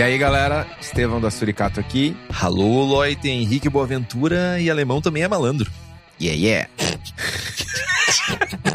E 0.00 0.02
aí, 0.02 0.16
galera, 0.16 0.66
Estevão 0.80 1.20
da 1.20 1.30
Suricato 1.30 1.78
aqui. 1.78 2.16
Alô, 2.40 2.84
Loite, 2.84 3.28
Henrique 3.28 3.68
Boaventura 3.68 4.58
e 4.58 4.70
alemão 4.70 5.02
também 5.02 5.24
é 5.24 5.28
malandro. 5.28 5.70
Yeah, 6.18 6.40
yeah. 6.40 6.70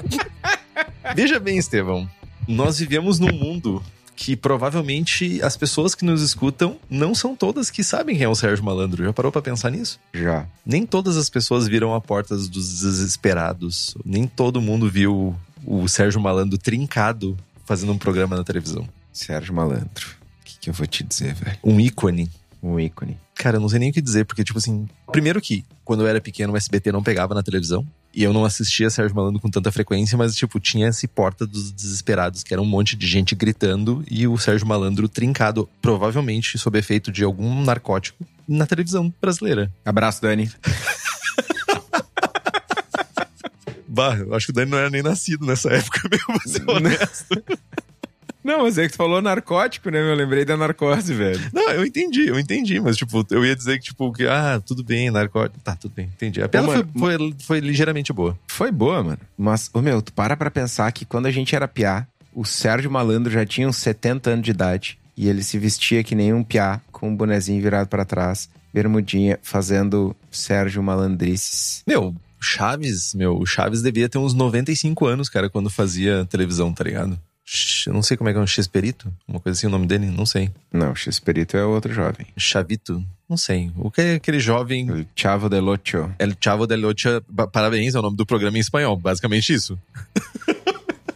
Veja 1.15 1.39
bem, 1.39 1.57
Estevão, 1.57 2.07
nós 2.47 2.77
vivemos 2.77 3.17
num 3.17 3.33
mundo 3.33 3.81
que 4.15 4.35
provavelmente 4.35 5.41
as 5.41 5.57
pessoas 5.57 5.95
que 5.95 6.05
nos 6.05 6.21
escutam 6.21 6.77
não 6.87 7.15
são 7.15 7.35
todas 7.35 7.71
que 7.71 7.83
sabem 7.83 8.15
quem 8.17 8.25
é 8.25 8.29
o 8.29 8.35
Sérgio 8.35 8.63
Malandro. 8.63 9.03
Já 9.03 9.11
parou 9.11 9.31
pra 9.31 9.41
pensar 9.41 9.71
nisso? 9.71 9.99
Já. 10.13 10.45
Nem 10.63 10.85
todas 10.85 11.17
as 11.17 11.27
pessoas 11.27 11.67
viram 11.67 11.95
a 11.95 11.99
porta 11.99 12.35
dos 12.37 12.49
desesperados. 12.49 13.97
Nem 14.05 14.27
todo 14.27 14.61
mundo 14.61 14.87
viu 14.91 15.35
o 15.65 15.87
Sérgio 15.87 16.21
Malandro 16.21 16.59
trincado 16.59 17.35
fazendo 17.65 17.91
um 17.93 17.97
programa 17.97 18.37
na 18.37 18.43
televisão. 18.43 18.87
Sérgio 19.11 19.55
Malandro. 19.55 20.23
Que, 20.65 20.69
que 20.69 20.69
eu 20.69 20.73
vou 20.73 20.87
te 20.87 21.03
dizer, 21.03 21.35
velho? 21.35 21.57
Um 21.63 21.79
ícone. 21.79 22.29
Um 22.61 22.79
ícone. 22.79 23.19
Cara, 23.35 23.57
eu 23.57 23.61
não 23.61 23.69
sei 23.69 23.77
nem 23.77 23.91
o 23.91 23.93
que 23.93 24.01
dizer, 24.01 24.25
porque, 24.25 24.43
tipo 24.43 24.57
assim, 24.57 24.87
primeiro 25.11 25.39
que, 25.39 25.63
quando 25.83 26.01
eu 26.01 26.07
era 26.07 26.19
pequeno, 26.19 26.53
o 26.53 26.57
SBT 26.57 26.91
não 26.91 27.03
pegava 27.03 27.35
na 27.35 27.43
televisão. 27.43 27.85
E 28.11 28.23
eu 28.23 28.33
não 28.33 28.45
assistia 28.45 28.89
Sérgio 28.89 29.15
Malandro 29.15 29.41
com 29.41 29.49
tanta 29.49 29.71
frequência, 29.71 30.17
mas, 30.17 30.35
tipo, 30.35 30.59
tinha 30.59 30.87
esse 30.87 31.07
Porta 31.07 31.45
dos 31.45 31.71
Desesperados, 31.71 32.43
que 32.43 32.53
era 32.53 32.61
um 32.61 32.65
monte 32.65 32.95
de 32.95 33.05
gente 33.05 33.35
gritando 33.35 34.03
e 34.09 34.25
o 34.25 34.37
Sérgio 34.37 34.65
Malandro 34.65 35.07
trincado, 35.07 35.69
provavelmente 35.81 36.57
sob 36.57 36.79
efeito 36.79 37.11
de 37.11 37.23
algum 37.23 37.61
narcótico, 37.63 38.25
na 38.47 38.65
televisão 38.65 39.13
brasileira. 39.21 39.71
Abraço, 39.85 40.21
Dani. 40.21 40.49
Bah, 43.95 44.17
eu 44.17 44.33
acho 44.33 44.47
que 44.47 44.51
o 44.51 44.53
Dani 44.53 44.69
não 44.69 44.77
era 44.77 44.89
nem 44.89 45.01
nascido 45.01 45.45
nessa 45.45 45.69
época, 45.71 46.01
mesmo, 46.11 46.37
pra 46.37 46.51
ser 46.51 46.67
honesto. 46.69 47.43
Não, 48.45 48.61
mas 48.61 48.77
é 48.77 48.85
que 48.85 48.91
tu 48.91 48.97
falou 48.97 49.23
narcótico, 49.23 49.89
né? 49.89 49.99
Eu 49.99 50.13
lembrei 50.13 50.45
da 50.45 50.55
narcose, 50.55 51.15
velho. 51.15 51.41
Não, 51.51 51.71
eu 51.71 51.83
entendi, 51.83 52.27
eu 52.27 52.39
entendi, 52.39 52.79
mas 52.79 52.95
tipo, 52.95 53.25
eu 53.31 53.43
ia 53.43 53.55
dizer 53.55 53.79
que, 53.79 53.85
tipo, 53.85 54.13
que, 54.13 54.27
ah, 54.27 54.61
tudo 54.63 54.83
bem, 54.83 55.09
narcótico. 55.09 55.59
Tá, 55.63 55.75
tudo 55.75 55.93
bem, 55.95 56.05
entendi. 56.05 56.43
A 56.43 56.47
piada 56.47 56.67
foi, 56.67 56.85
foi, 56.95 57.35
foi 57.39 57.59
ligeiramente 57.59 58.13
boa. 58.13 58.37
Foi 58.47 58.71
boa, 58.71 59.01
mano. 59.01 59.17
Mas, 59.35 59.67
ô 59.73 59.81
meu, 59.81 59.99
tu 59.99 60.13
para 60.13 60.37
pra 60.37 60.51
pensar 60.51 60.91
que 60.91 61.05
quando 61.05 61.25
a 61.25 61.31
gente 61.31 61.55
era 61.55 61.67
piá, 61.67 62.05
o 62.35 62.45
Sérgio 62.45 62.91
Malandro 62.91 63.33
já 63.33 63.43
tinha 63.47 63.67
uns 63.67 63.77
70 63.77 64.29
anos 64.29 64.45
de 64.45 64.51
idade 64.51 64.99
e 65.17 65.27
ele 65.27 65.41
se 65.41 65.57
vestia 65.57 66.03
que 66.03 66.13
nem 66.13 66.31
um 66.31 66.43
piá, 66.43 66.79
com 66.91 67.09
um 67.09 67.15
bonezinho 67.15 67.59
virado 67.63 67.87
pra 67.87 68.05
trás, 68.05 68.47
bermudinha, 68.71 69.39
fazendo 69.41 70.15
Sérgio 70.29 70.83
Malandrices. 70.83 71.81
Meu, 71.87 72.09
o 72.09 72.15
Chaves, 72.43 73.15
meu, 73.15 73.39
o 73.39 73.45
Chaves 73.45 73.81
devia 73.81 74.07
ter 74.07 74.19
uns 74.19 74.35
95 74.35 75.05
anos, 75.07 75.29
cara, 75.29 75.49
quando 75.49 75.69
fazia 75.69 76.25
televisão, 76.25 76.71
tá 76.71 76.83
ligado? 76.83 77.19
Não 77.87 78.01
sei 78.01 78.17
como 78.17 78.29
é 78.29 78.33
que 78.33 78.39
é 78.39 78.41
um 78.41 78.47
X-Perito, 78.47 79.13
uma 79.27 79.39
coisa 79.39 79.57
assim, 79.57 79.67
o 79.67 79.69
nome 79.69 79.85
dele, 79.85 80.07
não 80.07 80.25
sei. 80.25 80.49
Não, 80.73 80.91
o 80.91 80.95
X-Perito 80.95 81.55
é 81.55 81.63
outro 81.63 81.93
jovem. 81.93 82.25
Chavito, 82.35 83.05
não 83.29 83.37
sei. 83.37 83.71
O 83.77 83.91
que 83.91 84.01
é 84.01 84.13
aquele 84.15 84.39
jovem 84.39 84.89
O 84.91 85.05
Chavo 85.15 85.47
del 85.47 85.67
Ocho. 85.67 86.11
El 86.17 86.33
Chavo 86.43 86.65
de 86.65 86.75
Locha, 86.75 87.21
ba- 87.29 87.47
parabéns, 87.47 87.93
é 87.93 87.99
o 87.99 88.01
nome 88.01 88.17
do 88.17 88.25
programa 88.25 88.57
em 88.57 88.61
espanhol, 88.61 88.97
basicamente 88.97 89.53
isso. 89.53 89.77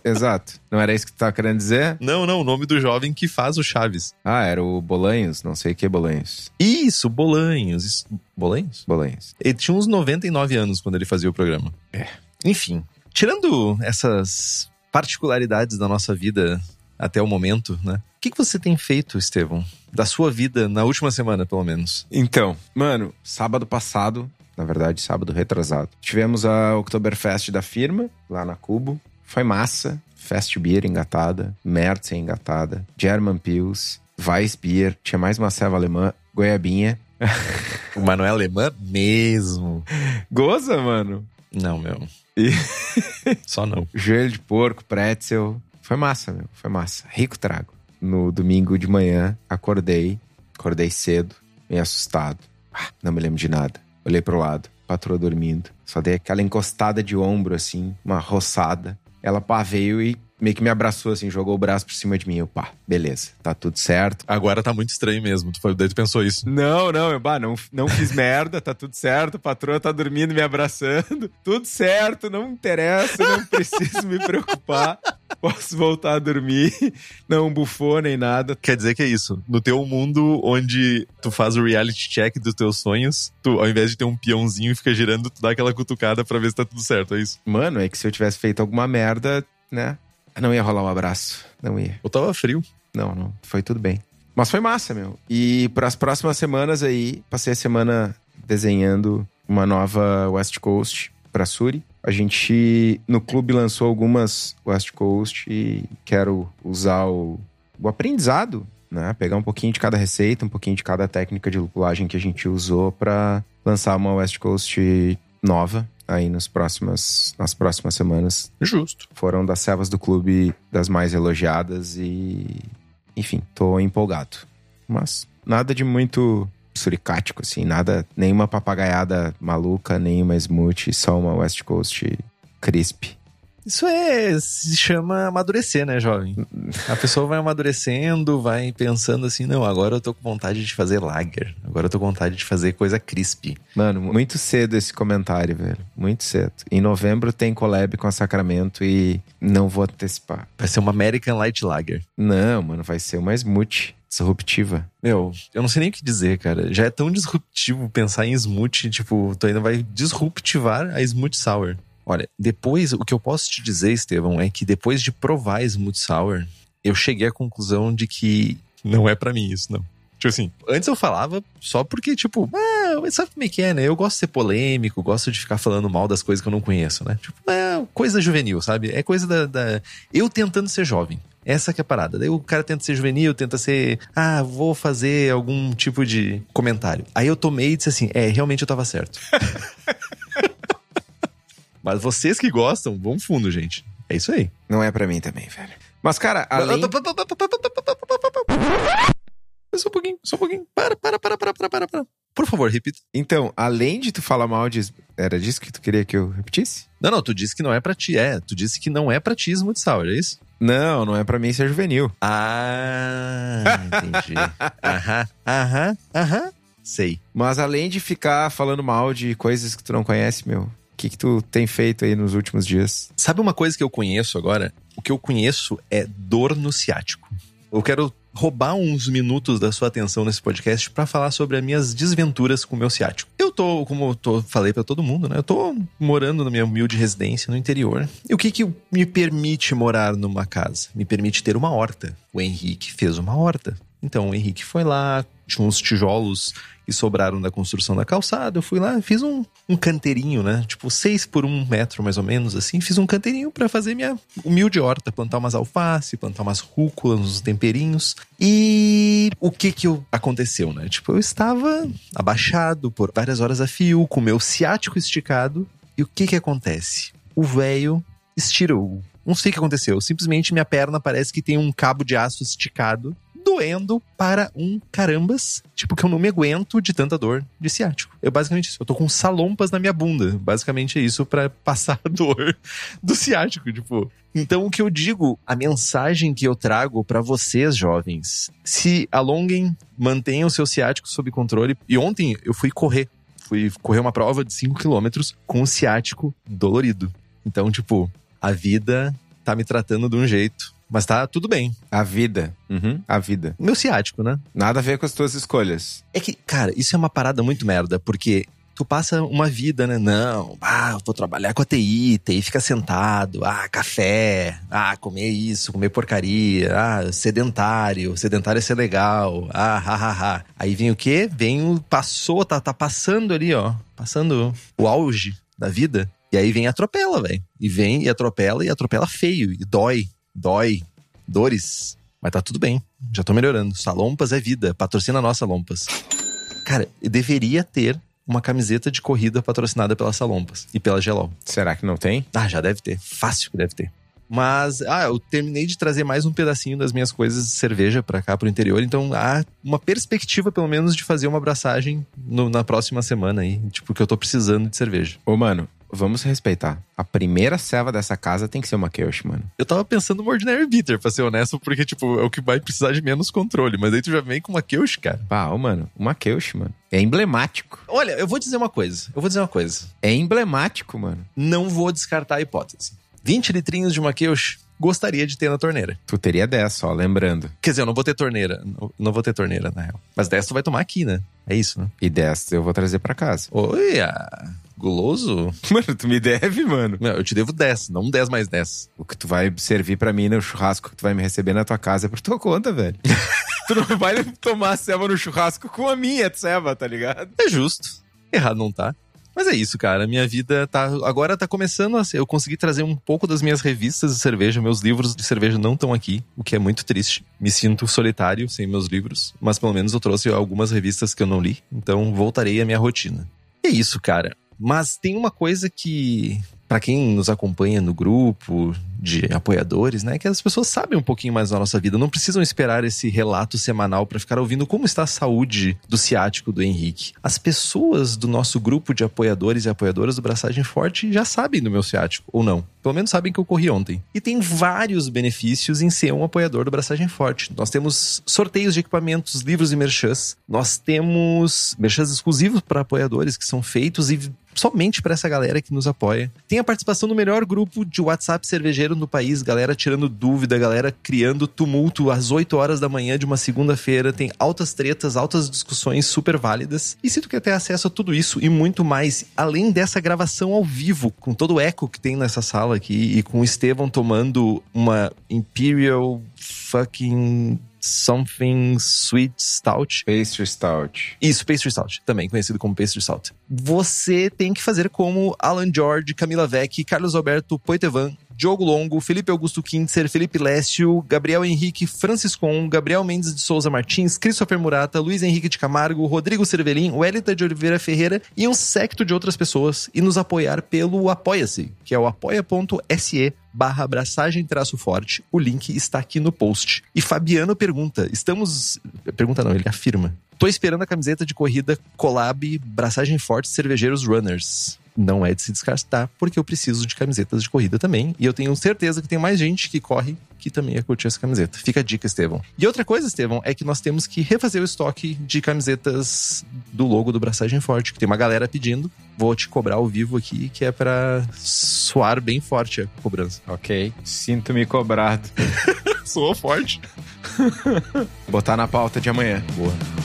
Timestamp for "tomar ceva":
394.41-395.07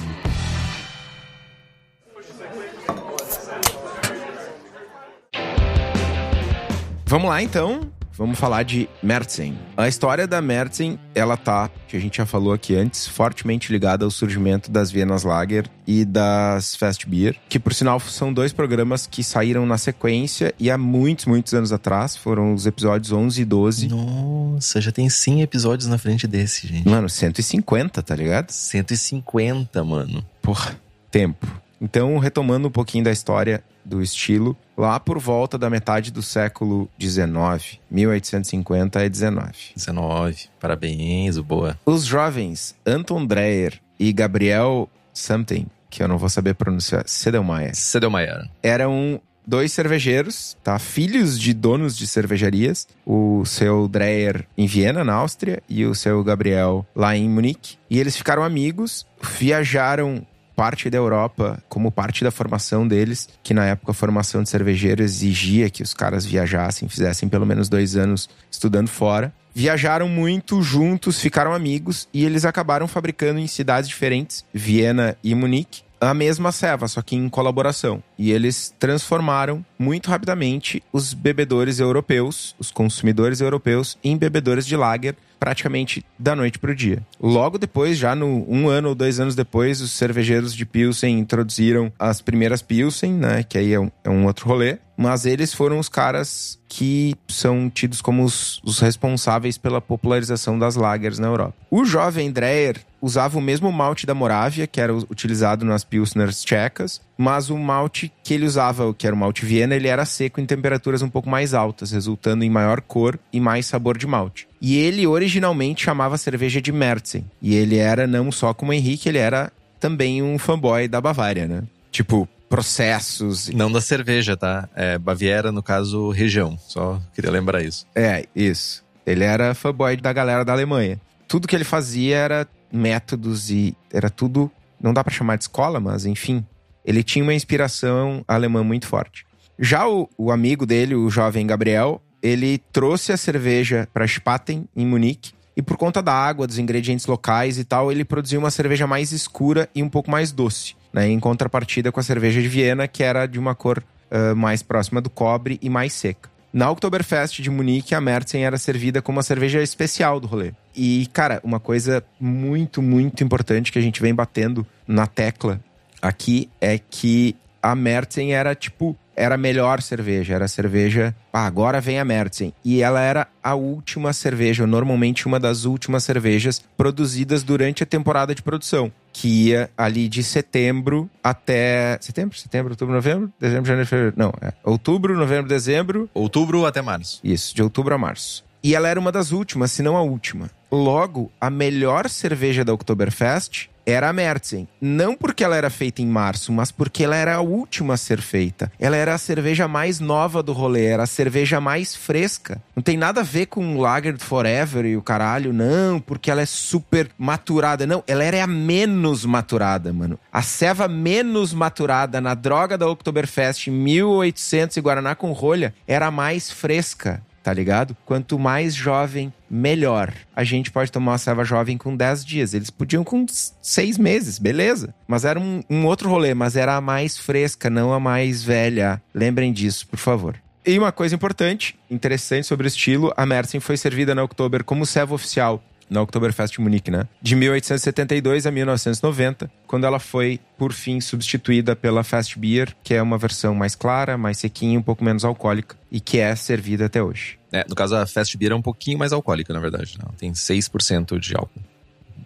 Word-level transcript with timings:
Vamos 7.14 7.28
lá 7.28 7.40
então. 7.40 7.92
Vamos 8.14 8.36
falar 8.36 8.64
de 8.64 8.88
Mertzen. 9.00 9.56
A 9.76 9.86
história 9.86 10.26
da 10.26 10.42
Mertzen, 10.42 10.98
ela 11.14 11.36
tá, 11.36 11.70
que 11.86 11.96
a 11.96 12.00
gente 12.00 12.16
já 12.16 12.26
falou 12.26 12.52
aqui 12.52 12.74
antes, 12.74 13.06
fortemente 13.06 13.70
ligada 13.70 14.04
ao 14.04 14.10
surgimento 14.10 14.68
das 14.68 14.90
Vienas 14.90 15.22
Lager 15.22 15.70
e 15.86 16.04
das 16.04 16.74
Fast 16.74 17.08
Beer, 17.08 17.36
que 17.48 17.60
por 17.60 17.72
sinal 17.72 18.00
são 18.00 18.32
dois 18.32 18.52
programas 18.52 19.06
que 19.06 19.22
saíram 19.22 19.64
na 19.64 19.78
sequência 19.78 20.52
e 20.58 20.68
há 20.68 20.76
muitos, 20.76 21.26
muitos 21.26 21.54
anos 21.54 21.70
atrás, 21.70 22.16
foram 22.16 22.52
os 22.52 22.66
episódios 22.66 23.12
11 23.12 23.42
e 23.42 23.44
12. 23.44 23.88
Nossa, 23.90 24.80
já 24.80 24.90
tem 24.90 25.08
100 25.08 25.42
episódios 25.42 25.88
na 25.88 25.98
frente 25.98 26.26
desse, 26.26 26.66
gente. 26.66 26.88
Mano, 26.88 27.08
150, 27.08 28.02
tá 28.02 28.16
ligado? 28.16 28.50
150, 28.50 29.84
mano. 29.84 30.26
Porra, 30.42 30.76
tempo. 31.12 31.46
Então, 31.84 32.16
retomando 32.16 32.68
um 32.68 32.70
pouquinho 32.70 33.04
da 33.04 33.12
história 33.12 33.62
do 33.84 34.00
estilo, 34.00 34.56
lá 34.74 34.98
por 34.98 35.18
volta 35.18 35.58
da 35.58 35.68
metade 35.68 36.10
do 36.10 36.22
século 36.22 36.88
XIX, 36.98 37.78
1850 37.90 39.00
a 39.00 39.06
19. 39.06 39.52
19, 39.76 40.48
parabéns, 40.58 41.36
boa. 41.36 41.78
Os 41.84 42.06
jovens 42.06 42.74
Anton 42.86 43.26
Dreyer 43.26 43.78
e 44.00 44.14
Gabriel 44.14 44.88
Something, 45.12 45.66
que 45.90 46.02
eu 46.02 46.08
não 46.08 46.16
vou 46.16 46.30
saber 46.30 46.54
pronunciar, 46.54 47.04
Sedelmaier, 47.06 47.76
Sedelmaier. 47.76 48.48
eram 48.62 49.20
dois 49.46 49.70
cervejeiros, 49.70 50.56
tá? 50.64 50.78
Filhos 50.78 51.38
de 51.38 51.52
donos 51.52 51.94
de 51.94 52.06
cervejarias. 52.06 52.88
O 53.04 53.44
seu 53.44 53.86
Dreyer 53.88 54.46
em 54.56 54.66
Viena, 54.66 55.04
na 55.04 55.12
Áustria, 55.12 55.62
e 55.68 55.84
o 55.84 55.94
seu 55.94 56.24
Gabriel 56.24 56.86
lá 56.96 57.14
em 57.14 57.28
Munique. 57.28 57.76
E 57.90 58.00
eles 58.00 58.16
ficaram 58.16 58.42
amigos, 58.42 59.06
viajaram 59.38 60.26
parte 60.54 60.88
da 60.88 60.98
Europa 60.98 61.62
como 61.68 61.90
parte 61.90 62.24
da 62.24 62.30
formação 62.30 62.86
deles, 62.86 63.28
que 63.42 63.54
na 63.54 63.66
época 63.66 63.92
a 63.92 63.94
formação 63.94 64.42
de 64.42 64.48
cervejeiro 64.48 65.02
exigia 65.02 65.70
que 65.70 65.82
os 65.82 65.94
caras 65.94 66.24
viajassem, 66.24 66.88
fizessem 66.88 67.28
pelo 67.28 67.46
menos 67.46 67.68
dois 67.68 67.96
anos 67.96 68.28
estudando 68.50 68.88
fora. 68.88 69.32
Viajaram 69.54 70.08
muito 70.08 70.62
juntos, 70.62 71.20
ficaram 71.20 71.52
amigos 71.52 72.08
e 72.12 72.24
eles 72.24 72.44
acabaram 72.44 72.88
fabricando 72.88 73.38
em 73.38 73.46
cidades 73.46 73.88
diferentes, 73.88 74.44
Viena 74.52 75.16
e 75.22 75.34
Munique, 75.34 75.82
a 76.00 76.12
mesma 76.12 76.52
ceva, 76.52 76.88
só 76.88 77.00
que 77.00 77.16
em 77.16 77.28
colaboração. 77.28 78.02
E 78.18 78.30
eles 78.32 78.74
transformaram 78.78 79.64
muito 79.78 80.10
rapidamente 80.10 80.82
os 80.92 81.14
bebedores 81.14 81.78
europeus, 81.78 82.54
os 82.58 82.70
consumidores 82.70 83.40
europeus, 83.40 83.96
em 84.02 84.16
bebedores 84.16 84.66
de 84.66 84.76
lager 84.76 85.16
praticamente 85.44 86.02
da 86.18 86.34
noite 86.34 86.58
para 86.58 86.70
o 86.70 86.74
dia. 86.74 87.02
Logo 87.20 87.58
depois, 87.58 87.98
já 87.98 88.14
no 88.14 88.50
um 88.50 88.66
ano 88.66 88.88
ou 88.88 88.94
dois 88.94 89.20
anos 89.20 89.34
depois, 89.34 89.82
os 89.82 89.90
cervejeiros 89.90 90.54
de 90.54 90.64
Pilsen 90.64 91.18
introduziram 91.18 91.92
as 91.98 92.22
primeiras 92.22 92.62
Pilsen, 92.62 93.12
né? 93.12 93.42
Que 93.42 93.58
aí 93.58 93.74
é 93.74 93.78
um, 93.78 93.90
é 94.02 94.08
um 94.08 94.24
outro 94.24 94.48
rolê. 94.48 94.78
Mas 94.96 95.26
eles 95.26 95.52
foram 95.52 95.78
os 95.78 95.88
caras 95.88 96.58
que 96.68 97.14
são 97.28 97.70
tidos 97.70 98.00
como 98.00 98.24
os, 98.24 98.60
os 98.64 98.80
responsáveis 98.80 99.56
pela 99.56 99.80
popularização 99.80 100.58
das 100.58 100.76
lagers 100.76 101.18
na 101.18 101.28
Europa. 101.28 101.54
O 101.70 101.84
jovem 101.84 102.30
Dreyer 102.32 102.80
usava 103.00 103.38
o 103.38 103.42
mesmo 103.42 103.70
malte 103.70 104.06
da 104.06 104.14
Morávia, 104.14 104.66
que 104.66 104.80
era 104.80 104.94
utilizado 104.94 105.64
nas 105.64 105.84
Pilsners 105.84 106.42
tchecas, 106.42 107.00
mas 107.18 107.50
o 107.50 107.58
malte 107.58 108.10
que 108.22 108.34
ele 108.34 108.46
usava, 108.46 108.92
que 108.94 109.06
era 109.06 109.14
o 109.14 109.18
malte 109.18 109.44
Viena, 109.44 109.74
ele 109.74 109.88
era 109.88 110.04
seco 110.04 110.40
em 110.40 110.46
temperaturas 110.46 111.02
um 111.02 111.08
pouco 111.08 111.28
mais 111.28 111.52
altas, 111.52 111.92
resultando 111.92 112.44
em 112.44 112.50
maior 112.50 112.80
cor 112.80 113.18
e 113.32 113.38
mais 113.38 113.66
sabor 113.66 113.98
de 113.98 114.06
malte. 114.06 114.48
E 114.60 114.76
ele 114.76 115.06
originalmente 115.06 115.84
chamava 115.84 116.14
a 116.14 116.18
cerveja 116.18 116.60
de 116.62 116.72
Merzen. 116.72 117.24
E 117.42 117.54
ele 117.54 117.76
era 117.76 118.06
não 118.06 118.32
só 118.32 118.54
como 118.54 118.72
Henrique, 118.72 119.08
ele 119.08 119.18
era 119.18 119.52
também 119.78 120.22
um 120.22 120.38
fanboy 120.38 120.88
da 120.88 121.00
Bavária, 121.00 121.46
né? 121.46 121.62
Tipo, 121.92 122.26
processos. 122.54 123.48
Não 123.48 123.70
da 123.70 123.80
cerveja, 123.80 124.36
tá? 124.36 124.68
É 124.76 124.96
Baviera, 124.96 125.50
no 125.50 125.60
caso, 125.60 126.10
região. 126.10 126.56
Só 126.68 127.02
queria 127.12 127.28
lembrar 127.28 127.64
isso. 127.64 127.84
É, 127.96 128.26
isso. 128.34 128.84
Ele 129.04 129.24
era 129.24 129.54
fanboy 129.54 129.96
da 129.96 130.12
galera 130.12 130.44
da 130.44 130.52
Alemanha. 130.52 131.00
Tudo 131.26 131.48
que 131.48 131.56
ele 131.56 131.64
fazia 131.64 132.16
era 132.16 132.48
métodos 132.72 133.50
e 133.50 133.76
era 133.92 134.08
tudo. 134.08 134.52
Não 134.80 134.94
dá 134.94 135.02
para 135.02 135.12
chamar 135.12 135.34
de 135.36 135.44
escola, 135.44 135.80
mas 135.80 136.06
enfim. 136.06 136.46
Ele 136.84 137.02
tinha 137.02 137.24
uma 137.24 137.34
inspiração 137.34 138.24
alemã 138.28 138.62
muito 138.62 138.86
forte. 138.86 139.26
Já 139.58 139.88
o, 139.88 140.08
o 140.16 140.30
amigo 140.30 140.64
dele, 140.64 140.94
o 140.94 141.10
jovem 141.10 141.44
Gabriel, 141.48 142.00
ele 142.22 142.58
trouxe 142.72 143.10
a 143.10 143.16
cerveja 143.16 143.88
para 143.92 144.06
Spaten, 144.06 144.68
em 144.76 144.86
Munique, 144.86 145.32
e 145.56 145.62
por 145.62 145.76
conta 145.76 146.00
da 146.00 146.12
água, 146.12 146.46
dos 146.46 146.58
ingredientes 146.58 147.06
locais 147.06 147.58
e 147.58 147.64
tal, 147.64 147.90
ele 147.90 148.04
produziu 148.04 148.38
uma 148.38 148.50
cerveja 148.50 148.86
mais 148.86 149.10
escura 149.10 149.68
e 149.74 149.82
um 149.82 149.88
pouco 149.88 150.08
mais 150.10 150.30
doce, 150.30 150.74
né? 150.94 151.08
Em 151.08 151.18
contrapartida 151.18 151.90
com 151.90 151.98
a 151.98 152.02
cerveja 152.04 152.40
de 152.40 152.46
Viena, 152.46 152.86
que 152.86 153.02
era 153.02 153.26
de 153.26 153.36
uma 153.36 153.52
cor 153.52 153.82
uh, 154.10 154.36
mais 154.36 154.62
próxima 154.62 155.00
do 155.00 155.10
cobre 155.10 155.58
e 155.60 155.68
mais 155.68 155.92
seca. 155.92 156.30
Na 156.52 156.70
Oktoberfest 156.70 157.42
de 157.42 157.50
Munique, 157.50 157.96
a 157.96 158.00
Merzen 158.00 158.44
era 158.44 158.56
servida 158.56 159.02
como 159.02 159.16
uma 159.16 159.24
cerveja 159.24 159.60
especial 159.60 160.20
do 160.20 160.28
rolê. 160.28 160.52
E, 160.74 161.08
cara, 161.12 161.40
uma 161.42 161.58
coisa 161.58 162.04
muito, 162.20 162.80
muito 162.80 163.24
importante 163.24 163.72
que 163.72 163.78
a 163.78 163.82
gente 163.82 164.00
vem 164.00 164.14
batendo 164.14 164.64
na 164.86 165.04
tecla 165.04 165.60
aqui 166.00 166.48
é 166.60 166.78
que 166.78 167.34
a 167.60 167.74
Merzen 167.74 168.34
era 168.34 168.54
tipo 168.54 168.96
era 169.16 169.36
a 169.36 169.38
melhor 169.38 169.80
cerveja, 169.80 170.34
era 170.34 170.44
a 170.44 170.48
cerveja. 170.48 171.14
Ah, 171.32 171.46
agora 171.46 171.80
vem 171.80 171.98
a 171.98 172.04
Merzen. 172.04 172.52
E 172.64 172.82
ela 172.82 173.00
era 173.00 173.28
a 173.42 173.54
última 173.54 174.12
cerveja, 174.12 174.66
normalmente 174.66 175.26
uma 175.26 175.38
das 175.38 175.64
últimas 175.64 176.04
cervejas 176.04 176.62
produzidas 176.76 177.42
durante 177.42 177.82
a 177.82 177.86
temporada 177.86 178.34
de 178.34 178.42
produção. 178.42 178.92
Que 179.14 179.28
ia 179.46 179.70
ali 179.78 180.08
de 180.08 180.24
setembro 180.24 181.08
até. 181.22 181.96
Setembro? 182.00 182.36
Setembro, 182.36 182.72
outubro, 182.72 182.92
novembro? 182.92 183.32
Dezembro, 183.40 183.64
janeiro, 183.66 183.88
fevereiro. 183.88 184.16
Não, 184.18 184.34
é 184.42 184.52
outubro, 184.64 185.16
novembro, 185.16 185.48
dezembro. 185.48 186.10
Outubro 186.12 186.66
até 186.66 186.82
março. 186.82 187.20
Isso, 187.22 187.54
de 187.54 187.62
outubro 187.62 187.94
a 187.94 187.98
março. 187.98 188.44
E 188.62 188.74
ela 188.74 188.88
era 188.88 188.98
uma 188.98 189.12
das 189.12 189.30
últimas, 189.30 189.70
se 189.70 189.82
não 189.82 189.96
a 189.96 190.02
última. 190.02 190.50
Logo, 190.70 191.30
a 191.40 191.48
melhor 191.48 192.08
cerveja 192.10 192.64
da 192.64 192.74
Oktoberfest 192.74 193.68
era 193.86 194.08
a 194.08 194.12
Märzen. 194.12 194.68
Não 194.80 195.14
porque 195.14 195.44
ela 195.44 195.56
era 195.56 195.70
feita 195.70 196.02
em 196.02 196.06
março, 196.06 196.52
mas 196.52 196.70
porque 196.70 197.04
ela 197.04 197.16
era 197.16 197.36
a 197.36 197.40
última 197.40 197.94
a 197.94 197.96
ser 197.96 198.20
feita. 198.20 198.70
Ela 198.78 198.96
era 198.96 199.14
a 199.14 199.18
cerveja 199.18 199.68
mais 199.68 200.00
nova 200.00 200.42
do 200.42 200.52
rolê, 200.52 200.86
era 200.86 201.02
a 201.02 201.06
cerveja 201.06 201.60
mais 201.60 201.94
fresca. 201.94 202.60
Não 202.74 202.82
tem 202.82 202.96
nada 202.96 203.20
a 203.20 203.24
ver 203.24 203.46
com 203.46 203.78
Lager 203.78 204.18
Forever 204.18 204.84
e 204.84 204.96
o 204.96 205.02
caralho, 205.02 205.52
não, 205.52 206.00
porque 206.00 206.30
ela 206.30 206.40
é 206.40 206.46
super 206.46 207.10
maturada. 207.18 207.86
Não, 207.86 208.02
ela 208.06 208.24
era 208.24 208.42
a 208.42 208.46
menos 208.46 209.24
maturada, 209.24 209.92
mano. 209.92 210.18
A 210.32 210.42
ceva 210.42 210.88
menos 210.88 211.52
maturada 211.52 212.20
na 212.20 212.34
droga 212.34 212.76
da 212.76 212.88
Oktoberfest 212.88 213.68
1800 213.68 214.76
e 214.76 214.80
Guaraná 214.80 215.14
com 215.14 215.32
rolha 215.32 215.74
era 215.86 216.06
a 216.06 216.10
mais 216.10 216.50
fresca 216.50 217.22
tá 217.44 217.52
ligado? 217.52 217.94
Quanto 218.06 218.38
mais 218.38 218.74
jovem, 218.74 219.30
melhor. 219.50 220.10
A 220.34 220.42
gente 220.42 220.70
pode 220.70 220.90
tomar 220.90 221.12
uma 221.12 221.18
ceva 221.18 221.44
jovem 221.44 221.76
com 221.76 221.94
10 221.94 222.24
dias. 222.24 222.54
Eles 222.54 222.70
podiam 222.70 223.04
com 223.04 223.26
6 223.28 223.98
meses, 223.98 224.38
beleza. 224.38 224.94
Mas 225.06 225.26
era 225.26 225.38
um, 225.38 225.62
um, 225.68 225.84
outro 225.84 226.08
rolê, 226.08 226.32
mas 226.32 226.56
era 226.56 226.74
a 226.74 226.80
mais 226.80 227.18
fresca, 227.18 227.68
não 227.68 227.92
a 227.92 228.00
mais 228.00 228.42
velha. 228.42 229.00
Lembrem 229.14 229.52
disso, 229.52 229.86
por 229.86 229.98
favor. 229.98 230.36
E 230.66 230.78
uma 230.78 230.90
coisa 230.90 231.14
importante, 231.14 231.78
interessante 231.90 232.46
sobre 232.46 232.66
o 232.66 232.68
estilo, 232.68 233.12
a 233.14 233.26
Mersen 233.26 233.60
foi 233.60 233.76
servida 233.76 234.14
na 234.14 234.24
Oktober 234.24 234.64
como 234.64 234.86
ceva 234.86 235.14
oficial 235.14 235.62
na 235.94 236.02
Oktoberfest 236.02 236.58
Munique, 236.58 236.90
né? 236.90 237.06
De 237.22 237.34
1872 237.34 238.46
a 238.46 238.50
1990, 238.50 239.50
quando 239.66 239.86
ela 239.86 239.98
foi, 239.98 240.40
por 240.58 240.72
fim, 240.72 241.00
substituída 241.00 241.74
pela 241.74 242.04
Fast 242.04 242.38
Beer, 242.38 242.74
que 242.82 242.92
é 242.92 243.00
uma 243.00 243.16
versão 243.16 243.54
mais 243.54 243.74
clara, 243.74 244.18
mais 244.18 244.38
sequinha, 244.38 244.78
um 244.78 244.82
pouco 244.82 245.02
menos 245.04 245.24
alcoólica, 245.24 245.76
e 245.90 246.00
que 246.00 246.18
é 246.18 246.34
servida 246.34 246.86
até 246.86 247.02
hoje. 247.02 247.38
É, 247.52 247.64
no 247.68 247.74
caso, 247.74 247.94
a 247.94 248.06
Fast 248.06 248.36
Beer 248.36 248.52
é 248.52 248.54
um 248.54 248.62
pouquinho 248.62 248.98
mais 248.98 249.12
alcoólica, 249.12 249.54
na 249.54 249.60
verdade. 249.60 249.96
Né? 249.98 250.04
Tem 250.18 250.32
6% 250.32 251.18
de 251.18 251.36
álcool. 251.36 251.62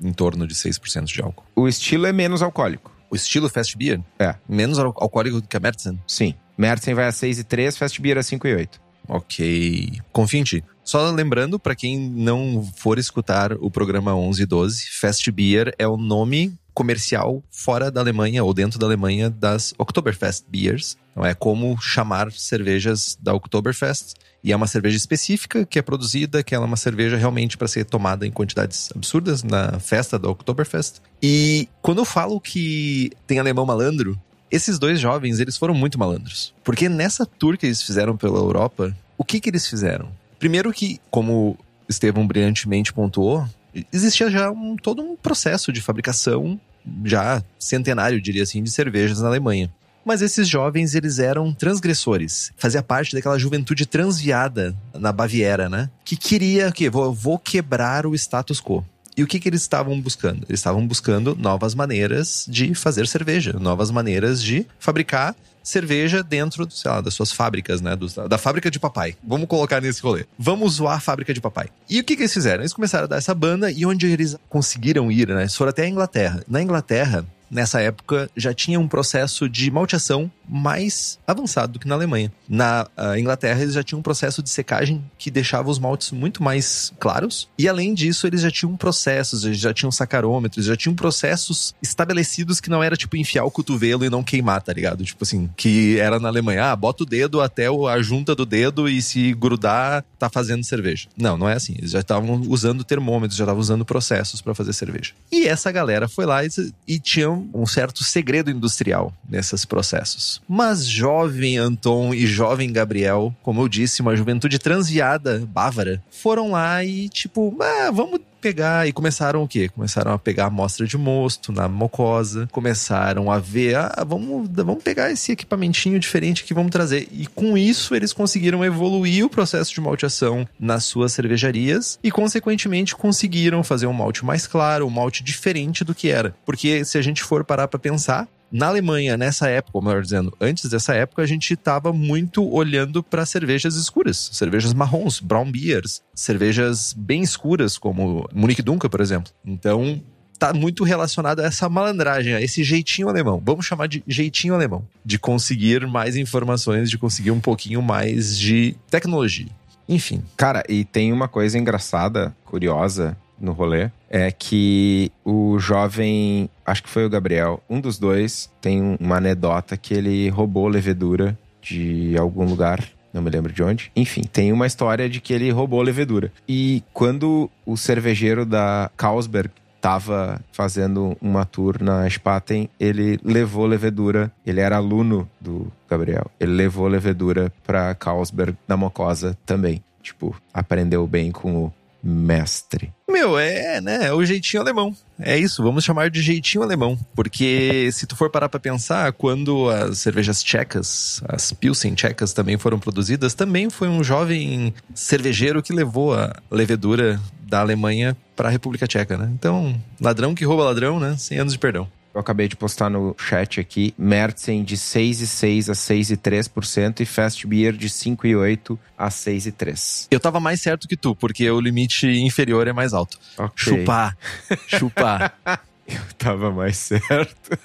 Em 0.03 0.13
torno 0.13 0.47
de 0.47 0.55
6% 0.55 1.05
de 1.05 1.21
álcool. 1.21 1.45
O 1.55 1.69
estilo 1.69 2.07
é 2.07 2.13
menos 2.13 2.41
alcoólico. 2.41 2.91
O 3.11 3.17
estilo 3.17 3.49
Fast 3.49 3.77
Beer? 3.77 4.01
É. 4.19 4.35
Menos 4.49 4.79
alcoólico 4.79 5.41
do 5.41 5.49
que 5.49 5.57
a 5.57 5.61
Märzen? 5.61 6.01
Sim. 6.07 6.35
Märzen 6.57 6.95
vai 6.95 7.07
a 7.07 7.11
6,3, 7.11 7.77
Fast 7.77 8.01
Beer 8.01 8.19
a 8.19 8.21
5,8. 8.21 8.69
Ok. 9.09 10.01
Confia 10.13 10.41
em 10.41 10.45
ti. 10.45 10.65
Só 10.85 11.11
lembrando, 11.11 11.59
para 11.59 11.75
quem 11.75 11.99
não 11.99 12.63
for 12.77 12.99
escutar 12.99 13.53
o 13.55 13.71
programa 13.71 14.15
11 14.15 14.43
e 14.43 14.47
12, 14.47 14.87
Fast 14.91 15.31
Beer 15.31 15.75
é 15.79 15.87
o 15.87 15.97
nome 15.97 16.59
comercial 16.73 17.43
fora 17.51 17.91
da 17.91 18.01
Alemanha 18.01 18.45
ou 18.45 18.55
dentro 18.55 18.79
da 18.79 18.87
Alemanha 18.87 19.29
das 19.29 19.75
Oktoberfest 19.77 20.45
Beers. 20.49 20.97
Então 21.11 21.27
é 21.27 21.35
como 21.35 21.77
chamar 21.81 22.31
cervejas 22.31 23.19
da 23.21 23.35
Oktoberfest. 23.35 24.15
E 24.45 24.53
é 24.53 24.57
uma 24.57 24.69
cerveja 24.69 24.97
específica 24.97 25.67
que 25.67 25.79
é 25.79 25.83
produzida, 25.83 26.43
que 26.45 26.55
ela 26.55 26.65
é 26.65 26.69
uma 26.69 26.77
cerveja 26.77 27.17
realmente 27.17 27.59
para 27.59 27.67
ser 27.67 27.85
tomada 27.85 28.25
em 28.25 28.31
quantidades 28.31 28.91
absurdas 28.95 29.43
na 29.43 29.81
festa 29.81 30.17
da 30.19 30.31
Oktoberfest. 30.31 31.01
E 31.21 31.69
quando 31.83 31.99
eu 31.99 32.05
falo 32.05 32.41
que 32.41 33.11
tem 33.27 33.41
alemão 33.41 33.67
malandro, 33.67 34.17
esses 34.51 34.79
dois 34.79 35.01
jovens, 35.01 35.41
eles 35.41 35.57
foram 35.57 35.75
muito 35.75 35.99
malandros. 35.99 36.55
Porque 36.65 36.89
nessa 36.89 37.27
tour 37.27 37.57
que 37.57 37.67
eles 37.67 37.83
fizeram 37.83 38.17
pela 38.17 38.39
Europa, 38.39 38.97
o 39.17 39.25
que 39.25 39.41
que 39.41 39.51
eles 39.51 39.67
fizeram? 39.67 40.09
Primeiro 40.39 40.73
que, 40.73 41.01
como 41.11 41.59
Estevão 41.89 42.27
brilhantemente 42.27 42.93
pontuou, 42.93 43.47
existia 43.93 44.31
já 44.31 44.51
um, 44.51 44.77
todo 44.77 45.03
um 45.03 45.17
processo 45.17 45.73
de 45.73 45.81
fabricação 45.81 46.61
já 47.05 47.43
centenário, 47.59 48.21
diria 48.21 48.43
assim, 48.43 48.63
de 48.63 48.71
cervejas 48.71 49.21
na 49.21 49.29
Alemanha. 49.29 49.71
Mas 50.05 50.23
esses 50.23 50.49
jovens, 50.49 50.95
eles 50.95 51.19
eram 51.19 51.53
transgressores. 51.53 52.51
Fazia 52.57 52.83
parte 52.83 53.15
daquela 53.15 53.39
juventude 53.39 53.85
transviada 53.85 54.75
na 54.95 55.13
Baviera, 55.13 55.69
né? 55.69 55.91
Que 56.03 56.17
queria 56.17 56.73
que 56.73 56.89
vou, 56.89 57.13
vou 57.13 57.39
quebrar 57.39 58.07
o 58.07 58.15
status 58.15 58.59
quo. 58.59 58.83
E 59.19 59.23
o 59.25 59.27
que, 59.27 59.41
que 59.41 59.49
eles 59.49 59.63
estavam 59.63 60.01
buscando? 60.01 60.45
Eles 60.49 60.61
estavam 60.61 60.87
buscando 60.87 61.35
novas 61.35 61.75
maneiras 61.75 62.47
de 62.49 62.73
fazer 62.73 63.09
cerveja, 63.09 63.53
novas 63.55 63.91
maneiras 63.91 64.41
de 64.41 64.65
fabricar 64.79 65.35
cerveja 65.61 66.23
dentro, 66.23 66.71
sei 66.71 66.89
lá, 66.89 67.01
das 67.01 67.15
suas 67.15 67.33
fábricas, 67.33 67.81
né? 67.81 67.97
Do, 67.97 68.07
da 68.29 68.39
fábrica 68.39 68.71
de 68.71 68.79
papai. 68.79 69.17
Vamos 69.27 69.49
colocar 69.49 69.81
nesse 69.81 70.01
rolê. 70.01 70.25
Vamos 70.39 70.75
zoar 70.75 70.99
a 70.99 71.01
fábrica 71.01 71.35
de 71.35 71.41
papai. 71.41 71.69
E 71.91 71.99
o 71.99 72.05
que, 72.05 72.15
que 72.15 72.23
eles 72.23 72.33
fizeram? 72.33 72.63
Eles 72.63 72.73
começaram 72.73 73.05
a 73.05 73.09
dar 73.09 73.17
essa 73.17 73.35
banda 73.35 73.73
e 73.73 73.85
onde 73.85 74.07
eles 74.07 74.37
conseguiram 74.49 75.11
ir, 75.11 75.27
né? 75.27 75.43
Eles 75.43 75.57
foram 75.57 75.71
até 75.71 75.83
a 75.83 75.89
Inglaterra. 75.89 76.45
Na 76.47 76.63
Inglaterra, 76.63 77.27
nessa 77.51 77.81
época, 77.81 78.31
já 78.37 78.55
tinha 78.55 78.79
um 78.79 78.87
processo 78.87 79.49
de 79.49 79.69
malteação 79.69 80.31
mais 80.49 81.19
avançado 81.27 81.75
do 81.75 81.79
que 81.79 81.87
na 81.87 81.95
Alemanha. 81.95 82.33
Na 82.49 82.89
uh, 82.97 83.19
Inglaterra, 83.19 83.61
eles 83.63 83.75
já 83.75 83.83
tinham 83.83 84.01
um 84.01 84.03
processo 84.03 84.43
de 84.43 84.51
secagem 84.51 85.05
que 85.19 85.31
deixava 85.31 85.71
os 85.71 85.79
maltes 85.79 86.11
muito 86.11 86.43
mais 86.43 86.93
claros. 86.99 87.49
E 87.59 87.69
além 87.69 87.95
disso, 87.95 88.27
eles 88.27 88.41
já 88.41 88.51
tinham 88.51 88.77
processos, 88.77 89.45
eles 89.45 89.59
já 89.59 89.75
tinham 89.75 89.91
sacarômetros, 89.91 90.65
já 90.65 90.77
tinham 90.77 90.95
processos 90.95 91.75
estabelecidos 91.83 92.61
que 92.61 92.71
não 92.71 92.83
era 92.83 92.97
tipo 92.97 93.17
enfiar 93.17 93.45
o 93.45 93.51
cotovelo 93.51 94.05
e 94.05 94.11
não 94.11 94.23
queimar, 94.23 94.63
tá 94.63 94.73
ligado? 94.73 95.05
Tipo 95.05 95.25
assim, 95.25 95.51
que 95.57 95.99
era 95.99 96.19
na 96.19 96.29
Alemanha, 96.29 96.73
ah, 96.73 96.77
bota 96.77 97.03
o 97.03 97.07
dedo 97.07 97.41
até 97.41 97.67
a 97.67 98.03
junta 98.03 98.35
do 98.35 98.47
dedo 98.47 98.89
e 98.89 99.03
se 99.03 99.35
grudar, 99.35 100.05
tá 100.19 100.29
fazendo 100.31 100.65
cerveja. 100.65 101.09
Não, 101.17 101.37
não 101.37 101.49
é 101.49 101.55
assim. 101.55 101.75
Eles 101.77 101.91
já 101.91 102.01
estavam 102.01 102.43
usando 102.49 102.85
termômetros, 102.85 103.37
já 103.37 103.45
estavam 103.45 103.61
usando 103.61 103.85
processos 103.85 104.41
para 104.41 104.55
fazer 104.55 104.73
cerveja. 104.73 105.13
E 105.31 105.47
essa 105.47 105.71
galera 105.71 106.09
foi 106.09 106.25
lá 106.25 106.45
e, 106.45 106.49
e 106.87 106.99
tinha 106.99 107.31
um 107.31 107.67
certo 107.67 108.03
segredo 108.05 108.51
industrial 108.51 109.13
nesses 109.29 109.65
processos. 109.65 110.38
Mas 110.49 110.87
jovem 110.87 111.59
Anton 111.59 112.15
e 112.15 112.27
jovem 112.27 112.73
Gabriel, 112.73 113.35
como 113.43 113.61
eu 113.61 113.69
disse, 113.69 114.03
uma 114.03 114.17
juventude 114.17 114.59
transviada 114.59 115.43
bávara, 115.49 116.03
foram 116.11 116.53
lá 116.53 116.85
e 116.85 117.09
tipo, 117.09 117.57
ah, 117.61 117.91
vamos 117.91 118.21
pegar 118.41 118.87
e 118.87 118.93
começaram 118.93 119.43
o 119.43 119.49
quê? 119.49 119.69
Começaram 119.69 120.13
a 120.13 120.19
pegar 120.19 120.47
amostra 120.47 120.87
de 120.87 120.97
mosto 120.97 121.53
na 121.53 121.69
mucosa, 121.69 122.49
começaram 122.53 123.31
a 123.31 123.39
ver, 123.39 123.77
ah, 123.77 124.05
vamos, 124.07 124.49
vamos 124.53 124.83
pegar 124.83 125.11
esse 125.11 125.33
equipamentinho 125.33 125.99
diferente 125.99 126.45
que 126.45 126.55
vamos 126.55 126.71
trazer. 126.71 127.09
E 127.13 127.27
com 127.27 127.57
isso 127.59 127.95
eles 127.95 128.13
conseguiram 128.13 128.65
evoluir 128.65 129.25
o 129.25 129.31
processo 129.31 129.75
de 129.75 129.81
malteação 129.81 130.47
nas 130.59 130.85
suas 130.85 131.13
cervejarias 131.13 131.99
e 132.03 132.11
consequentemente 132.11 132.95
conseguiram 132.95 133.63
fazer 133.63 133.87
um 133.87 133.93
malte 133.93 134.25
mais 134.25 134.47
claro, 134.47 134.87
um 134.87 134.91
malte 134.91 135.23
diferente 135.23 135.85
do 135.85 135.95
que 135.95 136.09
era. 136.09 136.35
Porque 136.47 136.85
se 136.85 136.97
a 136.97 137.03
gente 137.03 137.23
for 137.23 137.45
parar 137.45 137.69
para 137.69 137.79
pensar, 137.79 138.29
na 138.51 138.69
Alemanha, 138.69 139.17
nessa 139.17 139.49
época, 139.49 139.79
ou 139.79 139.83
melhor 139.83 140.03
dizendo, 140.03 140.35
antes 140.41 140.69
dessa 140.71 140.95
época, 140.95 141.23
a 141.23 141.27
gente 141.27 141.53
estava 141.53 141.93
muito 141.93 142.47
olhando 142.49 143.03
para 143.03 143.27
cervejas 143.27 143.75
escuras, 143.77 144.31
cervejas 144.33 144.73
marrons, 144.73 145.21
brown 145.21 145.51
beers, 145.51 146.03
cervejas 146.15 146.93
bem 146.93 147.23
escuras, 147.23 147.77
como 147.77 148.29
Munique 148.33 148.63
Dunkel, 148.63 148.91
por 148.91 149.01
exemplo. 149.01 149.33
Então, 149.45 150.01
tá 150.39 150.55
muito 150.55 150.85
relacionado 150.85 151.41
a 151.41 151.45
essa 151.45 151.69
malandragem, 151.69 152.35
a 152.35 152.41
esse 152.41 152.63
jeitinho 152.63 153.09
alemão. 153.09 153.43
Vamos 153.45 153.67
chamar 153.67 153.89
de 153.89 154.03
jeitinho 154.07 154.55
alemão. 154.55 154.87
De 155.05 155.19
conseguir 155.19 155.87
mais 155.87 156.17
informações, 156.17 156.89
de 156.89 156.97
conseguir 156.97 157.33
um 157.33 157.41
pouquinho 157.41 157.83
mais 157.83 158.39
de 158.39 158.77
tecnologia. 158.89 159.49
Enfim. 159.89 160.23
Cara, 160.37 160.63
e 160.69 160.85
tem 160.85 161.13
uma 161.13 161.29
coisa 161.29 161.59
engraçada, 161.59 162.35
curiosa, 162.45 163.17
no 163.41 163.53
rolê 163.53 163.91
é 164.09 164.31
que 164.31 165.13
o 165.25 165.59
jovem, 165.59 166.49
acho 166.65 166.83
que 166.83 166.89
foi 166.89 167.05
o 167.05 167.11
Gabriel, 167.11 167.63
um 167.69 167.81
dos 167.81 167.99
dois, 167.99 168.51
tem 168.61 168.97
uma 169.01 169.17
anedota 169.17 169.77
que 169.77 169.95
ele 169.95 170.29
roubou 170.29 170.67
levedura 170.69 171.39
de 171.63 172.17
algum 172.19 172.45
lugar. 172.45 172.83
Não 173.13 173.23
me 173.23 173.31
lembro 173.31 173.53
de 173.53 173.63
onde. 173.63 173.91
Enfim, 173.97 174.23
tem 174.23 174.53
uma 174.53 174.67
história 174.67 175.09
de 175.09 175.21
que 175.21 175.33
ele 175.33 175.51
roubou 175.51 175.81
levedura. 175.83 176.31
E 176.47 176.83
quando 176.93 177.51
o 177.65 177.77
cervejeiro 177.77 178.45
da 178.45 178.91
Carlsberg 178.97 179.51
estava 179.77 180.41
fazendo 180.53 181.17
uma 181.21 181.45
tour 181.45 181.83
na 181.83 182.09
Spaten, 182.09 182.69
ele 182.79 183.19
levou 183.25 183.67
levedura. 183.67 184.31
Ele 184.45 184.61
era 184.61 184.77
aluno 184.77 185.29
do 185.41 185.73
Gabriel. 185.89 186.31
Ele 186.39 186.53
levou 186.53 186.87
levedura 186.87 187.53
para 187.67 187.95
Carlsberg 187.95 188.57
na 188.67 188.77
Mocosa 188.77 189.37
também. 189.47 189.83
Tipo, 190.03 190.37
aprendeu 190.53 191.07
bem 191.07 191.31
com 191.31 191.65
o 191.65 191.73
mestre. 192.03 192.93
Meu, 193.11 193.39
é, 193.39 193.81
né? 193.81 194.07
É 194.07 194.13
o 194.13 194.25
jeitinho 194.25 194.63
alemão. 194.63 194.95
É 195.19 195.37
isso, 195.37 195.63
vamos 195.63 195.85
chamar 195.85 196.11
de 196.11 196.23
jeitinho 196.23 196.63
alemão. 196.63 196.99
Porque 197.15 197.91
se 197.93 198.07
tu 198.07 198.15
for 198.15 198.31
parar 198.31 198.49
pra 198.49 198.61
pensar, 198.61 199.13
quando 199.13 199.69
as 199.69 199.99
cervejas 199.99 200.43
tchecas, 200.43 201.23
as 201.29 201.53
Pilsen 201.53 201.95
tchecas 201.95 202.33
também 202.33 202.57
foram 202.57 202.79
produzidas, 202.79 203.35
também 203.35 203.69
foi 203.71 203.89
um 203.89 204.05
jovem 204.05 204.75
cervejeiro 204.95 205.63
que 205.63 205.73
levou 205.73 206.15
a 206.15 206.35
levedura 206.51 207.21
da 207.41 207.61
Alemanha 207.61 208.17
para 208.37 208.49
a 208.49 208.53
República 208.53 208.87
Tcheca, 208.87 209.17
né? 209.17 209.31
Então, 209.33 209.75
ladrão 210.01 210.35
que 210.35 210.45
rouba 210.45 210.65
ladrão, 210.65 211.01
né? 211.01 211.17
100 211.17 211.39
anos 211.39 211.53
de 211.55 211.59
perdão. 211.59 211.89
Eu 212.19 212.21
acabei 212.21 212.49
de 212.49 212.57
postar 212.57 212.91
no 212.91 213.15
chat 213.17 213.61
aqui. 213.61 213.95
Mertzen 213.97 214.65
de 214.65 214.77
6,6% 214.77 215.71
a 215.71 215.73
6,3% 215.73 217.01
e 217.01 217.07
Fast 217.07 217.47
Beer 217.47 217.73
de 217.73 217.89
5,8% 217.89 218.77
a 218.99 219.09
6,3%. 219.09 220.09
Eu 220.11 220.19
tava 220.19 220.41
mais 220.41 220.61
certo 220.61 220.89
que 220.89 220.97
tu, 220.97 221.15
porque 221.15 221.49
o 221.49 221.61
limite 221.61 222.09
inferior 222.09 222.67
é 222.67 222.73
mais 222.73 222.93
alto. 222.93 223.21
Okay. 223.37 223.51
Chupar. 223.55 224.19
Chupar. 224.67 225.33
Eu 225.87 226.03
tava 226.19 226.51
mais 226.51 226.77
certo. 226.77 227.57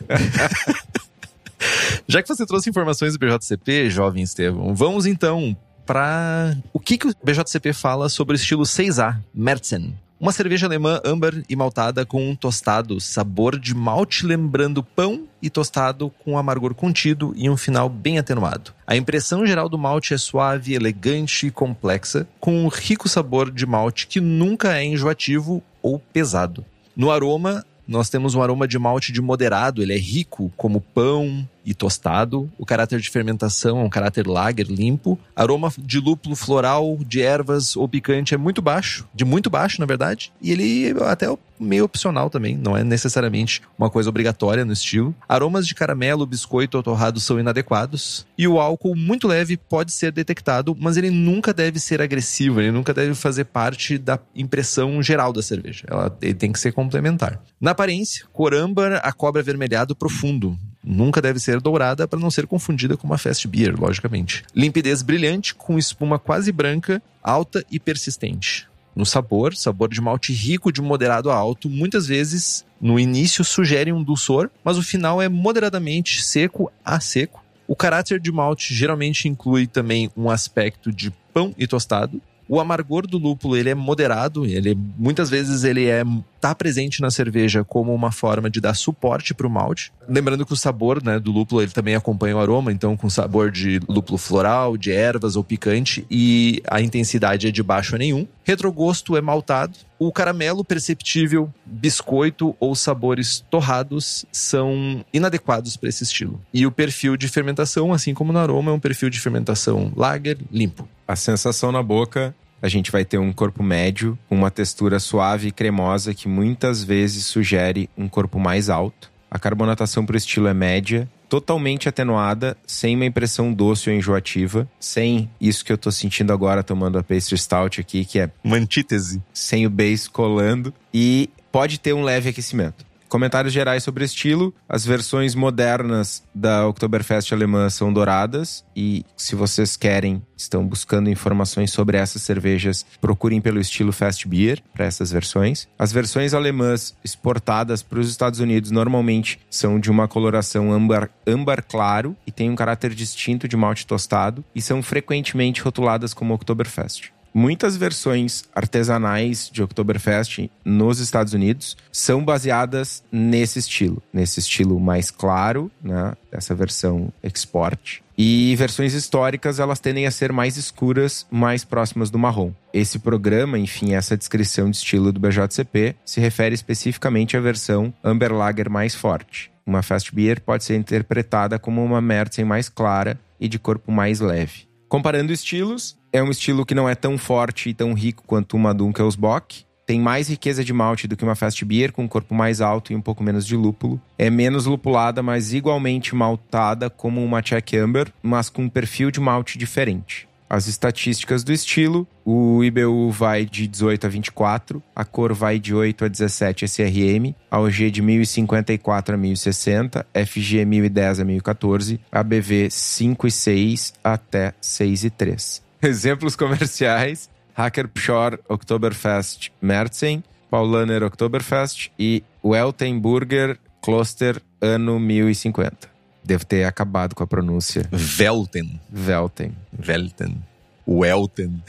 Já 2.07 2.21
que 2.21 2.29
você 2.29 2.45
trouxe 2.45 2.69
informações 2.69 3.13
do 3.13 3.19
BJCP, 3.19 3.89
jovem 3.89 4.21
Estevão, 4.21 4.75
vamos 4.75 5.07
então 5.07 5.57
para 5.83 6.55
o 6.71 6.79
que, 6.79 6.97
que 6.97 7.07
o 7.07 7.15
BJCP 7.23 7.73
fala 7.73 8.07
sobre 8.07 8.35
o 8.35 8.37
estilo 8.37 8.63
6A, 8.63 9.17
Merzen. 9.33 9.95
Uma 10.23 10.31
cerveja 10.31 10.67
alemã 10.67 11.01
âmbar 11.03 11.33
e 11.49 11.53
maltada 11.53 12.05
com 12.05 12.29
um 12.29 12.33
tostado, 12.33 12.97
sabor 13.01 13.59
de 13.59 13.75
malte 13.75 14.25
lembrando 14.25 14.81
pão 14.81 15.27
e 15.41 15.49
tostado 15.49 16.09
com 16.23 16.37
amargor 16.37 16.73
contido 16.73 17.33
e 17.35 17.49
um 17.49 17.57
final 17.57 17.89
bem 17.89 18.17
atenuado. 18.17 18.73
A 18.87 18.95
impressão 18.95 19.45
geral 19.45 19.67
do 19.67 19.77
malte 19.77 20.13
é 20.13 20.17
suave, 20.17 20.75
elegante 20.75 21.47
e 21.47 21.51
complexa, 21.51 22.25
com 22.39 22.63
um 22.63 22.69
rico 22.69 23.09
sabor 23.09 23.51
de 23.51 23.65
malte 23.65 24.07
que 24.07 24.21
nunca 24.21 24.77
é 24.77 24.85
enjoativo 24.85 25.61
ou 25.81 25.99
pesado. 25.99 26.63
No 26.95 27.11
aroma, 27.11 27.65
nós 27.85 28.09
temos 28.09 28.33
um 28.33 28.41
aroma 28.41 28.65
de 28.65 28.79
malte 28.79 29.11
de 29.11 29.21
moderado, 29.21 29.81
ele 29.81 29.93
é 29.93 29.99
rico, 29.99 30.49
como 30.55 30.79
pão, 30.79 31.45
e 31.65 31.73
tostado. 31.73 32.49
O 32.57 32.65
caráter 32.65 32.99
de 32.99 33.09
fermentação 33.09 33.79
é 33.79 33.83
um 33.83 33.89
caráter 33.89 34.27
lager 34.27 34.67
limpo. 34.67 35.17
Aroma 35.35 35.71
de 35.77 35.99
lúpulo 35.99 36.35
floral, 36.35 36.97
de 37.05 37.21
ervas 37.21 37.75
ou 37.75 37.87
picante 37.87 38.33
é 38.33 38.37
muito 38.37 38.61
baixo, 38.61 39.07
de 39.13 39.25
muito 39.25 39.49
baixo, 39.49 39.79
na 39.79 39.85
verdade. 39.85 40.31
E 40.41 40.51
ele 40.51 40.93
até 41.01 41.25
é 41.25 41.37
meio 41.59 41.85
opcional 41.85 42.29
também, 42.29 42.57
não 42.57 42.75
é 42.75 42.83
necessariamente 42.83 43.61
uma 43.77 43.89
coisa 43.89 44.09
obrigatória 44.09 44.65
no 44.65 44.73
estilo. 44.73 45.15
Aromas 45.27 45.65
de 45.65 45.73
caramelo, 45.73 46.25
biscoito 46.25 46.77
ou 46.77 46.83
torrado 46.83 47.19
são 47.19 47.39
inadequados. 47.39 48.25
E 48.37 48.47
o 48.47 48.59
álcool 48.59 48.95
muito 48.95 49.27
leve 49.27 49.55
pode 49.57 49.91
ser 49.91 50.11
detectado, 50.11 50.75
mas 50.79 50.97
ele 50.97 51.09
nunca 51.09 51.53
deve 51.53 51.79
ser 51.79 52.01
agressivo, 52.01 52.59
ele 52.59 52.71
nunca 52.71 52.93
deve 52.93 53.15
fazer 53.15 53.45
parte 53.45 53.97
da 53.97 54.19
impressão 54.35 55.01
geral 55.01 55.31
da 55.31 55.41
cerveja. 55.41 55.85
Ela, 55.89 56.15
ele 56.21 56.33
tem 56.33 56.51
que 56.51 56.59
ser 56.59 56.71
complementar. 56.71 57.41
Na 57.59 57.71
aparência, 57.71 58.25
cor 58.33 58.53
âmbar 58.53 58.99
a 59.03 59.11
cobra 59.13 59.41
avermelhado 59.41 59.95
profundo. 59.95 60.57
Nunca 60.83 61.21
deve 61.21 61.39
ser 61.39 61.61
dourada 61.61 62.07
para 62.07 62.19
não 62.19 62.29
ser 62.29 62.45
confundida 62.45 62.97
com 62.97 63.07
uma 63.07 63.17
fast 63.17 63.47
beer, 63.47 63.79
logicamente. 63.79 64.43
Limpidez 64.53 65.01
brilhante, 65.01 65.55
com 65.55 65.77
espuma 65.77 66.19
quase 66.19 66.51
branca, 66.51 67.01
alta 67.21 67.65
e 67.71 67.79
persistente. 67.79 68.67
No 68.95 69.05
sabor, 69.05 69.55
sabor 69.55 69.89
de 69.89 70.01
malte 70.01 70.33
rico 70.33 70.71
de 70.71 70.81
moderado 70.81 71.31
a 71.31 71.35
alto, 71.35 71.69
muitas 71.69 72.05
vezes 72.05 72.63
no 72.79 72.99
início 72.99 73.43
sugere 73.43 73.91
um 73.91 74.03
dulçor, 74.03 74.49
mas 74.63 74.77
o 74.77 74.83
final 74.83 75.21
é 75.21 75.29
moderadamente 75.29 76.21
seco 76.21 76.71
a 76.83 76.99
seco. 76.99 77.43
O 77.67 77.75
caráter 77.75 78.19
de 78.19 78.31
malte 78.31 78.73
geralmente 78.73 79.27
inclui 79.27 79.65
também 79.65 80.11
um 80.15 80.29
aspecto 80.29 80.91
de 80.91 81.11
pão 81.33 81.55
e 81.57 81.65
tostado, 81.65 82.21
o 82.47 82.59
amargor 82.59 83.07
do 83.07 83.17
lúpulo 83.17 83.55
ele 83.55 83.69
é 83.69 83.75
moderado, 83.75 84.45
ele 84.45 84.77
muitas 84.97 85.29
vezes 85.29 85.63
ele 85.63 85.85
é 85.85 86.03
tá 86.43 86.53
presente 86.53 86.99
na 86.99 87.09
cerveja 87.09 87.63
como 87.63 87.95
uma 87.95 88.11
forma 88.11 88.49
de 88.49 88.59
dar 88.59 88.73
suporte 88.73 89.33
para 89.33 89.47
o 89.47 89.49
malte. 89.49 89.93
Lembrando 90.09 90.45
que 90.45 90.51
o 90.51 90.57
sabor 90.57 91.01
né, 91.01 91.17
do 91.17 91.31
lúpulo 91.31 91.61
ele 91.61 91.71
também 91.71 91.95
acompanha 91.95 92.35
o 92.35 92.39
aroma, 92.39 92.69
então 92.69 92.97
com 92.97 93.09
sabor 93.09 93.49
de 93.49 93.79
lúpulo 93.87 94.17
floral, 94.17 94.75
de 94.75 94.91
ervas 94.91 95.37
ou 95.37 95.43
picante 95.45 96.05
e 96.11 96.61
a 96.69 96.81
intensidade 96.81 97.47
é 97.47 97.51
de 97.51 97.63
baixo 97.63 97.95
a 97.95 97.97
nenhum. 97.97 98.27
Retrogosto 98.43 99.15
é 99.15 99.21
maltado. 99.21 99.73
O 99.97 100.11
caramelo 100.11 100.65
perceptível, 100.65 101.49
biscoito 101.65 102.53
ou 102.59 102.75
sabores 102.75 103.39
torrados 103.49 104.25
são 104.29 105.05
inadequados 105.13 105.77
para 105.77 105.87
esse 105.87 106.03
estilo. 106.03 106.41
E 106.53 106.65
o 106.67 106.71
perfil 106.71 107.15
de 107.15 107.29
fermentação, 107.29 107.93
assim 107.93 108.13
como 108.13 108.33
no 108.33 108.39
aroma, 108.39 108.71
é 108.71 108.73
um 108.73 108.81
perfil 108.81 109.09
de 109.09 109.17
fermentação 109.17 109.93
lager 109.95 110.37
limpo. 110.51 110.89
A 111.07 111.15
sensação 111.15 111.71
na 111.71 111.81
boca 111.81 112.35
a 112.63 112.69
gente 112.69 112.93
vai 112.93 113.03
ter 113.03 113.17
um 113.17 113.33
corpo 113.33 113.61
médio, 113.61 114.17
com 114.29 114.35
uma 114.35 114.49
textura 114.49 114.97
suave 114.97 115.49
e 115.49 115.51
cremosa 115.51 116.13
que 116.13 116.29
muitas 116.29 116.81
vezes 116.81 117.25
sugere 117.25 117.89
um 117.97 118.07
corpo 118.07 118.39
mais 118.39 118.69
alto. 118.69 119.11
A 119.29 119.37
carbonatação 119.37 120.05
para 120.05 120.13
o 120.13 120.17
estilo 120.17 120.47
é 120.47 120.53
média, 120.53 121.09
totalmente 121.27 121.89
atenuada, 121.89 122.55
sem 122.65 122.95
uma 122.95 123.05
impressão 123.05 123.51
doce 123.51 123.89
ou 123.89 123.95
enjoativa, 123.95 124.65
sem 124.79 125.29
isso 125.41 125.65
que 125.65 125.73
eu 125.73 125.77
tô 125.77 125.91
sentindo 125.91 126.31
agora 126.31 126.63
tomando 126.63 126.97
a 126.97 127.03
pastry 127.03 127.37
stout 127.37 127.81
aqui, 127.81 128.05
que 128.05 128.19
é 128.19 128.31
uma 128.41 128.55
antítese, 128.55 129.21
sem 129.33 129.65
o 129.65 129.69
base 129.69 130.09
colando 130.09 130.73
e 130.93 131.29
pode 131.51 131.81
ter 131.81 131.91
um 131.91 132.03
leve 132.03 132.29
aquecimento. 132.29 132.85
Comentários 133.13 133.53
gerais 133.53 133.83
sobre 133.83 134.03
estilo. 134.03 134.51
As 134.67 134.83
versões 134.83 135.35
modernas 135.35 136.23
da 136.33 136.67
Oktoberfest 136.67 137.31
alemã 137.31 137.69
são 137.69 137.93
douradas 137.93 138.65
e 138.75 139.05
se 139.15 139.35
vocês 139.35 139.77
querem, 139.77 140.19
estão 140.35 140.65
buscando 140.65 141.11
informações 141.11 141.69
sobre 141.69 141.95
essas 141.95 142.23
cervejas, 142.23 142.83
procurem 142.99 143.39
pelo 143.39 143.59
estilo 143.59 143.91
Fast 143.91 144.27
Beer 144.27 144.63
para 144.73 144.85
essas 144.85 145.11
versões. 145.11 145.67
As 145.77 145.91
versões 145.91 146.33
alemãs 146.33 146.97
exportadas 147.05 147.83
para 147.83 147.99
os 147.99 148.09
Estados 148.09 148.39
Unidos 148.39 148.71
normalmente 148.71 149.39
são 149.47 149.79
de 149.79 149.91
uma 149.91 150.07
coloração 150.07 150.73
âmbar, 150.73 151.07
âmbar 151.27 151.63
claro 151.63 152.17
e 152.25 152.31
têm 152.31 152.49
um 152.49 152.55
caráter 152.55 152.95
distinto 152.95 153.47
de 153.47 153.55
malte 153.55 153.85
tostado 153.85 154.43
e 154.55 154.61
são 154.61 154.81
frequentemente 154.81 155.61
rotuladas 155.61 156.15
como 156.15 156.33
Oktoberfest. 156.33 157.13
Muitas 157.33 157.75
versões 157.75 158.43
artesanais 158.53 159.49
de 159.51 159.63
Oktoberfest 159.63 160.49
nos 160.63 160.99
Estados 160.99 161.33
Unidos 161.33 161.75
são 161.91 162.23
baseadas 162.23 163.03
nesse 163.11 163.57
estilo, 163.57 164.03
nesse 164.13 164.39
estilo 164.39 164.79
mais 164.79 165.09
claro, 165.09 165.71
né? 165.81 166.13
Essa 166.31 166.53
versão 166.53 167.11
export. 167.23 168.03
E 168.15 168.55
versões 168.55 168.93
históricas, 168.93 169.59
elas 169.59 169.79
tendem 169.79 170.05
a 170.05 170.11
ser 170.11 170.31
mais 170.31 170.57
escuras, 170.57 171.25
mais 171.31 171.63
próximas 171.63 172.11
do 172.11 172.19
marrom. 172.19 172.51
Esse 172.71 172.99
programa, 172.99 173.57
enfim, 173.57 173.95
essa 173.95 174.15
descrição 174.15 174.69
de 174.69 174.77
estilo 174.77 175.11
do 175.11 175.19
BJCP, 175.19 175.95
se 176.05 176.21
refere 176.21 176.53
especificamente 176.53 177.35
à 177.35 177.39
versão 177.39 177.91
Amber 178.03 178.31
Lager 178.31 178.69
mais 178.69 178.93
forte. 178.93 179.51
Uma 179.65 179.81
Fast 179.81 180.13
Beer 180.13 180.41
pode 180.41 180.63
ser 180.63 180.75
interpretada 180.75 181.57
como 181.57 181.83
uma 181.83 182.01
Märzen 182.01 182.45
mais 182.45 182.69
clara 182.69 183.19
e 183.39 183.47
de 183.47 183.57
corpo 183.57 183.91
mais 183.91 184.19
leve. 184.19 184.67
Comparando 184.93 185.33
estilos, 185.33 185.97
é 186.11 186.21
um 186.21 186.29
estilo 186.29 186.63
que 186.63 186.75
não 186.75 186.87
é 186.87 186.93
tão 186.93 187.17
forte 187.17 187.67
e 187.67 187.73
tão 187.73 187.95
rico 187.95 188.23
quanto 188.27 188.55
uma 188.55 188.75
Dunkelsbock. 188.75 189.65
Tem 189.87 189.99
mais 189.99 190.29
riqueza 190.29 190.63
de 190.63 190.71
malte 190.71 191.07
do 191.07 191.17
que 191.17 191.23
uma 191.23 191.33
Fast 191.33 191.65
Beer, 191.65 191.91
com 191.91 192.03
um 192.03 192.07
corpo 192.07 192.35
mais 192.35 192.61
alto 192.61 192.93
e 192.93 192.95
um 192.95 193.01
pouco 193.01 193.23
menos 193.23 193.43
de 193.43 193.55
lúpulo. 193.55 193.99
É 194.19 194.29
menos 194.29 194.67
lupulada, 194.67 195.23
mas 195.23 195.51
igualmente 195.51 196.13
maltada 196.13 196.91
como 196.91 197.25
uma 197.25 197.41
Czech 197.41 197.75
Amber, 197.75 198.13
mas 198.21 198.51
com 198.51 198.65
um 198.65 198.69
perfil 198.69 199.09
de 199.09 199.19
malte 199.19 199.57
diferente. 199.57 200.27
As 200.53 200.67
estatísticas 200.67 201.43
do 201.43 201.51
estilo, 201.51 202.07
o 202.23 202.63
IBU 202.63 203.09
vai 203.09 203.43
de 203.43 203.65
18 203.65 204.05
a 204.05 204.09
24, 204.11 204.83
a 204.95 205.03
cor 205.03 205.33
vai 205.33 205.57
de 205.57 205.73
8 205.73 206.05
a 206.05 206.07
17 206.07 206.65
SRM, 206.65 207.33
a 207.49 207.59
OG 207.59 207.89
de 207.89 208.03
1054 208.03 209.15
a 209.15 209.17
1060, 209.17 210.05
FG 210.13 210.63
1010 210.63 211.19
a 211.21 211.25
1014, 211.25 211.99
ABV 212.11 212.69
5 212.69 213.25
e 213.25 213.31
6 213.31 213.93
até 214.03 214.53
6 214.61 215.05
e 215.05 215.09
3. 215.09 215.63
Exemplos 215.81 216.35
comerciais: 216.35 217.31
Hacker 217.55 217.87
Pshore 217.87 218.37
Oktoberfest 218.47 219.49
Merzen, 219.59 220.23
Paulaner 220.51 221.01
Oktoberfest 221.01 221.89
e 221.97 222.23
Weltenburger 222.45 223.57
Kloster 223.81 224.39
ano 224.61 224.99
1050. 224.99 225.92
Devo 226.23 226.45
ter 226.45 226.63
acabado 226.65 227.15
com 227.15 227.23
a 227.23 227.27
pronúncia. 227.27 227.87
Velten. 227.91 228.79
Velten. 228.89 229.55
Velten. 229.71 230.37
Welten. 230.87 231.63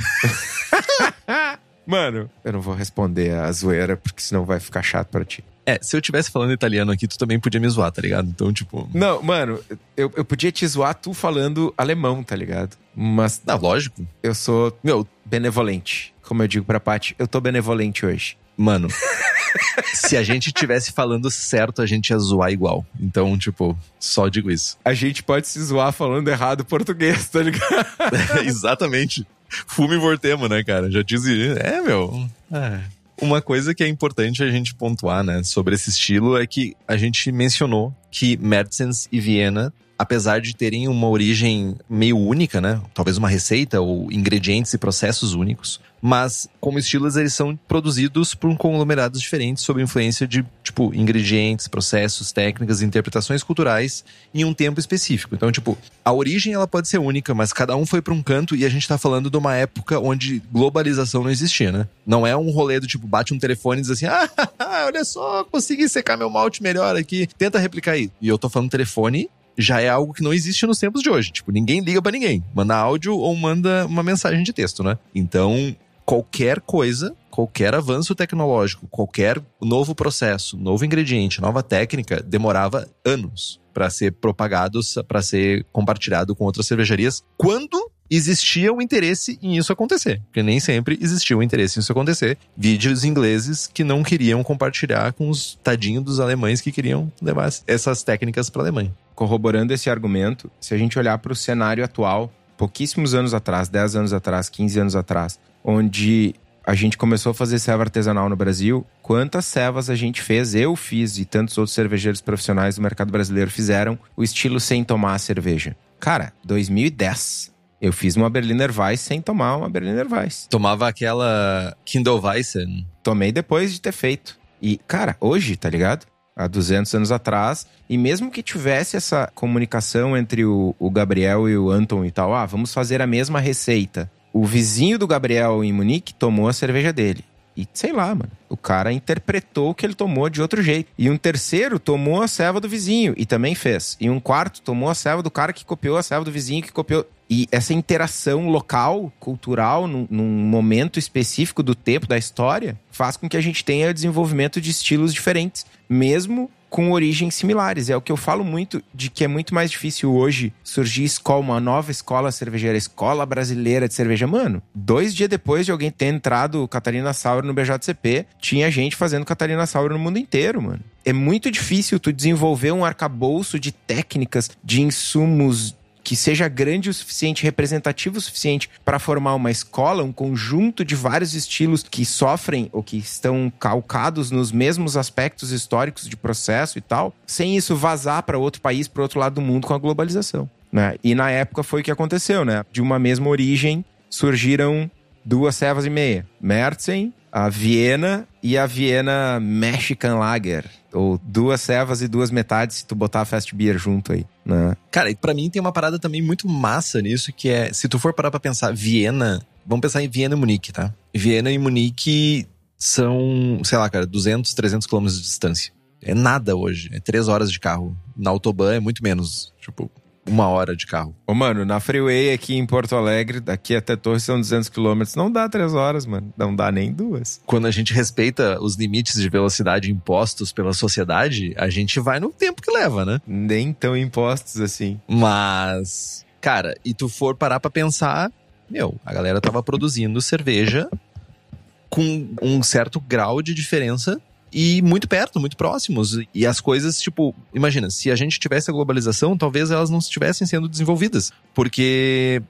Mano, 1.87 2.31
eu 2.43 2.53
não 2.53 2.61
vou 2.61 2.75
responder 2.75 3.35
a 3.35 3.51
zoeira, 3.53 3.97
porque 3.97 4.23
senão 4.23 4.45
vai 4.45 4.59
ficar 4.59 4.83
chato 4.83 5.09
para 5.09 5.25
ti. 5.25 5.45
É, 5.67 5.79
se 5.81 5.97
eu 5.97 6.01
tivesse 6.01 6.31
falando 6.31 6.53
italiano 6.53 6.93
aqui, 6.93 7.09
tu 7.09 7.19
também 7.19 7.41
podia 7.41 7.61
me 7.61 7.69
zoar, 7.69 7.91
tá 7.91 8.03
ligado? 8.03 8.29
Então, 8.29 8.53
tipo. 8.53 8.89
Não, 8.93 9.23
mano, 9.23 9.59
eu, 9.97 10.13
eu 10.15 10.25
podia 10.25 10.53
te 10.53 10.67
zoar 10.67 10.95
tu 10.95 11.15
falando 11.15 11.73
alemão, 11.77 12.23
tá 12.23 12.37
ligado? 12.37 12.77
Mas. 12.95 13.41
Não, 13.47 13.57
lógico. 13.59 14.07
Eu 14.23 14.35
sou, 14.35 14.77
meu, 14.83 15.07
benevolente. 15.25 16.15
Como 16.23 16.43
eu 16.43 16.49
digo 16.49 16.65
pra 16.65 16.81
Paty, 16.81 17.15
eu 17.19 17.27
tô 17.27 17.41
benevolente 17.41 18.05
hoje. 18.05 18.37
Mano, 18.57 18.89
se 19.93 20.17
a 20.17 20.23
gente 20.23 20.53
tivesse 20.53 20.93
falando 20.93 21.31
certo, 21.31 21.83
a 21.83 21.87
gente 21.87 22.11
ia 22.11 22.19
zoar 22.19 22.51
igual. 22.51 22.85
Então, 23.01 23.37
tipo, 23.39 23.79
só 23.99 24.29
digo 24.29 24.51
isso. 24.51 24.77
A 24.85 24.95
gente 24.95 25.23
pode 25.23 25.49
se 25.49 25.63
zoar 25.63 25.93
falando 25.93 26.29
errado 26.29 26.65
português, 26.65 27.29
tá 27.29 27.43
ligado? 27.43 27.87
Exatamente. 28.45 29.27
Fume 29.67 29.95
e 29.95 29.99
vortemo, 29.99 30.49
né, 30.49 30.63
cara? 30.65 30.91
Já 30.91 31.03
disse. 31.03 31.53
É, 31.59 31.81
meu. 31.81 32.29
É. 32.53 32.81
Uma 33.21 33.41
coisa 33.41 33.75
que 33.75 33.85
é 33.85 33.89
importante 33.89 34.43
a 34.43 34.51
gente 34.51 34.75
pontuar, 34.75 35.23
né, 35.23 35.43
sobre 35.45 35.75
esse 35.75 35.89
estilo 35.89 36.37
é 36.37 36.47
que 36.47 36.77
a 36.87 36.97
gente 36.97 37.31
mencionou 37.31 37.95
que 38.11 38.37
Mertens 38.37 39.09
e 39.13 39.21
Viena 39.21 39.73
apesar 39.99 40.41
de 40.41 40.55
terem 40.55 40.89
uma 40.89 41.09
origem 41.09 41.77
meio 41.89 42.19
única, 42.19 42.61
né? 42.61 42.81
Talvez 42.93 43.17
uma 43.17 43.29
receita 43.29 43.81
ou 43.81 44.11
ingredientes 44.11 44.73
e 44.75 44.79
processos 44.79 45.35
únicos, 45.35 45.81
mas 46.01 46.47
como 46.61 46.79
estilos 46.79 47.17
eles 47.17 47.33
são 47.33 47.57
produzidos 47.67 48.35
por 48.35 48.55
conglomerados 48.59 49.21
diferentes 49.21 49.63
sob 49.63 49.81
influência 49.81 50.27
de, 50.27 50.45
tipo, 50.63 50.95
ingredientes, 50.95 51.67
processos, 51.67 52.31
técnicas, 52.31 52.83
interpretações 52.83 53.43
culturais 53.43 54.05
em 54.35 54.45
um 54.45 54.53
tempo 54.53 54.79
específico. 54.79 55.35
Então, 55.35 55.51
tipo, 55.51 55.79
a 56.05 56.13
origem 56.13 56.53
ela 56.53 56.67
pode 56.67 56.89
ser 56.89 56.99
única, 56.99 57.33
mas 57.33 57.55
cada 57.55 57.75
um 57.75 57.87
foi 57.87 58.03
para 58.03 58.13
um 58.13 58.23
canto 58.23 58.55
e 58.55 58.67
a 58.67 58.69
gente 58.69 58.87
tá 58.87 58.99
falando 58.99 59.31
de 59.31 59.37
uma 59.39 59.55
época 59.55 59.99
onde 59.99 60.43
globalização 60.53 61.23
não 61.23 61.31
existia, 61.31 61.73
né? 61.73 61.89
Não 62.07 62.27
é 62.27 62.37
um 62.37 62.51
rolê 62.51 62.79
do 62.79 62.87
tipo, 62.87 63.07
bate 63.07 63.33
um 63.33 63.39
telefone 63.39 63.79
e 63.79 63.83
diz 63.83 63.91
assim, 63.91 64.05
ah, 64.07 64.85
olha 64.87 65.05
só, 65.07 65.43
consegui 65.45 65.89
secar 65.89 66.19
meu 66.19 66.29
malte 66.29 66.63
melhor 66.63 66.97
aqui, 66.97 67.27
tenta 67.39 67.59
replicar 67.59 67.93
aí. 67.93 68.11
E 68.21 68.29
eu 68.29 68.37
tô 68.37 68.51
falando 68.51 68.69
telefone 68.69 69.31
já 69.57 69.81
é 69.81 69.89
algo 69.89 70.13
que 70.13 70.23
não 70.23 70.33
existe 70.33 70.67
nos 70.67 70.79
tempos 70.79 71.03
de 71.03 71.11
hoje. 71.11 71.31
Tipo, 71.31 71.53
ninguém 71.53 71.81
liga 71.81 72.03
para 72.03 72.13
ninguém. 72.13 72.45
Manda 72.55 72.77
áudio 72.77 73.17
ou 73.17 73.35
manda 73.37 73.87
uma 73.87 74.03
mensagem 74.03 74.43
de 74.43 74.53
texto, 74.53 74.83
né? 74.83 74.99
Então, 75.15 75.75
qualquer 76.05 76.61
coisa, 76.61 77.15
qualquer 77.31 77.75
avanço 77.75 78.15
tecnológico, 78.15 78.87
qualquer 78.89 79.41
novo 79.61 79.95
processo, 79.95 80.57
novo 80.57 80.85
ingrediente, 80.85 81.41
nova 81.41 81.63
técnica, 81.63 82.23
demorava 82.23 82.87
anos 83.05 83.61
para 83.73 83.91
ser 83.91 84.13
propagado, 84.13 84.81
para 85.09 85.21
ser 85.21 85.67
compartilhado 85.73 86.37
com 86.37 86.45
outras 86.45 86.67
cervejarias, 86.67 87.25
quando 87.37 87.91
existia 88.11 88.73
o 88.73 88.81
interesse 88.81 89.39
em 89.43 89.57
isso 89.57 89.73
acontecer. 89.73 90.21
Porque 90.27 90.43
nem 90.43 90.61
sempre 90.61 90.99
existia 91.01 91.37
o 91.37 91.43
interesse 91.43 91.79
em 91.79 91.81
isso 91.81 91.93
acontecer. 91.93 92.39
Vídeos 92.57 93.05
ingleses 93.05 93.69
que 93.73 93.85
não 93.85 94.03
queriam 94.03 94.43
compartilhar 94.43 95.13
com 95.13 95.29
os 95.29 95.59
tadinhos 95.63 96.05
dos 96.05 96.21
alemães 96.21 96.61
que 96.61 96.73
queriam 96.73 97.11
levar 97.21 97.51
essas 97.67 98.03
técnicas 98.03 98.51
para 98.51 98.63
a 98.63 98.65
Alemanha. 98.65 98.95
Corroborando 99.15 99.73
esse 99.73 99.89
argumento, 99.89 100.51
se 100.61 100.75
a 100.75 100.79
gente 100.79 100.99
olhar 100.99 101.19
para 101.19 101.33
o 101.33 101.37
cenário 101.37 101.85
atual, 101.85 102.33
pouquíssimos 102.57 103.15
anos 103.15 103.35
atrás, 103.35 103.69
10 103.69 103.97
anos 103.97 104.13
atrás, 104.13 104.49
15 104.49 104.81
anos 104.81 104.97
atrás, 104.97 105.39
onde 105.63 106.35
a 106.67 106.75
gente 106.75 106.97
começou 106.97 107.31
a 107.31 107.35
fazer 107.35 107.59
ceva 107.59 107.83
artesanal 107.83 108.29
no 108.29 108.37
Brasil, 108.37 108.87
quantas 109.03 109.45
cevas 109.45 109.91
a 109.91 109.95
gente 109.95 110.23
fez, 110.23 110.55
eu 110.55 110.75
fiz 110.75 111.19
e 111.19 111.25
tantos 111.25 111.59
outros 111.59 111.75
cervejeiros 111.75 112.21
profissionais 112.21 112.77
do 112.77 112.83
mercado 112.83 113.13
brasileiro 113.13 113.51
fizeram 113.51 113.99
o 114.17 114.25
estilo 114.25 114.59
sem 114.59 114.83
tomar 114.83 115.15
a 115.15 115.19
cerveja. 115.19 115.77
Cara, 116.01 116.33
2010. 116.45 117.54
Eu 117.85 117.93
fiz 117.93 118.17
uma 118.17 118.31
Berliner 118.31 118.71
Weiss 118.75 119.03
sem 119.03 119.21
tomar 119.21 119.59
uma 119.59 119.69
Berliner 119.69 120.11
Weiss. 120.11 120.47
Tomava 120.49 120.89
aquela 120.89 121.77
Kindle 121.85 122.19
Weissen? 122.19 122.87
Tomei 123.03 123.31
depois 123.31 123.75
de 123.75 123.79
ter 123.79 123.93
feito. 123.93 124.39
E, 124.63 124.81
cara, 124.89 125.19
hoje, 125.21 125.55
tá 125.55 125.69
ligado? 125.69 126.07
Há 126.35 126.49
200 126.49 126.95
anos 126.95 127.13
atrás. 127.13 127.67
E 127.87 127.99
mesmo 127.99 128.31
que 128.31 128.43
tivesse 128.43 128.97
essa 128.97 129.31
comunicação 129.35 130.17
entre 130.17 130.47
o, 130.47 130.75
o 130.79 130.91
Gabriel 130.91 131.47
e 131.47 131.59
o 131.59 131.71
Anton 131.71 132.07
e 132.07 132.11
tal, 132.11 132.35
ah, 132.35 132.47
vamos 132.47 132.73
fazer 132.73 133.03
a 133.03 133.07
mesma 133.07 133.39
receita 133.39 134.11
o 134.35 134.45
vizinho 134.45 134.99
do 134.99 135.07
Gabriel 135.07 135.63
em 135.63 135.73
Munique 135.73 136.13
tomou 136.13 136.49
a 136.49 136.53
cerveja 136.53 136.93
dele. 136.93 137.25
E 137.57 137.67
sei 137.73 137.93
lá, 137.93 138.15
mano. 138.15 138.31
O 138.49 138.57
cara 138.57 138.93
interpretou 138.93 139.75
que 139.75 139.85
ele 139.85 139.95
tomou 139.95 140.29
de 140.29 140.41
outro 140.41 140.63
jeito. 140.63 140.91
E 140.97 141.11
um 141.11 141.17
terceiro 141.17 141.79
tomou 141.79 142.23
a 142.23 142.29
ceva 142.29 142.61
do 142.61 142.69
vizinho 142.69 143.15
e 143.17 143.27
também 143.27 143.55
fez. 143.55 143.97
E 144.01 144.09
um 144.09 144.21
quarto 144.21 144.61
tomou 144.63 144.89
a 144.89 144.95
ceva 144.95 145.23
do 145.23 145.31
cara 145.31 145.53
que 145.53 145.65
copiou 145.65 145.97
a 145.97 146.03
ceva 146.03 146.25
do 146.25 146.31
vizinho 146.31 146.63
que 146.63 146.73
copiou. 146.73 147.07
E 147.29 147.49
essa 147.51 147.73
interação 147.73 148.49
local, 148.49 149.13
cultural, 149.19 149.87
num, 149.87 150.07
num, 150.11 150.25
momento 150.25 150.99
específico 150.99 151.63
do 151.63 151.75
tempo, 151.75 152.07
da 152.07 152.19
história, 152.19 152.79
faz 152.91 153.17
com 153.17 153.29
que 153.29 153.37
a 153.37 153.41
gente 153.41 153.65
tenha 153.65 153.95
desenvolvimento 153.95 154.61
de 154.61 154.71
estilos 154.71 155.13
diferentes, 155.13 155.65
mesmo 155.89 156.51
com 156.75 156.91
origens 156.91 157.37
similares. 157.37 157.89
É 157.89 157.97
o 157.97 158.01
que 158.01 158.11
eu 158.11 158.17
falo 158.17 158.43
muito 158.43 158.83
de 158.93 159.09
que 159.09 159.23
é 159.23 159.29
muito 159.29 159.55
mais 159.55 159.71
difícil 159.71 160.13
hoje 160.13 160.53
surgir 160.65 161.05
escola, 161.05 161.39
uma 161.39 161.61
nova 161.61 161.93
escola 161.93 162.33
cervejeira, 162.33 162.77
escola 162.77 163.25
brasileira 163.25 163.87
de 163.87 163.95
cerveja. 163.95 164.27
Mano, 164.27 164.61
dois 164.75 165.15
dias 165.15 165.29
depois 165.29 165.65
de 165.65 165.71
alguém 165.71 165.89
ter 165.89 166.07
entrado 166.07 166.67
Catarina 166.67 167.13
Sauer 167.13 167.45
no 167.45 167.55
BJCP, 167.55 168.27
tinha 168.41 168.69
gente 168.73 168.97
fazendo 168.97 169.25
Catarina 169.25 169.65
Sauer 169.67 169.93
no 169.93 170.01
mundo 170.01 170.19
inteiro, 170.19 170.61
mano. 170.61 170.81
É 171.05 171.13
muito 171.13 171.49
difícil 171.49 172.01
tu 172.01 172.13
desenvolver 172.13 172.73
um 172.73 172.85
arcabouço 172.85 173.57
de 173.61 173.71
técnicas, 173.71 174.51
de 174.65 174.83
insumos, 174.83 175.77
que 176.05 176.15
seja 176.15 176.47
grande 176.47 176.91
o 176.91 176.95
suficiente, 176.95 177.43
representativo 177.43 178.19
o 178.19 178.21
suficiente 178.21 178.69
para 178.85 178.99
formar 178.99 179.35
uma 179.35 179.51
escola, 179.51 180.05
um 180.05 180.13
conjunto 180.13 180.85
de 180.85 180.95
vários 180.95 181.35
estilos 181.35 181.83
que 181.83 182.05
sofrem 182.05 182.69
ou 182.73 182.83
que 182.83 182.99
estão 182.99 183.51
calcados 183.59 184.31
nos 184.31 184.53
mesmos 184.53 184.97
aspectos 184.97 185.51
históricos 185.51 186.07
de 186.07 186.17
processo 186.17 186.77
e 186.77 186.83
tal, 186.83 187.15
sem 187.27 187.57
isso 187.57 187.75
vazar 187.75 188.23
para 188.23 188.39
outro 188.39 188.61
país, 188.61 188.87
para 188.87 189.03
outro 189.03 189.19
lado 189.19 189.37
do 189.37 189.41
mundo 189.41 189.67
com 189.67 189.73
a 189.73 189.79
globalização. 189.79 190.49
Né? 190.71 190.97
E 191.03 191.15
na 191.15 191.31
época 191.31 191.63
foi 191.63 191.81
o 191.81 191.85
que 191.85 191.91
aconteceu, 191.91 192.45
né? 192.45 192.65
De 192.71 192.83
uma 192.83 192.99
mesma 192.99 193.29
origem 193.29 193.85
surgiram 194.11 194.91
duas 195.25 195.57
cevas 195.57 195.87
e 195.87 195.91
meia. 195.91 196.27
Mertzen, 196.41 197.13
a 197.35 197.49
Viena 197.49 198.29
e 198.41 198.57
a 198.57 198.65
Viena 198.65 199.41
Mexican 199.41 200.19
Lager. 200.19 200.65
Ou 200.93 201.19
duas 201.21 201.61
cevas 201.61 202.01
e 202.01 202.07
duas 202.07 202.31
metades 202.31 202.77
se 202.77 202.87
tu 202.87 202.95
botar 202.95 203.23
a 203.23 203.25
Fast 203.25 203.53
Beer 203.53 203.77
junto 203.77 204.13
aí, 204.13 204.25
né? 204.47 204.77
Cara, 204.89 205.11
e 205.11 205.17
pra 205.17 205.35
mim 205.35 205.51
tem 205.51 205.61
uma 205.61 205.73
parada 205.73 205.99
também 205.99 206.23
muito 206.23 206.49
massa 206.49 207.03
nisso, 207.03 207.33
que 207.33 207.49
é, 207.49 207.73
se 207.73 207.89
tu 207.89 207.99
for 207.99 208.15
parar 208.15 208.31
pra 208.31 208.39
pensar, 208.39 208.73
Viena, 208.73 209.45
vamos 209.67 209.81
pensar 209.81 210.01
em 210.01 210.09
Viena 210.09 210.37
e 210.37 210.39
Munique, 210.39 210.73
tá? 210.73 210.95
Viena 211.13 211.51
e 211.51 211.59
Munique 211.59 212.47
são, 212.79 213.61
sei 213.65 213.79
lá, 213.79 213.91
cara, 213.91 214.07
200, 214.07 214.55
300 214.55 214.87
quilômetros 214.87 215.19
de 215.19 215.25
distância. 215.25 215.73
É 216.01 216.15
nada 216.15 216.55
hoje, 216.55 216.89
é 216.93 217.01
três 217.01 217.27
horas 217.27 217.51
de 217.51 217.59
carro. 217.59 217.97
Na 218.17 218.31
Autobahn 218.31 218.75
é 218.75 218.81
muito 218.81 219.03
menos, 219.03 219.53
tipo, 219.61 219.91
uma 220.27 220.49
hora 220.49 220.75
de 220.75 220.87
carro. 220.87 221.15
Ô, 221.27 221.35
mano, 221.35 221.65
na 221.65 221.81
freeway 221.81 222.33
aqui 222.33 222.55
em 222.57 222.67
Porto 222.67 222.97
Alegre, 222.97 223.41
daqui 223.41 223.75
até 223.77 223.97
Torres 223.97 224.23
são 224.23 224.41
200 224.41 224.69
quilômetros. 224.69 225.17
Não 225.17 225.31
dá 225.31 225.49
três 225.49 225.75
horas, 225.75 226.07
mano. 226.07 226.33
Não 226.37 226.55
dá 226.55 226.71
nem 226.73 226.93
duas. 226.93 227.41
Quando 227.47 227.67
a 227.67 227.71
gente 227.71 227.93
respeita 227.93 228.61
os 228.61 228.77
limites 228.77 229.21
de 229.21 229.29
velocidade 229.29 229.91
impostos 229.91 230.53
pela 230.53 230.73
sociedade, 230.73 231.55
a 231.57 231.69
gente 231.69 232.01
vai 232.01 232.19
no 232.19 232.31
tempo 232.31 232.63
que 232.63 232.71
leva, 232.71 233.05
né? 233.05 233.21
Nem 233.27 233.73
tão 233.73 233.97
impostos 233.97 234.61
assim. 234.61 235.01
Mas, 235.07 236.25
cara, 236.41 236.75
e 236.85 236.95
tu 236.95 237.09
for 237.09 237.37
parar 237.37 237.61
pra 237.61 237.71
pensar, 237.71 238.31
meu, 238.71 238.95
a 239.05 239.13
galera 239.13 239.41
tava 239.41 239.63
produzindo 239.63 240.21
cerveja 240.21 240.89
com 241.91 242.29
um 242.43 242.63
certo 242.63 242.99
grau 242.99 243.41
de 243.41 243.55
diferença 243.55 244.21
e 244.55 244.81
muito 244.83 245.09
perto, 245.09 245.41
muito 245.41 245.57
próximos. 245.57 246.17
E 246.33 246.47
as 246.47 246.61
coisas, 246.61 247.01
tipo, 247.01 247.35
imagina, 247.53 247.91
se 247.91 248.09
a 248.09 248.15
gente 248.15 248.39
tivesse 248.39 248.71
a 248.71 248.73
globalização, 248.73 249.37
talvez 249.37 249.73
elas 249.73 249.91
não 249.91 249.99
estivessem 249.99 250.47
sendo 250.47 250.69
desenvolvidas. 250.69 251.33
Porque. 251.53 252.41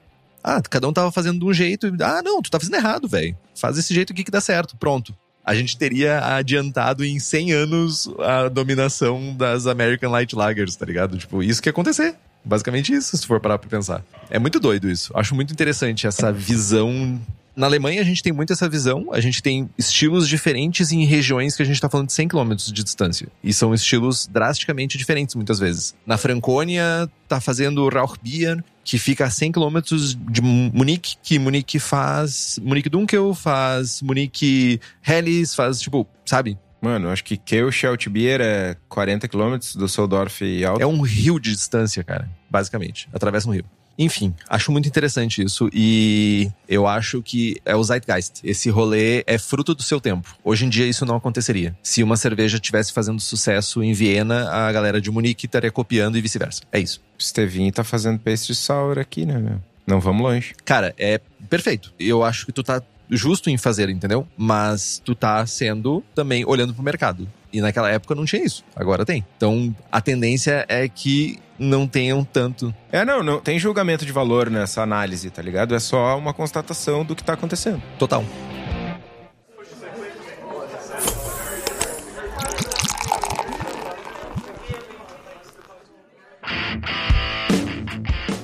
Ah, 0.43 0.61
cada 0.61 0.87
um 0.87 0.93
tava 0.93 1.11
fazendo 1.11 1.39
de 1.39 1.45
um 1.45 1.51
jeito. 1.51 1.91
Ah, 1.99 2.21
não, 2.23 2.43
tu 2.43 2.51
tá 2.51 2.59
fazendo 2.59 2.75
errado, 2.75 3.07
velho. 3.07 3.35
Faz 3.55 3.75
desse 3.77 3.91
jeito 3.91 4.13
aqui 4.13 4.23
que 4.23 4.29
dá 4.29 4.39
certo. 4.39 4.77
Pronto. 4.77 5.15
A 5.43 5.55
gente 5.55 5.75
teria 5.77 6.35
adiantado 6.35 7.03
em 7.03 7.19
100 7.19 7.51
anos 7.51 8.09
a 8.19 8.49
dominação 8.49 9.35
das 9.35 9.65
American 9.65 10.11
Light 10.11 10.35
Lagers, 10.35 10.75
tá 10.75 10.85
ligado? 10.85 11.17
Tipo, 11.17 11.41
isso 11.41 11.61
que 11.61 11.69
ia 11.69 11.71
acontecer. 11.71 12.15
Basicamente 12.45 12.93
isso, 12.93 13.17
se 13.17 13.25
for 13.25 13.39
parar 13.39 13.57
pra 13.57 13.69
pensar. 13.69 14.03
É 14.29 14.37
muito 14.37 14.59
doido 14.59 14.89
isso. 14.89 15.11
Acho 15.15 15.33
muito 15.33 15.51
interessante 15.51 16.07
essa 16.07 16.31
visão 16.31 17.19
na 17.55 17.67
Alemanha 17.67 18.01
a 18.01 18.03
gente 18.03 18.21
tem 18.21 18.33
muito 18.33 18.51
essa 18.51 18.67
visão, 18.67 19.07
a 19.11 19.21
gente 19.21 19.41
tem 19.41 19.69
estilos 19.77 20.27
diferentes 20.27 20.91
em 20.91 21.05
regiões 21.05 21.55
que 21.55 21.63
a 21.63 21.65
gente 21.65 21.75
está 21.75 21.89
falando 21.89 22.07
de 22.07 22.13
100 22.13 22.27
km 22.27 22.53
de 22.55 22.83
distância. 22.83 23.27
E 23.43 23.53
são 23.53 23.73
estilos 23.73 24.27
drasticamente 24.27 24.97
diferentes 24.97 25.35
muitas 25.35 25.57
vezes. 25.57 25.95
Na 26.05 26.17
Franconia 26.17 27.09
tá 27.27 27.39
fazendo 27.39 27.87
Rauchbier, 27.87 28.61
que 28.83 28.99
fica 28.99 29.25
a 29.25 29.29
100 29.29 29.53
km 29.53 29.79
de 30.29 30.41
Munique, 30.41 31.15
que 31.23 31.39
Munique 31.39 31.79
faz 31.79 32.59
Munique 32.61 32.89
Dunkel, 32.89 33.33
faz 33.33 34.01
Munique 34.01 34.79
Helles, 35.05 35.55
faz 35.55 35.79
tipo, 35.79 36.05
sabe? 36.25 36.57
Mano, 36.81 37.09
acho 37.09 37.23
que 37.23 37.37
Keuscheltbier 37.37 38.41
é 38.41 38.75
40 38.87 39.27
km 39.27 39.57
do 39.75 39.87
Soldorf 39.87 40.43
e 40.43 40.63
Alto. 40.63 40.81
É 40.81 40.85
um 40.85 41.01
rio 41.01 41.39
de 41.39 41.51
distância, 41.51 42.03
cara, 42.03 42.29
basicamente. 42.49 43.09
Atravessa 43.13 43.47
um 43.47 43.53
rio. 43.53 43.65
Enfim, 43.97 44.33
acho 44.49 44.71
muito 44.71 44.87
interessante 44.87 45.41
isso 45.41 45.69
e 45.73 46.51
eu 46.67 46.85
acho 46.85 47.23
que 47.23 47.55
é 47.65 47.75
o 47.75 47.83
Zeitgeist. 47.83 48.41
Esse 48.43 48.69
rolê 48.69 49.23
é 49.25 49.37
fruto 49.37 49.73
do 49.73 49.81
seu 49.81 50.01
tempo. 50.01 50.35
Hoje 50.43 50.65
em 50.65 50.69
dia 50.69 50.85
isso 50.85 51.05
não 51.05 51.15
aconteceria. 51.15 51.75
Se 51.81 52.03
uma 52.03 52.17
cerveja 52.17 52.59
tivesse 52.59 52.91
fazendo 52.91 53.21
sucesso 53.21 53.81
em 53.81 53.93
Viena, 53.93 54.49
a 54.49 54.71
galera 54.71 54.99
de 54.99 55.09
Munique 55.09 55.45
estaria 55.45 55.71
copiando 55.71 56.17
e 56.17 56.21
vice-versa. 56.21 56.63
É 56.71 56.79
isso. 56.79 57.01
O 57.17 57.23
Stevinho 57.23 57.71
tá 57.71 57.83
fazendo 57.83 58.19
pastry 58.19 58.53
sour 58.53 58.99
aqui, 58.99 59.25
né, 59.25 59.39
meu? 59.39 59.61
Não 59.87 60.01
vamos 60.01 60.23
longe. 60.23 60.53
Cara, 60.65 60.93
é 60.97 61.21
perfeito. 61.49 61.93
Eu 61.97 62.23
acho 62.23 62.45
que 62.45 62.51
tu 62.51 62.63
tá 62.63 62.81
justo 63.09 63.49
em 63.49 63.57
fazer, 63.57 63.89
entendeu? 63.89 64.27
Mas 64.37 65.01
tu 65.03 65.15
tá 65.15 65.45
sendo 65.45 66.03
também 66.13 66.45
olhando 66.45 66.73
pro 66.73 66.83
mercado. 66.83 67.27
E 67.51 67.61
naquela 67.61 67.89
época 67.89 68.15
não 68.15 68.25
tinha 68.25 68.43
isso. 68.43 68.63
Agora 68.75 69.05
tem. 69.05 69.25
Então 69.37 69.75
a 69.91 70.01
tendência 70.01 70.65
é 70.67 70.87
que 70.89 71.39
não 71.57 71.87
tenham 71.87 72.23
tanto. 72.23 72.73
É, 72.91 73.05
não, 73.05 73.23
não 73.23 73.39
tem 73.39 73.57
julgamento 73.57 74.05
de 74.05 74.11
valor 74.11 74.49
nessa 74.49 74.81
análise, 74.81 75.29
tá 75.29 75.41
ligado? 75.41 75.73
É 75.73 75.79
só 75.79 76.17
uma 76.17 76.33
constatação 76.33 77.05
do 77.05 77.15
que 77.15 77.23
tá 77.23 77.33
acontecendo. 77.33 77.81
Total. 77.97 78.23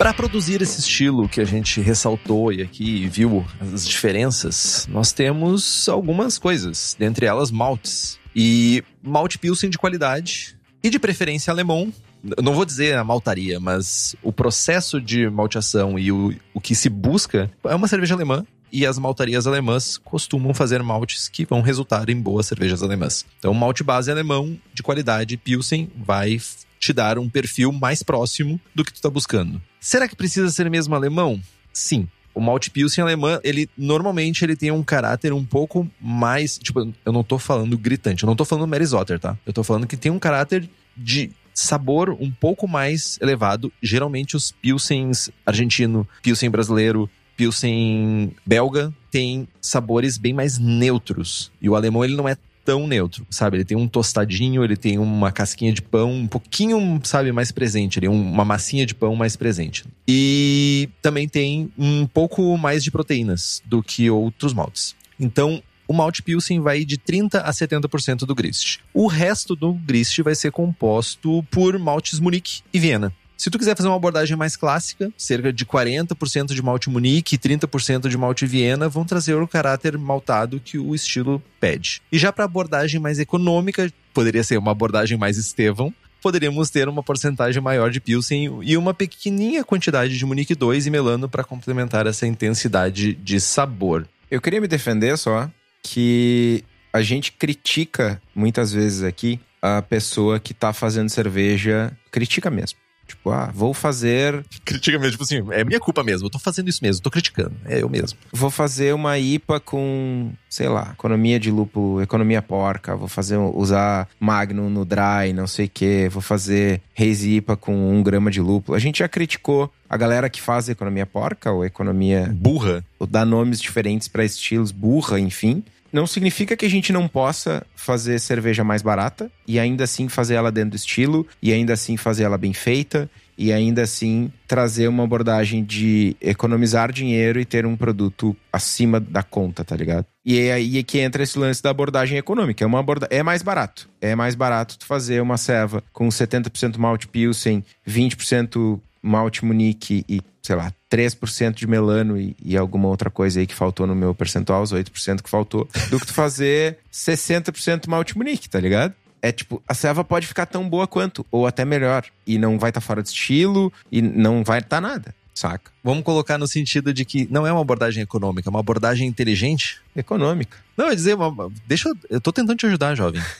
Para 0.01 0.15
produzir 0.15 0.63
esse 0.63 0.79
estilo 0.79 1.29
que 1.29 1.39
a 1.39 1.45
gente 1.45 1.79
ressaltou 1.79 2.51
e 2.51 2.63
aqui 2.63 3.07
viu 3.07 3.45
as 3.59 3.87
diferenças, 3.87 4.87
nós 4.89 5.11
temos 5.11 5.87
algumas 5.87 6.39
coisas, 6.39 6.95
dentre 6.97 7.27
elas 7.27 7.51
maltes. 7.51 8.17
E 8.35 8.83
malte 9.03 9.37
pilsen 9.37 9.69
de 9.69 9.77
qualidade 9.77 10.57
e 10.83 10.89
de 10.89 10.97
preferência 10.97 11.51
alemão. 11.51 11.93
Não 12.41 12.55
vou 12.55 12.65
dizer 12.65 12.97
a 12.97 13.03
maltaria, 13.03 13.59
mas 13.59 14.15
o 14.23 14.33
processo 14.33 14.99
de 14.99 15.29
malteação 15.29 15.99
e 15.99 16.11
o, 16.11 16.33
o 16.51 16.59
que 16.59 16.73
se 16.73 16.89
busca 16.89 17.51
é 17.63 17.75
uma 17.75 17.87
cerveja 17.87 18.15
alemã 18.15 18.43
e 18.71 18.87
as 18.87 18.97
maltarias 18.97 19.45
alemãs 19.45 19.99
costumam 19.99 20.51
fazer 20.51 20.81
maltes 20.81 21.29
que 21.29 21.45
vão 21.45 21.61
resultar 21.61 22.09
em 22.09 22.19
boas 22.19 22.47
cervejas 22.47 22.81
alemãs. 22.81 23.23
Então, 23.37 23.53
malte 23.53 23.83
base 23.83 24.09
alemão 24.09 24.57
de 24.73 24.81
qualidade 24.81 25.37
Pilsen 25.37 25.91
vai 25.95 26.39
te 26.81 26.91
dar 26.91 27.19
um 27.19 27.29
perfil 27.29 27.71
mais 27.71 28.01
próximo 28.01 28.59
do 28.73 28.83
que 28.83 28.91
tu 28.91 28.95
está 28.95 29.09
buscando. 29.09 29.61
Será 29.79 30.07
que 30.07 30.15
precisa 30.15 30.49
ser 30.49 30.69
mesmo 30.69 30.95
alemão? 30.95 31.39
Sim. 31.71 32.07
O 32.33 32.41
malte 32.41 32.71
Pilsen 32.71 33.03
alemã, 33.03 33.39
ele 33.43 33.69
normalmente 33.77 34.43
ele 34.43 34.55
tem 34.55 34.71
um 34.71 34.81
caráter 34.81 35.31
um 35.31 35.45
pouco 35.45 35.87
mais, 35.99 36.57
tipo, 36.57 36.79
eu 37.05 37.11
não 37.11 37.23
tô 37.23 37.37
falando 37.37 37.77
gritante, 37.77 38.23
eu 38.23 38.27
não 38.27 38.35
tô 38.35 38.45
falando 38.45 38.67
Mary 38.67 38.85
Zotter, 38.85 39.19
tá? 39.19 39.37
Eu 39.45 39.53
tô 39.53 39.63
falando 39.63 39.85
que 39.85 39.97
tem 39.97 40.11
um 40.11 40.17
caráter 40.17 40.67
de 40.97 41.29
sabor 41.53 42.17
um 42.19 42.31
pouco 42.31 42.67
mais 42.67 43.19
elevado. 43.21 43.71
Geralmente 43.81 44.35
os 44.35 44.51
Pilsens 44.51 45.29
argentino, 45.45 46.07
Pilsen 46.23 46.49
brasileiro, 46.49 47.09
Pilsen 47.35 48.33
belga 48.45 48.93
tem 49.11 49.47
sabores 49.59 50.17
bem 50.17 50.33
mais 50.33 50.57
neutros. 50.57 51.51
E 51.61 51.69
o 51.69 51.75
alemão 51.75 52.03
ele 52.03 52.15
não 52.15 52.29
é 52.29 52.37
tão 52.63 52.87
neutro, 52.87 53.25
sabe? 53.29 53.57
Ele 53.57 53.65
tem 53.65 53.77
um 53.77 53.87
tostadinho, 53.87 54.63
ele 54.63 54.77
tem 54.77 54.97
uma 54.97 55.31
casquinha 55.31 55.73
de 55.73 55.81
pão 55.81 56.11
um 56.11 56.27
pouquinho, 56.27 56.99
sabe, 57.03 57.31
mais 57.31 57.51
presente, 57.51 57.99
ele 57.99 58.07
uma 58.07 58.45
massinha 58.45 58.85
de 58.85 58.95
pão 58.95 59.15
mais 59.15 59.35
presente. 59.35 59.85
E 60.07 60.89
também 61.01 61.27
tem 61.27 61.71
um 61.77 62.05
pouco 62.05 62.57
mais 62.57 62.83
de 62.83 62.91
proteínas 62.91 63.61
do 63.65 63.81
que 63.81 64.09
outros 64.09 64.53
maltes. 64.53 64.95
Então, 65.19 65.61
o 65.87 65.93
malte 65.93 66.23
Pilsen 66.23 66.61
vai 66.61 66.85
de 66.85 66.97
30 66.97 67.41
a 67.41 67.51
70% 67.51 68.19
do 68.19 68.33
grist. 68.33 68.77
O 68.93 69.07
resto 69.07 69.55
do 69.57 69.73
grist 69.73 70.17
vai 70.21 70.33
ser 70.33 70.49
composto 70.51 71.43
por 71.51 71.77
maltes 71.77 72.17
Munique 72.17 72.61
e 72.73 72.79
Viena. 72.79 73.13
Se 73.41 73.49
tu 73.49 73.57
quiser 73.57 73.75
fazer 73.75 73.87
uma 73.89 73.95
abordagem 73.95 74.37
mais 74.37 74.55
clássica, 74.55 75.11
cerca 75.17 75.51
de 75.51 75.65
40% 75.65 76.53
de 76.53 76.61
malte 76.61 76.91
Munique 76.91 77.33
e 77.33 77.39
30% 77.39 78.07
de 78.07 78.15
malte 78.15 78.45
Viena 78.45 78.87
vão 78.87 79.03
trazer 79.03 79.33
o 79.33 79.47
caráter 79.47 79.97
maltado 79.97 80.59
que 80.59 80.77
o 80.77 80.93
estilo 80.93 81.41
pede. 81.59 82.03
E 82.11 82.19
já 82.19 82.31
para 82.31 82.45
abordagem 82.45 82.99
mais 82.99 83.17
econômica, 83.17 83.91
poderia 84.13 84.43
ser 84.43 84.59
uma 84.59 84.69
abordagem 84.69 85.17
mais 85.17 85.37
Estevão, 85.37 85.91
poderíamos 86.21 86.69
ter 86.69 86.87
uma 86.87 87.01
porcentagem 87.01 87.59
maior 87.59 87.89
de 87.89 87.99
Pilsen 87.99 88.59
e 88.61 88.77
uma 88.77 88.93
pequenininha 88.93 89.63
quantidade 89.63 90.15
de 90.15 90.23
Munique 90.23 90.53
2 90.53 90.85
e 90.85 90.91
Melano 90.91 91.27
para 91.27 91.43
complementar 91.43 92.05
essa 92.05 92.27
intensidade 92.27 93.15
de 93.15 93.41
sabor. 93.41 94.07
Eu 94.29 94.39
queria 94.39 94.61
me 94.61 94.67
defender 94.67 95.17
só 95.17 95.49
que 95.81 96.63
a 96.93 97.01
gente 97.01 97.31
critica 97.31 98.21
muitas 98.35 98.71
vezes 98.71 99.01
aqui 99.01 99.39
a 99.59 99.81
pessoa 99.81 100.39
que 100.39 100.53
tá 100.53 100.71
fazendo 100.73 101.09
cerveja, 101.09 101.91
critica 102.11 102.51
mesmo. 102.51 102.80
Tipo, 103.11 103.29
ah, 103.31 103.51
vou 103.53 103.73
fazer. 103.73 104.43
Critica 104.63 104.97
mesmo, 104.97 105.11
tipo 105.11 105.23
assim, 105.23 105.43
é 105.51 105.63
minha 105.63 105.79
culpa 105.79 106.03
mesmo, 106.03 106.27
eu 106.27 106.29
tô 106.29 106.39
fazendo 106.39 106.69
isso 106.69 106.79
mesmo, 106.81 107.01
tô 107.01 107.11
criticando, 107.11 107.53
é 107.65 107.81
eu 107.81 107.89
mesmo. 107.89 108.17
Vou 108.31 108.49
fazer 108.49 108.93
uma 108.93 109.17
IPA 109.19 109.59
com, 109.59 110.31
sei 110.49 110.69
lá, 110.69 110.91
economia 110.93 111.39
de 111.39 111.51
lúpulo, 111.51 112.01
economia 112.01 112.41
porca, 112.41 112.95
vou 112.95 113.07
fazer, 113.07 113.37
usar 113.37 114.07
Magnum 114.19 114.69
no 114.69 114.85
dry, 114.85 115.33
não 115.33 115.47
sei 115.47 115.65
o 115.65 115.71
quê, 115.71 116.09
vou 116.09 116.21
fazer 116.21 116.81
Haze 116.97 117.37
IPA 117.37 117.57
com 117.57 117.91
um 117.91 118.01
grama 118.01 118.31
de 118.31 118.39
lúpulo. 118.39 118.75
A 118.75 118.79
gente 118.79 118.99
já 118.99 119.07
criticou 119.07 119.71
a 119.89 119.97
galera 119.97 120.29
que 120.29 120.41
faz 120.41 120.69
economia 120.69 121.05
porca 121.05 121.51
ou 121.51 121.65
economia. 121.65 122.31
Burra. 122.33 122.83
Ou 122.97 123.05
dá 123.05 123.25
nomes 123.25 123.59
diferentes 123.59 124.07
para 124.07 124.23
estilos, 124.23 124.71
burra, 124.71 125.19
enfim 125.19 125.63
não 125.91 126.07
significa 126.07 126.55
que 126.55 126.65
a 126.65 126.69
gente 126.69 126.93
não 126.93 127.07
possa 127.07 127.65
fazer 127.75 128.19
cerveja 128.19 128.63
mais 128.63 128.81
barata 128.81 129.31
e 129.47 129.59
ainda 129.59 129.83
assim 129.83 130.07
fazer 130.07 130.35
ela 130.35 130.51
dentro 130.51 130.71
do 130.71 130.75
estilo 130.75 131.27
e 131.41 131.51
ainda 131.51 131.73
assim 131.73 131.97
fazer 131.97 132.23
ela 132.23 132.37
bem 132.37 132.53
feita 132.53 133.09
e 133.37 133.51
ainda 133.51 133.81
assim 133.81 134.31
trazer 134.47 134.87
uma 134.87 135.03
abordagem 135.03 135.63
de 135.63 136.15
economizar 136.21 136.91
dinheiro 136.91 137.39
e 137.39 137.45
ter 137.45 137.65
um 137.65 137.75
produto 137.75 138.35
acima 138.53 138.99
da 138.99 139.23
conta, 139.23 139.63
tá 139.63 139.75
ligado? 139.75 140.05
E 140.23 140.39
é 140.39 140.53
aí 140.53 140.83
que 140.83 140.99
entra 140.99 141.23
esse 141.23 141.39
lance 141.39 141.61
da 141.63 141.71
abordagem 141.71 142.17
econômica. 142.17 142.63
É 142.63 142.67
uma 142.67 142.79
aborda... 142.79 143.07
é 143.09 143.23
mais 143.23 143.41
barato. 143.41 143.89
É 143.99 144.15
mais 144.15 144.35
barato 144.35 144.77
tu 144.77 144.85
fazer 144.85 145.21
uma 145.21 145.37
ceva 145.37 145.83
com 145.91 146.07
70% 146.07 146.77
malte 146.77 147.07
pilsen, 147.07 147.63
20% 147.87 148.79
malte 149.01 149.43
munique 149.43 150.05
e, 150.07 150.21
sei 150.41 150.55
lá, 150.55 150.73
3% 150.89 151.53
de 151.53 151.67
melano 151.67 152.19
e, 152.19 152.35
e, 152.43 152.57
alguma 152.57 152.87
outra 152.87 153.09
coisa 153.09 153.39
aí 153.39 153.47
que 153.47 153.53
faltou 153.53 153.85
no 153.85 153.95
meu 153.95 154.13
percentual, 154.15 154.63
os 154.63 154.73
8% 154.73 155.21
que 155.21 155.29
faltou, 155.29 155.67
do 155.89 155.99
que 155.99 156.07
tu 156.07 156.13
fazer 156.13 156.79
60% 156.91 157.87
malte 157.87 158.17
munique, 158.17 158.49
tá 158.49 158.59
ligado? 158.59 158.93
É 159.21 159.31
tipo, 159.31 159.61
a 159.67 159.73
ceva 159.73 160.03
pode 160.03 160.25
ficar 160.25 160.47
tão 160.47 160.67
boa 160.67 160.87
quanto, 160.87 161.23
ou 161.31 161.45
até 161.45 161.63
melhor. 161.63 162.03
E 162.25 162.39
não 162.39 162.57
vai 162.57 162.71
estar 162.71 162.81
tá 162.81 162.85
fora 162.85 163.03
de 163.03 163.09
estilo, 163.09 163.71
e 163.91 164.01
não 164.01 164.43
vai 164.43 164.59
estar 164.59 164.77
tá 164.77 164.81
nada, 164.81 165.13
saca? 165.31 165.71
Vamos 165.83 166.03
colocar 166.03 166.39
no 166.39 166.47
sentido 166.47 166.91
de 166.91 167.05
que 167.05 167.27
não 167.29 167.45
é 167.45 167.51
uma 167.51 167.61
abordagem 167.61 168.01
econômica, 168.01 168.49
é 168.49 168.51
uma 168.51 168.59
abordagem 168.59 169.07
inteligente? 169.07 169.79
Econômica. 169.95 170.57
Não, 170.75 170.89
eu 170.89 170.95
dizer, 170.95 171.15
deixa 171.67 171.87
eu. 171.87 171.95
Eu 172.09 172.21
tô 172.21 172.33
tentando 172.33 172.57
te 172.57 172.65
ajudar, 172.65 172.95
jovem. 172.95 173.21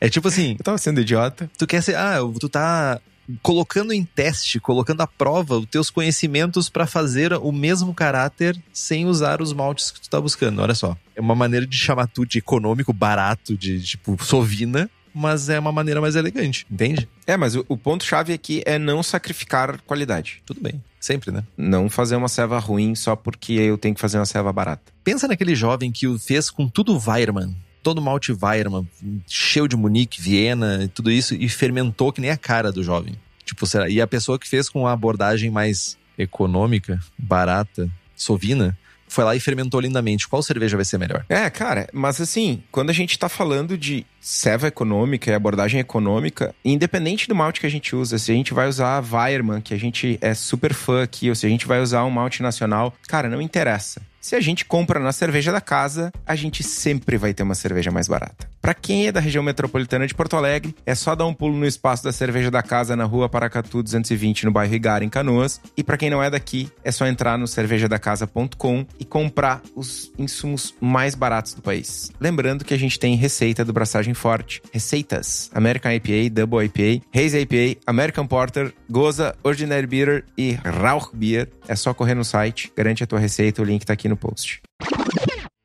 É 0.00 0.08
tipo 0.08 0.26
assim. 0.26 0.56
Eu 0.58 0.64
tava 0.64 0.78
sendo 0.78 1.00
idiota. 1.00 1.48
Tu 1.56 1.64
quer 1.64 1.80
ser. 1.80 1.94
Ah, 1.94 2.16
tu 2.40 2.48
tá 2.48 3.00
colocando 3.42 3.92
em 3.92 4.04
teste, 4.04 4.60
colocando 4.60 5.00
à 5.00 5.06
prova 5.06 5.58
os 5.58 5.66
teus 5.66 5.90
conhecimentos 5.90 6.68
para 6.68 6.86
fazer 6.86 7.32
o 7.32 7.52
mesmo 7.52 7.94
caráter 7.94 8.60
sem 8.72 9.06
usar 9.06 9.40
os 9.40 9.52
maltes 9.52 9.90
que 9.90 10.00
tu 10.00 10.10
tá 10.10 10.20
buscando. 10.20 10.60
Olha 10.60 10.74
só. 10.74 10.96
É 11.14 11.20
uma 11.20 11.34
maneira 11.34 11.66
de 11.66 11.76
chamar 11.76 12.08
tudo 12.08 12.28
de 12.28 12.38
econômico, 12.38 12.92
barato, 12.92 13.56
de 13.56 13.80
tipo 13.82 14.22
sovina, 14.22 14.90
mas 15.14 15.48
é 15.48 15.58
uma 15.58 15.72
maneira 15.72 16.00
mais 16.00 16.16
elegante, 16.16 16.66
entende? 16.70 17.08
É, 17.26 17.36
mas 17.36 17.54
o, 17.54 17.64
o 17.68 17.76
ponto-chave 17.76 18.32
aqui 18.32 18.62
é 18.64 18.78
não 18.78 19.02
sacrificar 19.02 19.80
qualidade. 19.82 20.42
Tudo 20.46 20.60
bem. 20.60 20.82
Sempre, 20.98 21.32
né? 21.32 21.42
Não 21.56 21.90
fazer 21.90 22.16
uma 22.16 22.28
serva 22.28 22.58
ruim 22.58 22.94
só 22.94 23.16
porque 23.16 23.54
eu 23.54 23.76
tenho 23.76 23.94
que 23.94 24.00
fazer 24.00 24.18
uma 24.18 24.26
serva 24.26 24.52
barata. 24.52 24.92
Pensa 25.02 25.26
naquele 25.26 25.54
jovem 25.54 25.90
que 25.90 26.06
o 26.06 26.18
fez 26.18 26.48
com 26.48 26.68
tudo 26.68 26.96
Weirman 26.96 27.54
todo 27.82 28.00
malte 28.00 28.32
Weirman, 28.32 28.86
cheio 29.26 29.66
de 29.66 29.76
Munique, 29.76 30.20
Viena 30.20 30.84
e 30.84 30.88
tudo 30.88 31.10
isso, 31.10 31.34
e 31.34 31.48
fermentou 31.48 32.12
que 32.12 32.20
nem 32.20 32.30
a 32.30 32.36
cara 32.36 32.70
do 32.70 32.82
jovem. 32.82 33.14
Tipo, 33.44 33.66
será? 33.66 33.88
E 33.88 34.00
a 34.00 34.06
pessoa 34.06 34.38
que 34.38 34.48
fez 34.48 34.68
com 34.68 34.86
a 34.86 34.92
abordagem 34.92 35.50
mais 35.50 35.98
econômica, 36.16 37.00
barata, 37.18 37.90
sovina, 38.14 38.76
foi 39.12 39.24
lá 39.24 39.36
e 39.36 39.40
fermentou 39.40 39.78
lindamente. 39.78 40.26
Qual 40.26 40.42
cerveja 40.42 40.76
vai 40.76 40.84
ser 40.84 40.96
melhor? 40.96 41.24
É, 41.28 41.50
cara, 41.50 41.86
mas 41.92 42.20
assim, 42.20 42.62
quando 42.72 42.88
a 42.90 42.94
gente 42.94 43.18
tá 43.18 43.28
falando 43.28 43.76
de 43.76 44.06
serva 44.20 44.68
econômica 44.68 45.30
e 45.30 45.34
abordagem 45.34 45.78
econômica, 45.78 46.54
independente 46.64 47.28
do 47.28 47.34
malte 47.34 47.60
que 47.60 47.66
a 47.66 47.70
gente 47.70 47.94
usa, 47.94 48.18
se 48.18 48.32
a 48.32 48.34
gente 48.34 48.54
vai 48.54 48.68
usar 48.68 48.96
a 48.96 49.00
Weirman, 49.00 49.60
que 49.60 49.74
a 49.74 49.78
gente 49.78 50.18
é 50.22 50.32
super 50.32 50.72
fã 50.72 51.02
aqui, 51.02 51.28
ou 51.28 51.34
se 51.34 51.44
a 51.44 51.48
gente 51.48 51.66
vai 51.66 51.80
usar 51.80 52.04
um 52.04 52.10
malte 52.10 52.42
nacional, 52.42 52.94
cara, 53.06 53.28
não 53.28 53.42
interessa. 53.42 54.00
Se 54.22 54.36
a 54.36 54.40
gente 54.40 54.64
compra 54.64 55.00
na 55.00 55.10
cerveja 55.10 55.50
da 55.50 55.60
casa, 55.60 56.12
a 56.24 56.36
gente 56.36 56.62
sempre 56.62 57.16
vai 57.16 57.34
ter 57.34 57.42
uma 57.42 57.56
cerveja 57.56 57.90
mais 57.90 58.06
barata. 58.06 58.48
Para 58.62 58.74
quem 58.74 59.08
é 59.08 59.12
da 59.12 59.18
região 59.18 59.42
metropolitana 59.42 60.06
de 60.06 60.14
Porto 60.14 60.36
Alegre, 60.36 60.72
é 60.86 60.94
só 60.94 61.16
dar 61.16 61.26
um 61.26 61.34
pulo 61.34 61.56
no 61.56 61.66
espaço 61.66 62.04
da 62.04 62.12
cerveja 62.12 62.48
da 62.48 62.62
casa 62.62 62.94
na 62.94 63.02
rua 63.02 63.28
Paracatu 63.28 63.82
220 63.82 64.44
no 64.44 64.52
bairro 64.52 64.72
Igara, 64.72 65.04
em 65.04 65.08
Canoas. 65.08 65.60
E 65.76 65.82
para 65.82 65.96
quem 65.96 66.08
não 66.08 66.22
é 66.22 66.30
daqui, 66.30 66.70
é 66.84 66.92
só 66.92 67.04
entrar 67.08 67.36
no 67.36 67.48
cervejadacasa.com 67.48 68.86
e 69.00 69.04
comprar 69.04 69.60
os 69.74 70.12
insumos 70.16 70.76
mais 70.80 71.16
baratos 71.16 71.54
do 71.54 71.60
país. 71.60 72.12
Lembrando 72.20 72.64
que 72.64 72.72
a 72.72 72.78
gente 72.78 73.00
tem 73.00 73.16
receita 73.16 73.64
do 73.64 73.72
Braçagem 73.72 74.14
Forte, 74.14 74.62
receitas 74.72 75.50
American 75.52 75.90
IPA, 75.90 76.30
Double 76.32 76.64
IPA, 76.64 77.04
Haze 77.12 77.40
IPA, 77.40 77.80
American 77.84 78.28
Porter, 78.28 78.72
Goza, 78.88 79.34
Ordinary 79.42 79.88
Beer 79.88 80.24
e 80.38 80.52
Rauch 80.52 81.10
Beer. 81.12 81.48
É 81.66 81.74
só 81.74 81.92
correr 81.92 82.14
no 82.14 82.24
site, 82.24 82.72
garante 82.76 83.02
a 83.02 83.08
tua 83.08 83.18
receita, 83.18 83.60
o 83.60 83.64
link 83.64 83.84
tá 83.84 83.92
aqui 83.92 84.08
no 84.08 84.16
post. 84.16 84.62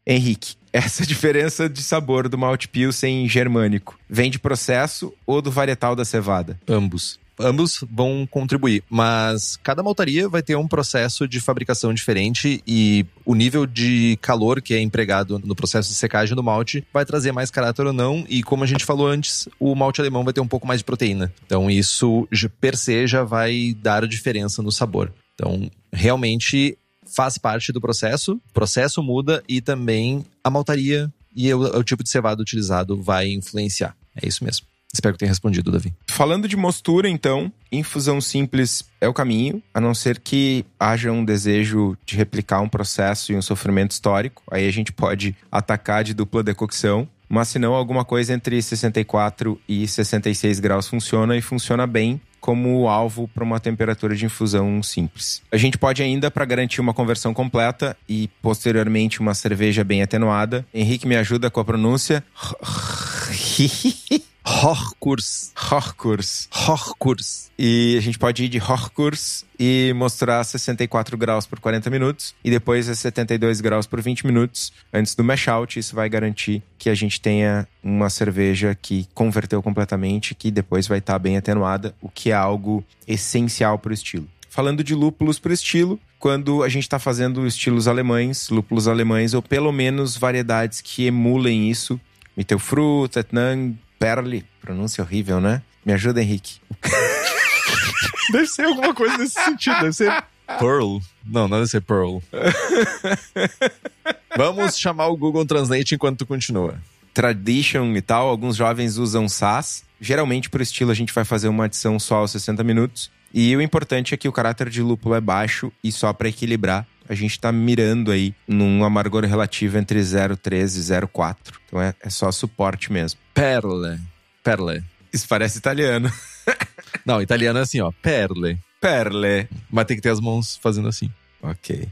Henrique, 0.07 0.55
essa 0.71 1.05
diferença 1.05 1.69
de 1.69 1.83
sabor 1.83 2.29
do 2.29 2.37
malte 2.37 2.67
pilsen 2.67 3.27
germânico 3.27 3.99
vem 4.09 4.31
de 4.31 4.39
processo 4.39 5.13
ou 5.25 5.41
do 5.41 5.51
varietal 5.51 5.95
da 5.95 6.05
cevada? 6.05 6.57
Ambos 6.67 7.19
ambos 7.39 7.83
vão 7.91 8.27
contribuir, 8.29 8.83
mas 8.89 9.57
cada 9.57 9.83
maltaria 9.83 10.27
vai 10.27 10.41
ter 10.41 10.55
um 10.55 10.67
processo 10.67 11.27
de 11.27 11.39
fabricação 11.39 11.93
diferente 11.93 12.61
e 12.65 13.05
o 13.25 13.35
nível 13.35 13.65
de 13.65 14.17
calor 14.21 14.61
que 14.61 14.73
é 14.73 14.81
empregado 14.81 15.39
no 15.39 15.55
processo 15.55 15.89
de 15.89 15.95
secagem 15.95 16.35
do 16.35 16.43
malte 16.43 16.85
vai 16.91 17.05
trazer 17.05 17.31
mais 17.31 17.51
caráter 17.51 17.85
ou 17.85 17.93
não. 17.93 18.25
E 18.27 18.41
como 18.41 18.63
a 18.63 18.67
gente 18.67 18.85
falou 18.85 19.07
antes, 19.07 19.47
o 19.59 19.75
malte 19.75 20.01
alemão 20.01 20.23
vai 20.23 20.33
ter 20.33 20.41
um 20.41 20.47
pouco 20.47 20.67
mais 20.67 20.79
de 20.79 20.85
proteína. 20.85 21.31
Então 21.45 21.69
isso 21.69 22.27
per 22.59 22.75
se 22.75 23.05
já 23.07 23.23
vai 23.23 23.75
dar 23.79 24.07
diferença 24.07 24.61
no 24.61 24.71
sabor. 24.71 25.13
Então, 25.35 25.69
realmente 25.93 26.77
faz 27.15 27.37
parte 27.37 27.71
do 27.71 27.81
processo, 27.81 28.33
o 28.49 28.53
processo 28.53 29.01
muda 29.01 29.43
e 29.47 29.61
também 29.61 30.25
a 30.43 30.49
maltaria 30.49 31.11
e 31.35 31.53
o, 31.53 31.59
o 31.77 31.83
tipo 31.83 32.03
de 32.03 32.09
cevada 32.09 32.41
utilizado 32.41 33.01
vai 33.01 33.27
influenciar. 33.27 33.95
É 34.15 34.27
isso 34.27 34.43
mesmo. 34.43 34.65
Espero 34.93 35.13
que 35.13 35.19
tenha 35.19 35.29
respondido, 35.29 35.71
Davi. 35.71 35.93
Falando 36.09 36.47
de 36.47 36.55
mostura, 36.55 37.09
então, 37.09 37.51
infusão 37.71 38.19
simples 38.19 38.83
é 38.99 39.07
o 39.07 39.13
caminho, 39.13 39.61
a 39.73 39.81
não 39.81 39.93
ser 39.93 40.19
que 40.19 40.65
haja 40.79 41.11
um 41.11 41.23
desejo 41.23 41.95
de 42.05 42.15
replicar 42.15 42.61
um 42.61 42.69
processo 42.69 43.31
e 43.31 43.35
um 43.35 43.41
sofrimento 43.41 43.91
histórico. 43.91 44.41
Aí 44.49 44.67
a 44.67 44.71
gente 44.71 44.91
pode 44.91 45.35
atacar 45.51 46.03
de 46.03 46.13
dupla 46.13 46.41
decocção. 46.41 47.07
Mas 47.29 47.49
se 47.49 47.59
não, 47.59 47.73
alguma 47.73 48.05
coisa 48.05 48.33
entre 48.33 48.61
64 48.61 49.59
e 49.67 49.85
66 49.85 50.59
graus 50.61 50.87
funciona 50.87 51.35
e 51.35 51.41
funciona 51.41 51.85
bem 51.85 52.21
como 52.39 52.87
alvo 52.87 53.27
para 53.27 53.43
uma 53.43 53.59
temperatura 53.59 54.15
de 54.15 54.25
infusão 54.25 54.81
simples. 54.83 55.41
A 55.51 55.57
gente 55.57 55.77
pode 55.77 56.01
ainda, 56.01 56.29
para 56.29 56.45
garantir 56.45 56.81
uma 56.81 56.93
conversão 56.93 57.33
completa 57.33 57.97
e 58.07 58.29
posteriormente 58.41 59.19
uma 59.19 59.33
cerveja 59.33 59.83
bem 59.83 60.01
atenuada. 60.01 60.65
Henrique 60.73 61.07
me 61.07 61.15
ajuda 61.15 61.49
com 61.49 61.59
a 61.59 61.65
pronúncia. 61.65 62.23
Horkurs. 64.59 65.51
Horkurs. 65.55 66.49
Horkurs. 66.51 67.51
E 67.59 67.95
a 67.95 68.01
gente 68.01 68.17
pode 68.17 68.43
ir 68.43 68.49
de 68.49 68.57
Horkurs 68.57 69.45
e 69.59 69.93
mostrar 69.95 70.43
64 70.43 71.15
graus 71.15 71.45
por 71.45 71.59
40 71.59 71.87
minutos 71.91 72.33
e 72.43 72.49
depois 72.49 72.89
a 72.89 72.95
72 72.95 73.61
graus 73.61 73.85
por 73.85 74.01
20 74.01 74.25
minutos 74.25 74.73
antes 74.91 75.13
do 75.13 75.23
mash 75.23 75.47
out. 75.47 75.77
Isso 75.77 75.95
vai 75.95 76.09
garantir 76.09 76.63
que 76.79 76.89
a 76.89 76.95
gente 76.95 77.21
tenha 77.21 77.67
uma 77.83 78.09
cerveja 78.09 78.73
que 78.73 79.07
converteu 79.13 79.61
completamente, 79.61 80.33
que 80.33 80.49
depois 80.49 80.87
vai 80.87 80.97
estar 80.97 81.19
bem 81.19 81.37
atenuada, 81.37 81.93
o 82.01 82.09
que 82.09 82.31
é 82.31 82.33
algo 82.33 82.83
essencial 83.07 83.77
para 83.77 83.91
o 83.91 83.93
estilo. 83.93 84.27
Falando 84.49 84.83
de 84.83 84.95
lúpulos 84.95 85.37
para 85.37 85.51
o 85.51 85.53
estilo, 85.53 85.99
quando 86.17 86.63
a 86.63 86.69
gente 86.69 86.83
está 86.83 86.97
fazendo 86.97 87.45
estilos 87.45 87.87
alemães, 87.87 88.49
lúpulos 88.49 88.87
alemães, 88.87 89.35
ou 89.35 89.41
pelo 89.43 89.71
menos 89.71 90.17
variedades 90.17 90.81
que 90.81 91.05
emulem 91.05 91.69
isso, 91.69 91.99
Mittelfruit, 92.35 93.17
Etnang, 93.17 93.77
Perle, 93.99 94.45
pronúncia 94.61 95.03
horrível, 95.03 95.39
né? 95.39 95.61
Me 95.85 95.93
ajuda, 95.93 96.21
Henrique. 96.21 96.59
deve 98.31 98.47
ser 98.47 98.65
alguma 98.65 98.93
coisa 98.93 99.17
nesse 99.17 99.33
sentido, 99.33 99.79
deve 99.79 99.93
ser 99.93 100.23
Pearl. 100.59 100.99
Não, 101.25 101.47
não 101.47 101.57
deve 101.57 101.67
ser 101.67 101.81
Pearl. 101.81 102.19
Vamos 104.35 104.77
chamar 104.77 105.07
o 105.07 105.17
Google 105.17 105.45
Translate 105.45 105.95
enquanto 105.95 106.19
tu 106.19 106.25
continua. 106.25 106.79
Tradition 107.13 107.95
e 107.95 108.01
tal, 108.01 108.29
alguns 108.29 108.55
jovens 108.55 108.97
usam 108.97 109.27
SAS. 109.27 109.83
Geralmente, 109.99 110.49
por 110.49 110.61
estilo, 110.61 110.91
a 110.91 110.93
gente 110.93 111.13
vai 111.13 111.25
fazer 111.25 111.47
uma 111.47 111.65
adição 111.65 111.99
só 111.99 112.17
aos 112.17 112.31
60 112.31 112.63
minutos. 112.63 113.11
E 113.33 113.55
o 113.55 113.61
importante 113.61 114.13
é 114.13 114.17
que 114.17 114.27
o 114.27 114.31
caráter 114.31 114.69
de 114.69 114.81
lúpulo 114.81 115.15
é 115.15 115.21
baixo 115.21 115.71
e 115.83 115.91
só 115.91 116.13
para 116.13 116.29
equilibrar, 116.29 116.87
a 117.07 117.15
gente 117.15 117.31
está 117.31 117.51
mirando 117.51 118.11
aí 118.11 118.33
num 118.47 118.83
amargor 118.83 119.23
relativo 119.25 119.77
entre 119.77 119.99
0,13 119.99 120.53
e 120.53 121.07
0,4. 121.07 121.35
Então 121.65 121.81
é, 121.81 121.93
é 122.01 122.09
só 122.09 122.31
suporte 122.31 122.91
mesmo. 122.91 123.19
Perle. 123.33 123.99
Perle. 124.43 124.83
Isso 125.11 125.27
parece 125.27 125.57
italiano. 125.57 126.11
Não, 127.05 127.21
italiano 127.21 127.59
é 127.59 127.61
assim, 127.61 127.79
ó. 127.81 127.91
Perle. 128.01 128.59
Perle. 128.81 129.47
Mas 129.69 129.85
tem 129.85 129.97
que 129.97 130.03
ter 130.03 130.09
as 130.09 130.19
mãos 130.19 130.57
fazendo 130.61 130.87
assim. 130.87 131.11
Ok. 131.41 131.87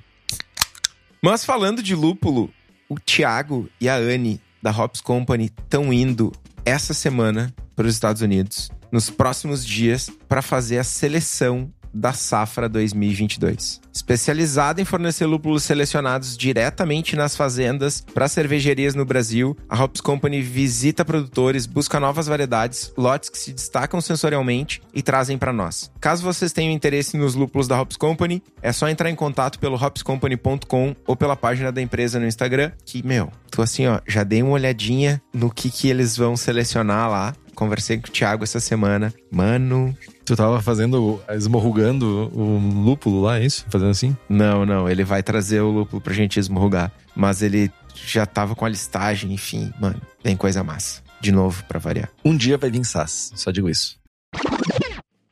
Mas 1.21 1.43
falando 1.43 1.81
de 1.81 1.95
lúpulo, 1.95 2.53
o 2.87 2.99
Thiago 2.99 3.69
e 3.79 3.89
a 3.89 3.95
Anne 3.95 4.39
da 4.61 4.71
Hops 4.71 5.01
Company 5.01 5.45
estão 5.45 5.91
indo 5.91 6.31
essa 6.63 6.93
semana 6.93 7.53
para 7.75 7.87
os 7.87 7.93
Estados 7.93 8.21
Unidos, 8.21 8.69
nos 8.91 9.09
próximos 9.09 9.65
dias, 9.65 10.09
para 10.27 10.41
fazer 10.41 10.77
a 10.77 10.83
seleção 10.83 11.71
da 11.95 12.11
safra 12.11 12.67
2022. 12.67 13.79
Especializada 13.93 14.81
em 14.81 14.85
fornecer 14.85 15.25
lúpulos 15.25 15.63
selecionados 15.63 16.35
diretamente 16.35 17.15
nas 17.15 17.35
fazendas 17.35 18.05
para 18.13 18.27
cervejarias 18.27 18.93
no 18.93 19.05
Brasil, 19.05 19.55
a 19.69 19.81
Hops 19.81 20.01
Company 20.01 20.41
visita 20.41 21.05
produtores, 21.05 21.65
busca 21.65 21.99
novas 21.99 22.27
variedades, 22.27 22.91
lotes 22.97 23.29
que 23.29 23.37
se 23.37 23.53
destacam 23.53 24.01
sensorialmente 24.01 24.81
e 24.93 25.01
trazem 25.01 25.37
para 25.37 25.53
nós. 25.53 25.89
Caso 26.01 26.23
vocês 26.23 26.51
tenham 26.51 26.73
interesse 26.73 27.15
nos 27.15 27.35
lúpulos 27.35 27.67
da 27.67 27.79
Hops 27.79 27.95
Company, 27.95 28.43
é 28.61 28.73
só 28.73 28.89
entrar 28.89 29.09
em 29.09 29.15
contato 29.15 29.57
pelo 29.59 29.81
hopscompany.com 29.81 30.95
ou 31.07 31.15
pela 31.15 31.37
página 31.37 31.71
da 31.71 31.81
empresa 31.81 32.19
no 32.19 32.27
Instagram, 32.27 32.71
que, 32.85 33.05
meu, 33.05 33.31
tô 33.49 33.61
assim, 33.61 33.87
ó, 33.87 34.01
já 34.05 34.23
dei 34.23 34.43
uma 34.43 34.51
olhadinha 34.51 35.21
no 35.33 35.49
que 35.49 35.71
que 35.71 35.89
eles 35.89 36.17
vão 36.17 36.35
selecionar 36.35 37.09
lá. 37.09 37.35
Conversei 37.55 37.97
com 37.97 38.07
o 38.07 38.11
Thiago 38.11 38.43
essa 38.43 38.59
semana. 38.59 39.13
Mano, 39.31 39.95
Tu 40.25 40.35
tava 40.35 40.59
fazendo, 40.59 41.21
esmorrugando 41.29 42.31
o 42.33 42.57
lúpulo 42.57 43.21
lá, 43.21 43.39
é 43.39 43.45
isso? 43.45 43.63
Fazendo 43.69 43.91
assim? 43.91 44.17
Não, 44.27 44.65
não. 44.65 44.89
Ele 44.89 45.03
vai 45.03 45.21
trazer 45.21 45.61
o 45.61 45.69
lúpulo 45.69 46.01
pra 46.01 46.13
gente 46.13 46.39
esmorrugar. 46.39 46.91
Mas 47.15 47.43
ele 47.43 47.71
já 47.93 48.25
tava 48.25 48.55
com 48.55 48.65
a 48.65 48.69
listagem, 48.69 49.31
enfim. 49.31 49.71
Mano, 49.79 50.01
bem 50.23 50.35
coisa 50.35 50.63
massa. 50.63 51.03
De 51.21 51.31
novo, 51.31 51.63
para 51.65 51.79
variar. 51.79 52.09
Um 52.23 52.35
dia 52.35 52.57
vai 52.57 52.71
vir 52.71 52.83
SAS, 52.83 53.31
só 53.35 53.51
digo 53.51 53.69
isso. 53.69 53.97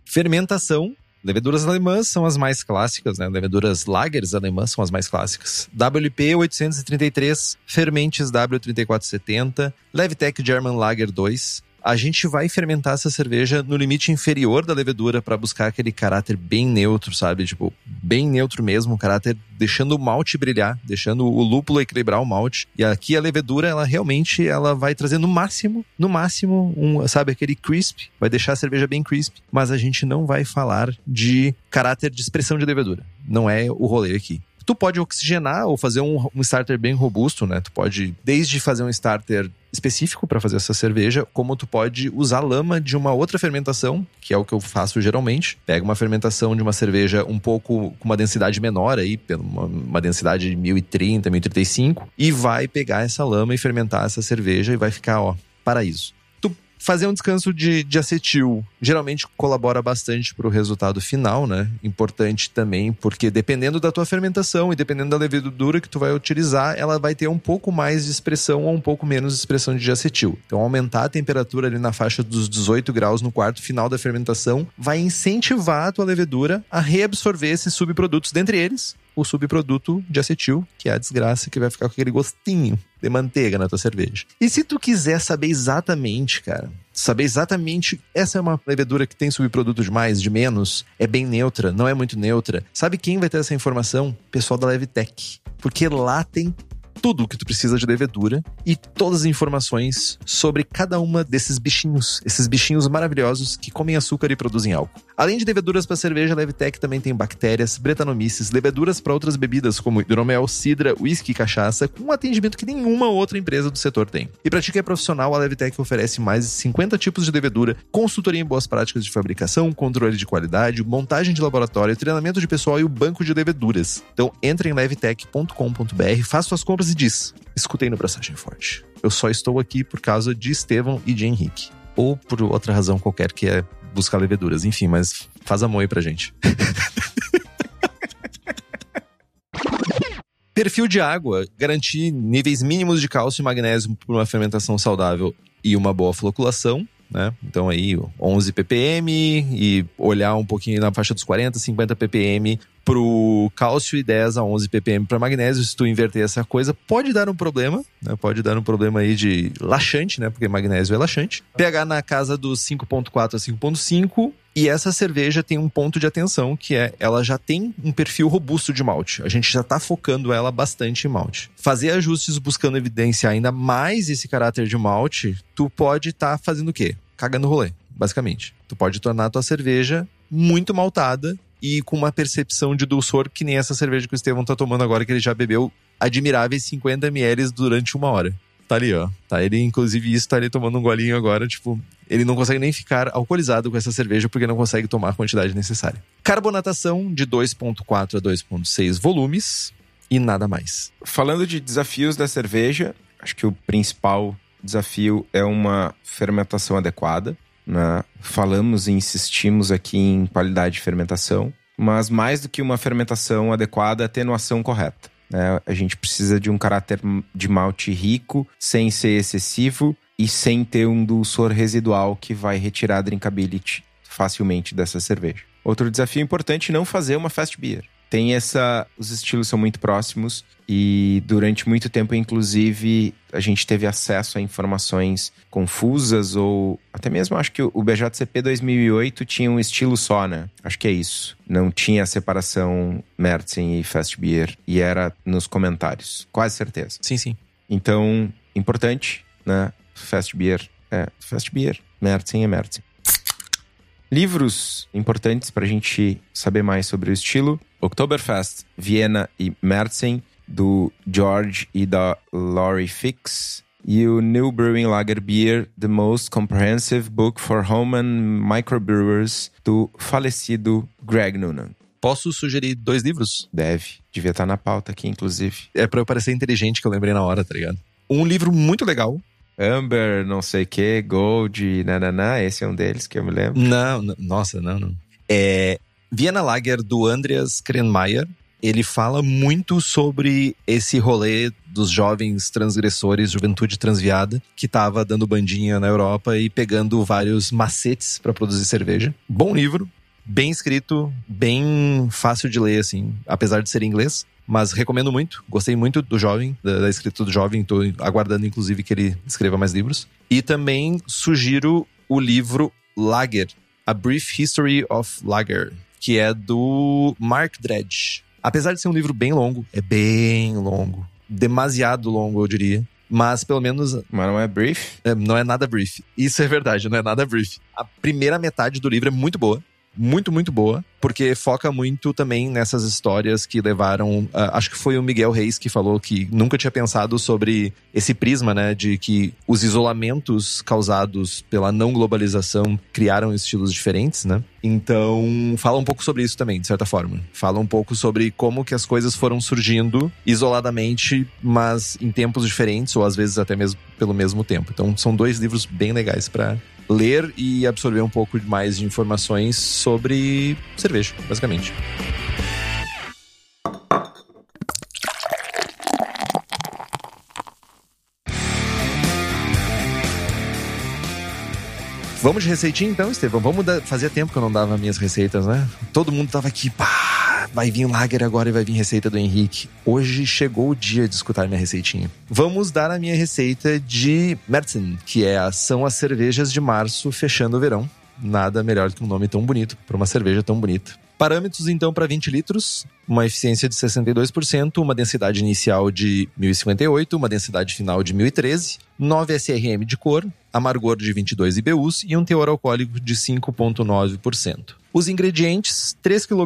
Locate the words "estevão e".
130.52-131.14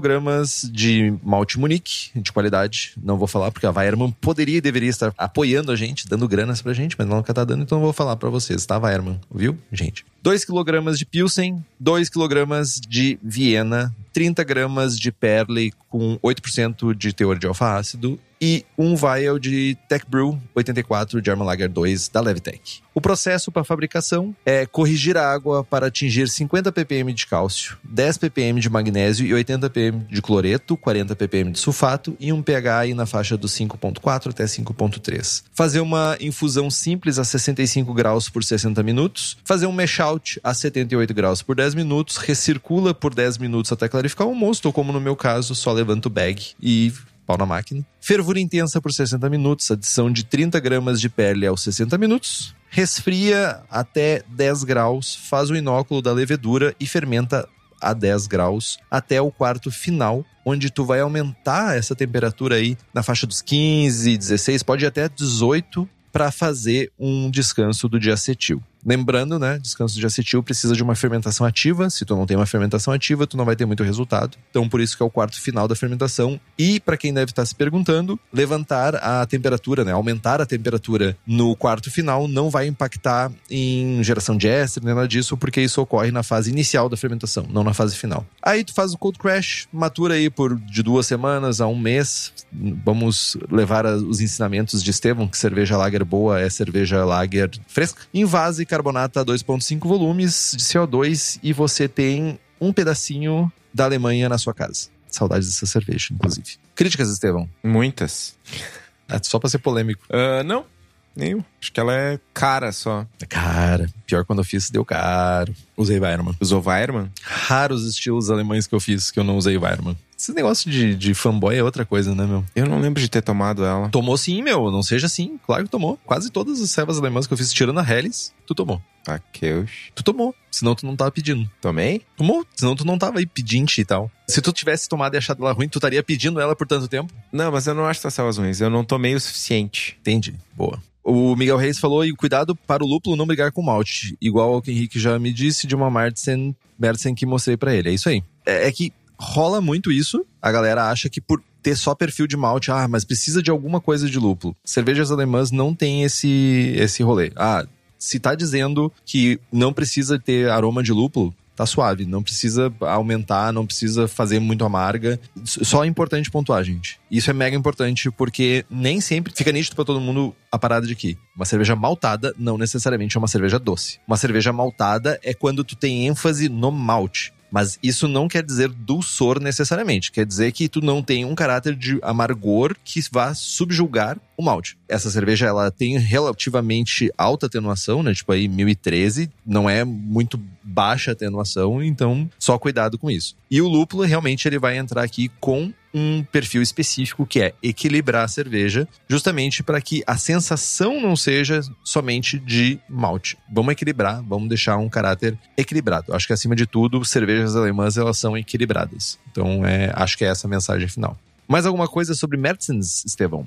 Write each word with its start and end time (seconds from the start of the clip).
de 0.72 1.14
malte 1.22 1.60
Munique, 1.60 2.10
de 2.16 2.32
qualidade. 2.32 2.94
Não 3.04 3.18
vou 3.18 3.28
falar 3.28 3.52
porque 3.52 3.66
a 3.66 3.72
Weiermann 3.72 4.16
poderia 4.22 4.58
e 4.58 4.62
deveria 4.62 4.90
estar 4.90 5.14
apoiando 5.18 5.72
a 5.72 5.76
gente, 5.76 6.08
dando 6.08 6.28
granas 6.28 6.62
pra 6.62 6.74
gente, 6.74 6.96
mas 6.98 7.08
não 7.08 7.22
tá 7.22 7.44
dando, 7.44 7.64
então 7.64 7.78
não 7.78 7.84
vou 7.84 7.94
falar 7.94 8.16
para 8.16 8.30
vocês, 8.30 8.66
tá, 8.66 8.78
Weiermann? 8.78 9.20
Viu, 9.30 9.58
gente? 9.72 10.06
2 10.24 10.46
kg 10.46 10.96
de 10.96 11.06
Pilsen, 11.06 11.64
2 11.80 12.10
kg 12.10 12.46
de 12.88 13.20
Viena, 13.22 13.94
30 14.14 14.44
gramas 14.44 14.98
de 14.98 15.12
Perle 15.12 15.74
com 15.90 16.18
8% 16.24 16.96
de 16.96 17.14
teor 17.14 17.38
de 17.38 17.48
alfa-ácido 17.48 18.20
e 18.42 18.66
um 18.78 18.96
vial 18.96 19.40
de 19.40 19.78
Tech 19.88 20.06
Brew 20.08 20.40
84 20.56 21.24
German 21.24 21.46
Lager 21.46 21.70
2 21.70 22.10
da 22.10 22.22
Levitech. 22.22 22.82
O 22.94 23.02
processo 23.02 23.52
para 23.52 23.64
fabricação 23.64 24.36
é 24.46 24.66
corrigir 24.66 25.18
a 25.18 25.32
água 25.32 25.64
para 25.64 25.88
atingir 25.88 26.28
50 26.28 26.72
ppm 26.72 27.14
de 27.14 27.28
cálcio, 27.28 27.78
10 27.84 28.18
ppm 28.18 28.60
de 28.60 28.70
magnésio 28.70 29.26
e 29.26 29.34
80 29.34 29.70
ppm 29.70 30.06
de 30.10 30.22
cloreto, 30.22 30.76
40 30.76 31.16
ppm 31.16 31.52
de 31.52 31.60
sulfato 31.60 32.18
e 32.20 32.34
um 32.34 32.42
pH 32.42 32.80
aí 32.80 32.94
na 32.94 33.06
faixa 33.06 33.38
do 33.38 33.48
5.4 33.48 34.32
até 34.32 34.46
5.3. 34.46 35.44
Fazer 35.54 35.80
uma 35.80 36.18
infusão 36.20 36.72
simples 36.72 37.20
a 37.20 37.24
65 37.24 37.94
graus 37.94 38.30
por 38.30 38.44
60 38.44 38.82
minutos, 38.82 39.38
fazer 39.44 39.68
um 39.68 39.72
mash 39.72 40.00
out 40.00 40.40
a 40.44 40.54
78 40.54 41.14
graus 41.14 41.44
por 41.44 41.56
10 41.56 41.76
minutos, 41.76 42.18
recircula 42.18 42.94
por 42.94 43.14
10 43.14 43.38
minutos 43.38 43.72
até 43.72 43.88
clarificar 43.88 44.28
o 44.28 44.34
mosto, 44.34 44.66
ou 44.66 44.74
como 44.74 44.92
no 44.92 45.00
meu 45.00 45.16
caso, 45.16 45.54
só 45.54 45.72
levanta 45.72 46.08
o 46.08 46.12
bag 46.12 46.54
e 46.60 46.92
pau 47.28 47.38
na 47.38 47.46
máquina. 47.46 47.86
Fervura 48.00 48.40
intensa 48.40 48.82
por 48.82 48.94
60 48.94 49.30
minutos, 49.30 49.70
adição 49.70 50.10
de 50.10 50.24
30 50.24 50.58
gramas 50.62 51.02
de 51.02 51.10
pele 51.10 51.46
aos 51.46 51.62
60 51.62 51.98
minutos. 51.98 52.56
Resfria 52.70 53.62
até 53.70 54.24
10 54.30 54.64
graus, 54.64 55.14
faz 55.14 55.50
o 55.50 55.56
inóculo 55.56 56.02
da 56.02 56.14
levedura 56.14 56.74
e 56.80 56.88
fermenta 56.88 57.48
a 57.82 57.94
10 57.94 58.28
graus 58.28 58.80
até 58.90 59.22
o 59.22 59.30
quarto 59.30 59.70
final, 59.70 60.26
onde 60.46 60.72
tu 60.72 60.86
vai 60.86 61.02
aumentar 61.02 61.78
essa 61.78 61.96
temperatura 61.96 62.56
aí 62.56 62.78
na 62.94 63.04
faixa 63.04 63.28
dos 63.28 63.42
15, 63.42 64.18
16, 64.18 64.64
pode 64.64 64.86
ir 64.86 64.88
até 64.88 65.08
18 65.10 65.88
para 66.12 66.32
fazer 66.32 66.92
um 66.98 67.30
descanso 67.30 67.88
do 67.88 68.00
diacetil. 68.00 68.64
Lembrando, 68.88 69.38
né, 69.38 69.60
descanso 69.60 70.00
de 70.00 70.06
acetil 70.06 70.42
precisa 70.42 70.74
de 70.74 70.82
uma 70.82 70.96
fermentação 70.96 71.46
ativa. 71.46 71.90
Se 71.90 72.06
tu 72.06 72.16
não 72.16 72.26
tem 72.26 72.38
uma 72.38 72.46
fermentação 72.46 72.94
ativa, 72.94 73.28
tu 73.28 73.36
não 73.36 73.44
vai 73.44 73.54
ter 73.54 73.66
muito 73.66 73.84
resultado. 73.84 74.38
Então, 74.50 74.70
por 74.70 74.80
isso 74.80 74.96
que 74.96 75.04
é 75.04 75.06
o 75.06 75.10
quarto 75.10 75.42
final 75.42 75.68
da 75.68 75.76
fermentação. 75.76 76.40
E 76.58 76.80
para 76.80 76.96
quem 76.96 77.14
deve 77.14 77.32
estar 77.32 77.46
se 77.46 77.54
perguntando, 77.54 78.18
levantar 78.32 78.96
a 78.96 79.26
temperatura, 79.26 79.84
né, 79.84 79.92
aumentar 79.92 80.40
a 80.40 80.46
temperatura 80.46 81.18
no 81.28 81.54
quarto 81.54 81.92
final 81.92 82.30
não 82.30 82.50
vai 82.50 82.66
impactar 82.66 83.30
em 83.52 84.02
geração 84.06 84.38
de 84.38 84.48
éster, 84.48 84.82
nem 84.82 84.96
nada 84.96 85.06
disso, 85.06 85.36
porque 85.36 85.60
isso 85.60 85.82
ocorre 85.82 86.10
na 86.10 86.24
fase 86.24 86.50
inicial 86.50 86.88
da 86.88 86.96
fermentação, 86.96 87.46
não 87.50 87.66
na 87.66 87.74
fase 87.74 87.94
final. 87.94 88.26
Aí 88.42 88.64
tu 88.64 88.74
faz 88.74 88.94
o 88.94 88.98
cold 88.98 89.20
crash, 89.20 89.68
matura 89.70 90.14
aí 90.14 90.30
por 90.30 90.58
de 90.58 90.82
duas 90.82 91.06
semanas 91.06 91.60
a 91.60 91.68
um 91.68 91.78
mês. 91.78 92.32
Vamos 92.86 93.36
levar 93.52 93.86
os 93.86 94.22
ensinamentos 94.22 94.82
de 94.82 94.92
Estevam, 94.92 95.28
que 95.28 95.38
cerveja 95.38 95.76
lager 95.76 96.06
boa 96.06 96.40
é 96.40 96.50
cerveja 96.50 97.04
lager 97.04 97.52
fresca. 97.68 98.04
Invase 98.14 98.66
carbonato 98.66 98.77
a 98.80 99.26
2,5 99.26 99.88
volumes 99.88 100.54
de 100.56 100.64
CO2 100.64 101.40
e 101.42 101.54
você 101.54 101.88
tem 101.88 102.40
um 102.60 102.74
pedacinho 102.74 103.52
da 103.74 103.86
Alemanha 103.86 104.28
na 104.28 104.38
sua 104.38 104.54
casa. 104.54 104.90
Saudades 105.08 105.48
dessa 105.48 105.66
cerveja, 105.66 106.10
inclusive. 106.12 106.58
Críticas, 106.76 107.10
Estevão? 107.10 107.50
Muitas. 107.64 108.38
É 109.10 109.20
só 109.24 109.40
pra 109.40 109.50
ser 109.50 109.60
polêmico. 109.60 110.04
Uh, 110.10 110.44
não, 110.44 110.66
nenhum. 111.18 111.44
Acho 111.62 111.72
que 111.72 111.80
ela 111.80 111.94
é 111.94 112.20
cara 112.34 112.72
só. 112.72 113.06
É 113.22 113.26
cara. 113.26 113.90
Pior 114.06 114.24
quando 114.26 114.40
eu 114.40 114.46
fiz, 114.46 114.70
deu 114.70 114.86
caro. 114.86 115.54
Usei 115.76 116.00
Weirman. 116.00 116.36
Usou 116.40 116.64
Weirman? 116.66 117.12
Raros 117.22 117.86
estilos 117.86 118.30
alemães 118.30 118.68
que 118.68 118.76
eu 118.76 118.80
fiz 118.80 119.12
que 119.12 119.20
eu 119.20 119.24
não 119.24 119.38
usei 119.38 119.58
Weirman. 119.58 119.98
Esse 120.18 120.34
negócio 120.34 120.70
de, 120.72 120.96
de 120.96 121.14
fanboy 121.14 121.56
é 121.56 121.64
outra 121.64 121.86
coisa, 121.86 122.16
né, 122.16 122.26
meu? 122.26 122.44
Eu 122.56 122.66
não 122.66 122.80
lembro 122.80 123.00
de 123.00 123.08
ter 123.08 123.22
tomado 123.22 123.64
ela. 123.64 123.88
Tomou 123.90 124.18
sim, 124.18 124.42
meu. 124.42 124.72
Não 124.72 124.82
seja 124.82 125.06
assim. 125.06 125.40
Claro 125.46 125.66
que 125.66 125.70
tomou. 125.70 126.00
Quase 126.06 126.32
todas 126.32 126.60
as 126.60 126.72
servas 126.72 126.98
alemãs 126.98 127.28
que 127.28 127.34
eu 127.34 127.38
fiz, 127.38 127.54
tirando 127.54 127.80
a 127.80 127.88
Helles, 127.88 128.34
tu 128.46 128.56
tomou. 128.56 128.82
Aqueus. 129.06 129.70
Tu 129.94 130.04
tomou. 130.04 130.34
Senão 130.52 130.74
tu 130.74 130.88
não 130.88 130.96
tava 130.96 131.12
pedindo. 131.12 131.48
Tomei? 131.62 132.02
Tomou. 132.16 132.44
Senão 132.56 132.76
tu 132.76 132.84
não 132.84 132.98
tava 132.98 133.20
aí 133.20 133.28
pedinte 133.28 133.80
e 133.80 133.86
tal. 133.86 134.12
Se 134.28 134.42
tu 134.42 134.52
tivesse 134.52 134.90
tomado 134.90 135.14
e 135.14 135.18
achado 135.18 135.44
ela 135.44 135.54
ruim, 135.54 135.70
tu 135.70 135.78
estaria 135.78 136.02
pedindo 136.02 136.40
ela 136.40 136.56
por 136.56 136.66
tanto 136.66 136.88
tempo? 136.88 137.14
Não, 137.32 137.52
mas 137.52 137.68
eu 137.68 137.76
não 137.76 137.86
acho 137.86 138.00
essas 138.00 138.16
servas 138.16 138.38
ruins. 138.38 138.60
Eu 138.60 138.72
não 138.72 138.84
tomei 138.84 139.14
o 139.14 139.20
suficiente. 139.20 139.98
Entendi. 140.02 140.36
Boa. 140.56 140.82
O 141.10 141.38
Miguel 141.38 141.56
Reis 141.56 141.80
falou: 141.80 142.04
e 142.04 142.14
cuidado 142.14 142.54
para 142.54 142.84
o 142.84 142.88
lúpulo 142.88 143.16
não 143.16 143.26
brigar 143.26 143.50
com 143.54 143.62
o 143.62 143.66
malte. 143.66 144.18
Igual 144.20 144.56
ao 144.56 144.62
que 144.62 144.70
o 144.70 144.74
Henrique 144.74 145.00
já 145.00 145.18
me 145.18 145.32
disse 145.32 145.66
de 145.66 145.74
uma 145.74 145.90
Martsen, 145.90 146.54
Martsen 146.78 147.16
que 147.16 147.26
mostrei 147.26 147.56
para 147.56 147.74
ele. 147.74 147.90
É 147.90 147.94
isso 147.94 148.10
aí. 148.10 148.22
É, 148.46 148.68
é 148.68 148.72
que 148.74 148.92
rola 149.18 149.62
muito 149.62 149.90
isso. 149.90 150.26
A 150.42 150.52
galera 150.52 150.92
acha 150.92 151.10
que 151.10 151.22
por 151.22 151.42
ter 151.64 151.78
só 151.78 151.96
perfil 151.96 152.28
de 152.28 152.36
malte, 152.36 152.72
ah, 152.72 152.90
mas 152.90 153.06
precisa 153.06 153.42
de 153.42 153.50
alguma 153.50 153.80
coisa 153.80 154.10
de 154.10 154.20
lúpulo. 154.20 154.54
Cervejas 154.66 155.10
alemãs 155.10 155.50
não 155.50 155.74
tem 155.74 156.04
esse, 156.04 156.74
esse 156.76 157.02
rolê. 157.02 157.32
Ah, 157.38 157.66
se 157.98 158.20
tá 158.20 158.36
dizendo 158.36 158.92
que 159.06 159.40
não 159.50 159.72
precisa 159.72 160.20
ter 160.20 160.50
aroma 160.50 160.84
de 160.84 160.92
lúpulo, 160.92 161.34
tá 161.58 161.66
suave. 161.66 162.06
Não 162.06 162.22
precisa 162.22 162.72
aumentar, 162.82 163.52
não 163.52 163.66
precisa 163.66 164.08
fazer 164.08 164.40
muito 164.40 164.64
amarga. 164.64 165.20
Só 165.44 165.84
é 165.84 165.88
importante 165.88 166.30
pontuar, 166.30 166.64
gente. 166.64 167.00
Isso 167.10 167.30
é 167.30 167.34
mega 167.34 167.58
importante 167.58 168.12
porque 168.12 168.64
nem 168.70 169.02
sempre 169.02 169.34
fica 169.36 169.52
nítido 169.52 169.76
para 169.76 169.86
todo 169.86 170.00
mundo 170.00 170.36
a 170.52 170.60
parada 170.60 170.86
de 170.86 170.96
que 170.96 171.18
uma 171.36 171.46
cerveja 171.46 171.76
maltada 171.76 172.34
não 172.38 172.58
necessariamente 172.58 173.18
é 173.18 173.20
uma 173.20 173.28
cerveja 173.28 173.58
doce. 173.60 174.00
Uma 174.08 174.18
cerveja 174.18 174.54
maltada 174.54 175.20
é 175.24 175.34
quando 175.34 175.64
tu 175.64 175.76
tem 175.76 176.08
ênfase 176.08 176.48
no 176.48 176.72
malte. 176.72 177.34
Mas 177.52 177.80
isso 177.82 178.08
não 178.08 178.28
quer 178.28 178.44
dizer 178.44 178.70
dulçor 178.70 179.40
necessariamente. 179.40 180.12
Quer 180.12 180.26
dizer 180.26 180.52
que 180.52 180.68
tu 180.68 180.82
não 180.82 181.02
tem 181.02 181.26
um 181.26 181.36
caráter 181.36 181.76
de 181.76 182.00
amargor 182.02 182.76
que 182.84 183.02
vá 183.12 183.34
subjugar 183.34 184.18
o 184.36 184.44
malte. 184.44 184.78
Essa 184.88 185.10
cerveja, 185.10 185.48
ela 185.48 185.72
tem 185.72 185.98
relativamente 185.98 187.12
alta 187.18 187.48
atenuação, 187.48 188.04
né? 188.04 188.14
Tipo 188.14 188.34
aí 188.34 188.48
1013, 188.48 189.32
não 189.46 189.70
é 189.70 189.84
muito 189.84 190.40
baixa 190.64 191.12
atenuação, 191.12 191.82
então 191.82 192.30
só 192.38 192.60
cuidado 192.60 192.98
com 192.98 193.10
isso. 193.10 193.36
E 193.50 193.62
o 193.62 193.68
lúpulo, 193.68 194.04
realmente, 194.04 194.48
ele 194.48 194.60
vai 194.60 194.78
entrar 194.78 195.04
aqui 195.04 195.32
com 195.40 195.72
um 195.98 196.24
perfil 196.24 196.62
específico 196.62 197.26
que 197.26 197.42
é 197.42 197.54
equilibrar 197.62 198.26
a 198.26 198.28
cerveja, 198.28 198.88
justamente 199.08 199.64
para 199.64 199.82
que 199.82 200.04
a 200.06 200.18
sensação 200.18 201.02
não 201.02 201.16
seja 201.16 201.62
somente 201.84 202.40
de 202.40 202.80
malte. 202.88 203.38
Vamos 203.52 203.72
equilibrar, 203.72 204.22
vamos 204.22 204.48
deixar 204.48 204.78
um 204.78 204.88
caráter 204.88 205.38
equilibrado. 205.58 206.14
Acho 206.14 206.28
que 206.28 206.34
acima 206.34 206.56
de 206.56 206.66
tudo, 206.66 207.04
cervejas 207.04 207.56
alemãs 207.56 207.98
elas 207.98 208.18
são 208.18 208.38
equilibradas. 208.38 209.20
Então, 209.32 209.66
é, 209.66 209.92
acho 209.96 210.18
que 210.18 210.24
é 210.24 210.28
essa 210.28 210.48
a 210.48 210.50
mensagem 210.50 210.88
final. 210.88 211.18
Mais 211.48 211.66
alguma 211.66 211.88
coisa 211.88 212.14
sobre 212.14 212.38
Mertens, 212.38 213.04
Estevão? 213.06 213.46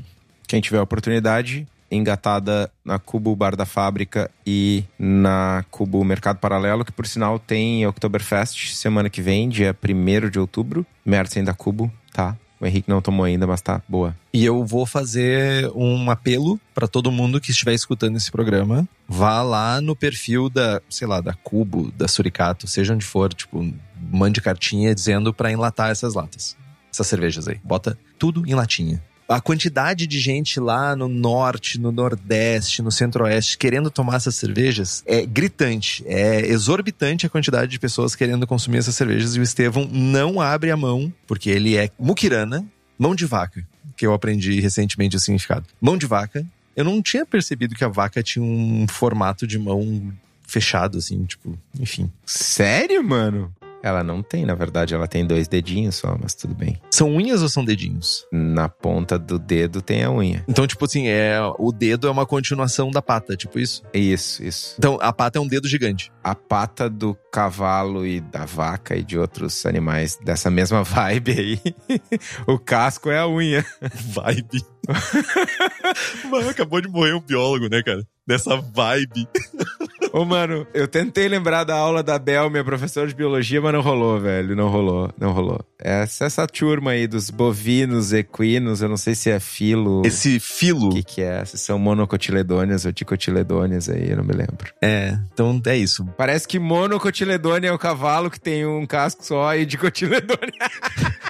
Quem 0.48 0.60
tiver 0.60 0.80
oportunidade, 0.80 1.66
engatada 1.90 2.70
na 2.84 2.98
Cubo 2.98 3.34
Bar 3.34 3.56
da 3.56 3.66
Fábrica 3.66 4.30
e 4.46 4.84
na 4.98 5.64
Cubo 5.70 6.02
Mercado 6.04 6.38
Paralelo, 6.38 6.84
que 6.84 6.92
por 6.92 7.06
sinal 7.06 7.38
tem 7.38 7.86
Oktoberfest 7.86 8.74
semana 8.74 9.10
que 9.10 9.20
vem, 9.20 9.48
dia 9.48 9.76
1 9.82 10.30
de 10.30 10.38
outubro. 10.38 10.86
Mertzen 11.04 11.42
da 11.42 11.52
Cubo, 11.52 11.92
tá? 12.20 12.36
O 12.60 12.66
Henrique 12.66 12.90
não 12.90 13.00
tomou 13.00 13.24
ainda, 13.24 13.46
mas 13.46 13.62
tá 13.62 13.80
boa. 13.88 14.14
E 14.34 14.44
eu 14.44 14.62
vou 14.66 14.84
fazer 14.84 15.70
um 15.74 16.10
apelo 16.10 16.60
para 16.74 16.86
todo 16.86 17.10
mundo 17.10 17.40
que 17.40 17.50
estiver 17.50 17.72
escutando 17.72 18.16
esse 18.16 18.30
programa. 18.30 18.86
Vá 19.08 19.42
lá 19.42 19.80
no 19.80 19.96
perfil 19.96 20.50
da, 20.50 20.82
sei 20.90 21.08
lá, 21.08 21.22
da 21.22 21.32
Cubo, 21.32 21.90
da 21.92 22.06
Suricato, 22.06 22.68
seja 22.68 22.92
onde 22.92 23.04
for, 23.04 23.32
tipo, 23.32 23.66
mande 23.98 24.42
cartinha 24.42 24.94
dizendo 24.94 25.32
para 25.32 25.50
enlatar 25.50 25.90
essas 25.90 26.12
latas. 26.12 26.54
Essas 26.92 27.06
cervejas 27.06 27.48
aí. 27.48 27.58
Bota 27.64 27.96
tudo 28.18 28.46
em 28.46 28.54
latinha 28.54 29.02
a 29.30 29.40
quantidade 29.40 30.08
de 30.08 30.18
gente 30.18 30.58
lá 30.58 30.96
no 30.96 31.08
norte, 31.08 31.78
no 31.78 31.92
nordeste, 31.92 32.82
no 32.82 32.90
centro-oeste 32.90 33.56
querendo 33.56 33.88
tomar 33.88 34.16
essas 34.16 34.34
cervejas 34.34 35.04
é 35.06 35.24
gritante. 35.24 36.02
É 36.04 36.40
exorbitante 36.46 37.26
a 37.26 37.30
quantidade 37.30 37.70
de 37.70 37.78
pessoas 37.78 38.16
querendo 38.16 38.44
consumir 38.44 38.78
essas 38.78 38.96
cervejas 38.96 39.36
e 39.36 39.40
o 39.40 39.42
Estevão 39.42 39.88
não 39.90 40.40
abre 40.40 40.72
a 40.72 40.76
mão, 40.76 41.12
porque 41.28 41.48
ele 41.48 41.76
é 41.76 41.90
mukirana, 41.96 42.66
mão 42.98 43.14
de 43.14 43.24
vaca, 43.24 43.64
que 43.96 44.04
eu 44.04 44.12
aprendi 44.12 44.60
recentemente 44.60 45.14
o 45.14 45.20
significado. 45.20 45.64
Mão 45.80 45.96
de 45.96 46.06
vaca. 46.06 46.44
Eu 46.74 46.84
não 46.84 47.00
tinha 47.00 47.24
percebido 47.24 47.76
que 47.76 47.84
a 47.84 47.88
vaca 47.88 48.22
tinha 48.22 48.44
um 48.44 48.86
formato 48.88 49.46
de 49.46 49.58
mão 49.58 50.12
fechado, 50.42 50.98
assim, 50.98 51.24
tipo, 51.24 51.56
enfim. 51.78 52.10
Sério, 52.26 53.04
mano? 53.04 53.54
Ela 53.82 54.04
não 54.04 54.22
tem, 54.22 54.44
na 54.44 54.54
verdade, 54.54 54.94
ela 54.94 55.08
tem 55.08 55.26
dois 55.26 55.48
dedinhos 55.48 55.96
só, 55.96 56.16
mas 56.20 56.34
tudo 56.34 56.54
bem. 56.54 56.80
São 56.90 57.08
unhas 57.08 57.42
ou 57.42 57.48
são 57.48 57.64
dedinhos? 57.64 58.26
Na 58.32 58.68
ponta 58.68 59.18
do 59.18 59.38
dedo 59.38 59.80
tem 59.80 60.04
a 60.04 60.10
unha. 60.10 60.44
Então, 60.48 60.66
tipo 60.66 60.84
assim, 60.84 61.08
é 61.08 61.38
o 61.58 61.72
dedo 61.72 62.06
é 62.06 62.10
uma 62.10 62.26
continuação 62.26 62.90
da 62.90 63.00
pata, 63.00 63.36
tipo 63.36 63.58
isso? 63.58 63.82
Isso, 63.94 64.42
isso. 64.42 64.74
Então, 64.78 64.98
a 65.00 65.12
pata 65.12 65.38
é 65.38 65.40
um 65.40 65.48
dedo 65.48 65.68
gigante. 65.68 66.12
A 66.22 66.34
pata 66.34 66.88
do 66.88 67.16
cavalo 67.32 68.06
e 68.06 68.20
da 68.20 68.44
vaca 68.44 68.96
e 68.96 69.02
de 69.02 69.18
outros 69.18 69.64
animais 69.64 70.18
dessa 70.22 70.50
mesma 70.50 70.82
vibe 70.82 71.32
aí. 71.32 71.60
o 72.46 72.58
casco 72.58 73.10
é 73.10 73.18
a 73.18 73.28
unha. 73.28 73.64
Vibe. 74.10 74.64
Mano, 76.30 76.48
acabou 76.48 76.80
de 76.80 76.88
morrer 76.88 77.14
um 77.14 77.20
biólogo, 77.20 77.68
né, 77.68 77.82
cara? 77.82 78.02
Dessa 78.26 78.56
vibe. 78.56 79.28
Ô, 80.12 80.24
mano, 80.24 80.66
eu 80.74 80.88
tentei 80.88 81.28
lembrar 81.28 81.64
da 81.64 81.76
aula 81.76 82.02
da 82.02 82.18
Bel, 82.18 82.50
minha 82.50 82.64
professora 82.64 83.06
de 83.06 83.14
biologia, 83.14 83.60
mas 83.60 83.72
não 83.72 83.80
rolou, 83.80 84.18
velho. 84.20 84.56
Não 84.56 84.68
rolou, 84.68 85.10
não 85.18 85.32
rolou. 85.32 85.60
Essa, 85.78 86.24
essa 86.24 86.46
turma 86.46 86.92
aí 86.92 87.06
dos 87.06 87.30
bovinos, 87.30 88.12
equinos, 88.12 88.82
eu 88.82 88.88
não 88.88 88.96
sei 88.96 89.14
se 89.14 89.30
é 89.30 89.38
filo. 89.38 90.02
Esse 90.04 90.40
filo. 90.40 90.88
O 90.88 90.94
que, 90.94 91.02
que 91.02 91.22
é? 91.22 91.44
Se 91.44 91.56
são 91.58 91.78
monocotiledôneas 91.78 92.84
ou 92.84 92.92
dicotiledôneas 92.92 93.88
aí, 93.88 94.10
eu 94.10 94.16
não 94.16 94.24
me 94.24 94.32
lembro. 94.32 94.72
É, 94.82 95.16
então 95.32 95.60
é 95.66 95.76
isso. 95.76 96.04
Parece 96.16 96.46
que 96.46 96.58
monocotiledônea 96.58 97.68
é 97.68 97.72
o 97.72 97.78
cavalo 97.78 98.30
que 98.30 98.40
tem 98.40 98.66
um 98.66 98.84
casco 98.86 99.24
só 99.24 99.54
e 99.54 99.64
dicotiledônea. 99.64 100.50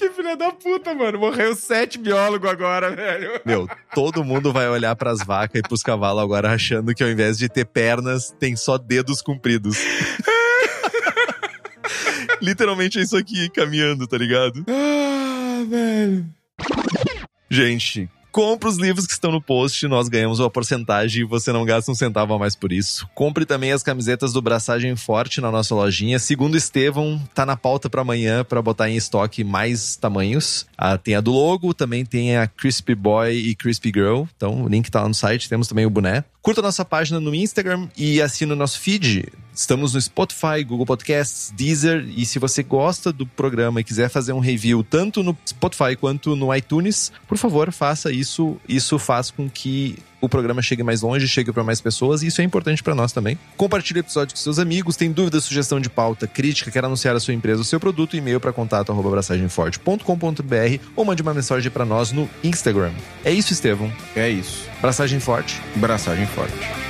que 0.00 0.10
filha 0.10 0.34
da 0.34 0.50
puta, 0.50 0.94
mano. 0.94 1.18
Morreu 1.18 1.54
sete 1.54 1.98
biólogos 1.98 2.48
agora, 2.48 2.90
velho. 2.90 3.38
Meu, 3.44 3.68
todo 3.94 4.24
mundo 4.24 4.50
vai 4.50 4.66
olhar 4.66 4.96
pras 4.96 5.22
vacas 5.22 5.60
e 5.60 5.62
pros 5.62 5.82
cavalos 5.82 6.22
agora 6.22 6.50
achando 6.50 6.94
que 6.94 7.02
ao 7.02 7.10
invés 7.10 7.36
de 7.36 7.50
ter 7.50 7.66
pernas, 7.66 8.34
tem 8.40 8.56
só 8.56 8.78
dedos 8.78 9.20
compridos. 9.20 9.76
Literalmente 12.40 12.98
é 12.98 13.02
isso 13.02 13.16
aqui, 13.16 13.50
caminhando, 13.50 14.06
tá 14.06 14.16
ligado? 14.16 14.64
Ah, 14.66 15.62
velho. 15.68 16.24
Gente, 17.50 18.08
Compre 18.30 18.68
os 18.68 18.76
livros 18.76 19.06
que 19.06 19.12
estão 19.12 19.32
no 19.32 19.42
post, 19.42 19.86
nós 19.88 20.08
ganhamos 20.08 20.38
uma 20.38 20.48
porcentagem 20.48 21.22
e 21.22 21.26
você 21.26 21.52
não 21.52 21.64
gasta 21.64 21.90
um 21.90 21.94
centavo 21.94 22.32
a 22.34 22.38
mais 22.38 22.54
por 22.54 22.70
isso. 22.70 23.08
Compre 23.14 23.44
também 23.44 23.72
as 23.72 23.82
camisetas 23.82 24.32
do 24.32 24.40
Braçagem 24.40 24.94
Forte 24.94 25.40
na 25.40 25.50
nossa 25.50 25.74
lojinha. 25.74 26.18
Segundo 26.18 26.56
Estevão, 26.56 27.20
tá 27.34 27.44
na 27.44 27.56
pauta 27.56 27.90
para 27.90 28.02
amanhã 28.02 28.44
para 28.44 28.62
botar 28.62 28.88
em 28.88 28.96
estoque 28.96 29.42
mais 29.42 29.96
tamanhos. 29.96 30.66
Ah, 30.78 30.96
tem 30.96 31.16
a 31.16 31.20
do 31.20 31.32
logo, 31.32 31.74
também 31.74 32.04
tem 32.04 32.36
a 32.36 32.46
Crispy 32.46 32.94
Boy 32.94 33.34
e 33.34 33.54
Crispy 33.54 33.90
Girl. 33.94 34.22
Então, 34.36 34.62
o 34.62 34.68
link 34.68 34.90
tá 34.90 35.02
lá 35.02 35.08
no 35.08 35.14
site. 35.14 35.48
Temos 35.48 35.66
também 35.66 35.86
o 35.86 35.90
boné. 35.90 36.24
Curta 36.40 36.62
nossa 36.62 36.84
página 36.84 37.20
no 37.20 37.34
Instagram 37.34 37.88
e 37.96 38.22
assine 38.22 38.52
o 38.52 38.56
nosso 38.56 38.80
feed. 38.80 39.26
Estamos 39.60 39.92
no 39.92 40.00
Spotify, 40.00 40.64
Google 40.66 40.86
Podcasts, 40.86 41.52
Deezer. 41.54 42.08
E 42.16 42.24
se 42.24 42.38
você 42.38 42.62
gosta 42.62 43.12
do 43.12 43.26
programa 43.26 43.78
e 43.78 43.84
quiser 43.84 44.08
fazer 44.08 44.32
um 44.32 44.38
review 44.38 44.82
tanto 44.82 45.22
no 45.22 45.36
Spotify 45.46 45.94
quanto 46.00 46.34
no 46.34 46.54
iTunes, 46.54 47.12
por 47.28 47.36
favor, 47.36 47.70
faça 47.70 48.10
isso. 48.10 48.56
Isso 48.66 48.98
faz 48.98 49.30
com 49.30 49.50
que 49.50 49.98
o 50.18 50.30
programa 50.30 50.62
chegue 50.62 50.82
mais 50.82 51.02
longe, 51.02 51.28
chegue 51.28 51.52
para 51.52 51.62
mais 51.62 51.78
pessoas, 51.78 52.22
e 52.22 52.28
isso 52.28 52.40
é 52.40 52.44
importante 52.44 52.82
para 52.82 52.94
nós 52.94 53.12
também. 53.12 53.38
Compartilhe 53.54 54.00
o 54.00 54.02
episódio 54.02 54.34
com 54.34 54.40
seus 54.40 54.58
amigos, 54.58 54.96
tem 54.96 55.12
dúvida, 55.12 55.38
sugestão 55.42 55.78
de 55.78 55.90
pauta, 55.90 56.26
crítica, 56.26 56.70
quer 56.70 56.84
anunciar 56.84 57.14
a 57.14 57.20
sua 57.20 57.34
empresa, 57.34 57.60
o 57.60 57.64
seu 57.64 57.78
produto, 57.78 58.16
e-mail 58.16 58.40
para 58.40 58.54
contato 58.54 58.90
abraçagemforte.com.br 58.92 60.84
ou 60.96 61.04
mande 61.04 61.20
uma 61.20 61.34
mensagem 61.34 61.70
para 61.70 61.84
nós 61.84 62.12
no 62.12 62.28
Instagram. 62.42 62.92
É 63.22 63.30
isso, 63.30 63.52
Estevão. 63.52 63.92
É 64.16 64.28
isso. 64.30 64.66
Braçagem 64.80 65.20
forte. 65.20 65.60
Braçagem 65.76 66.26
forte. 66.26 66.89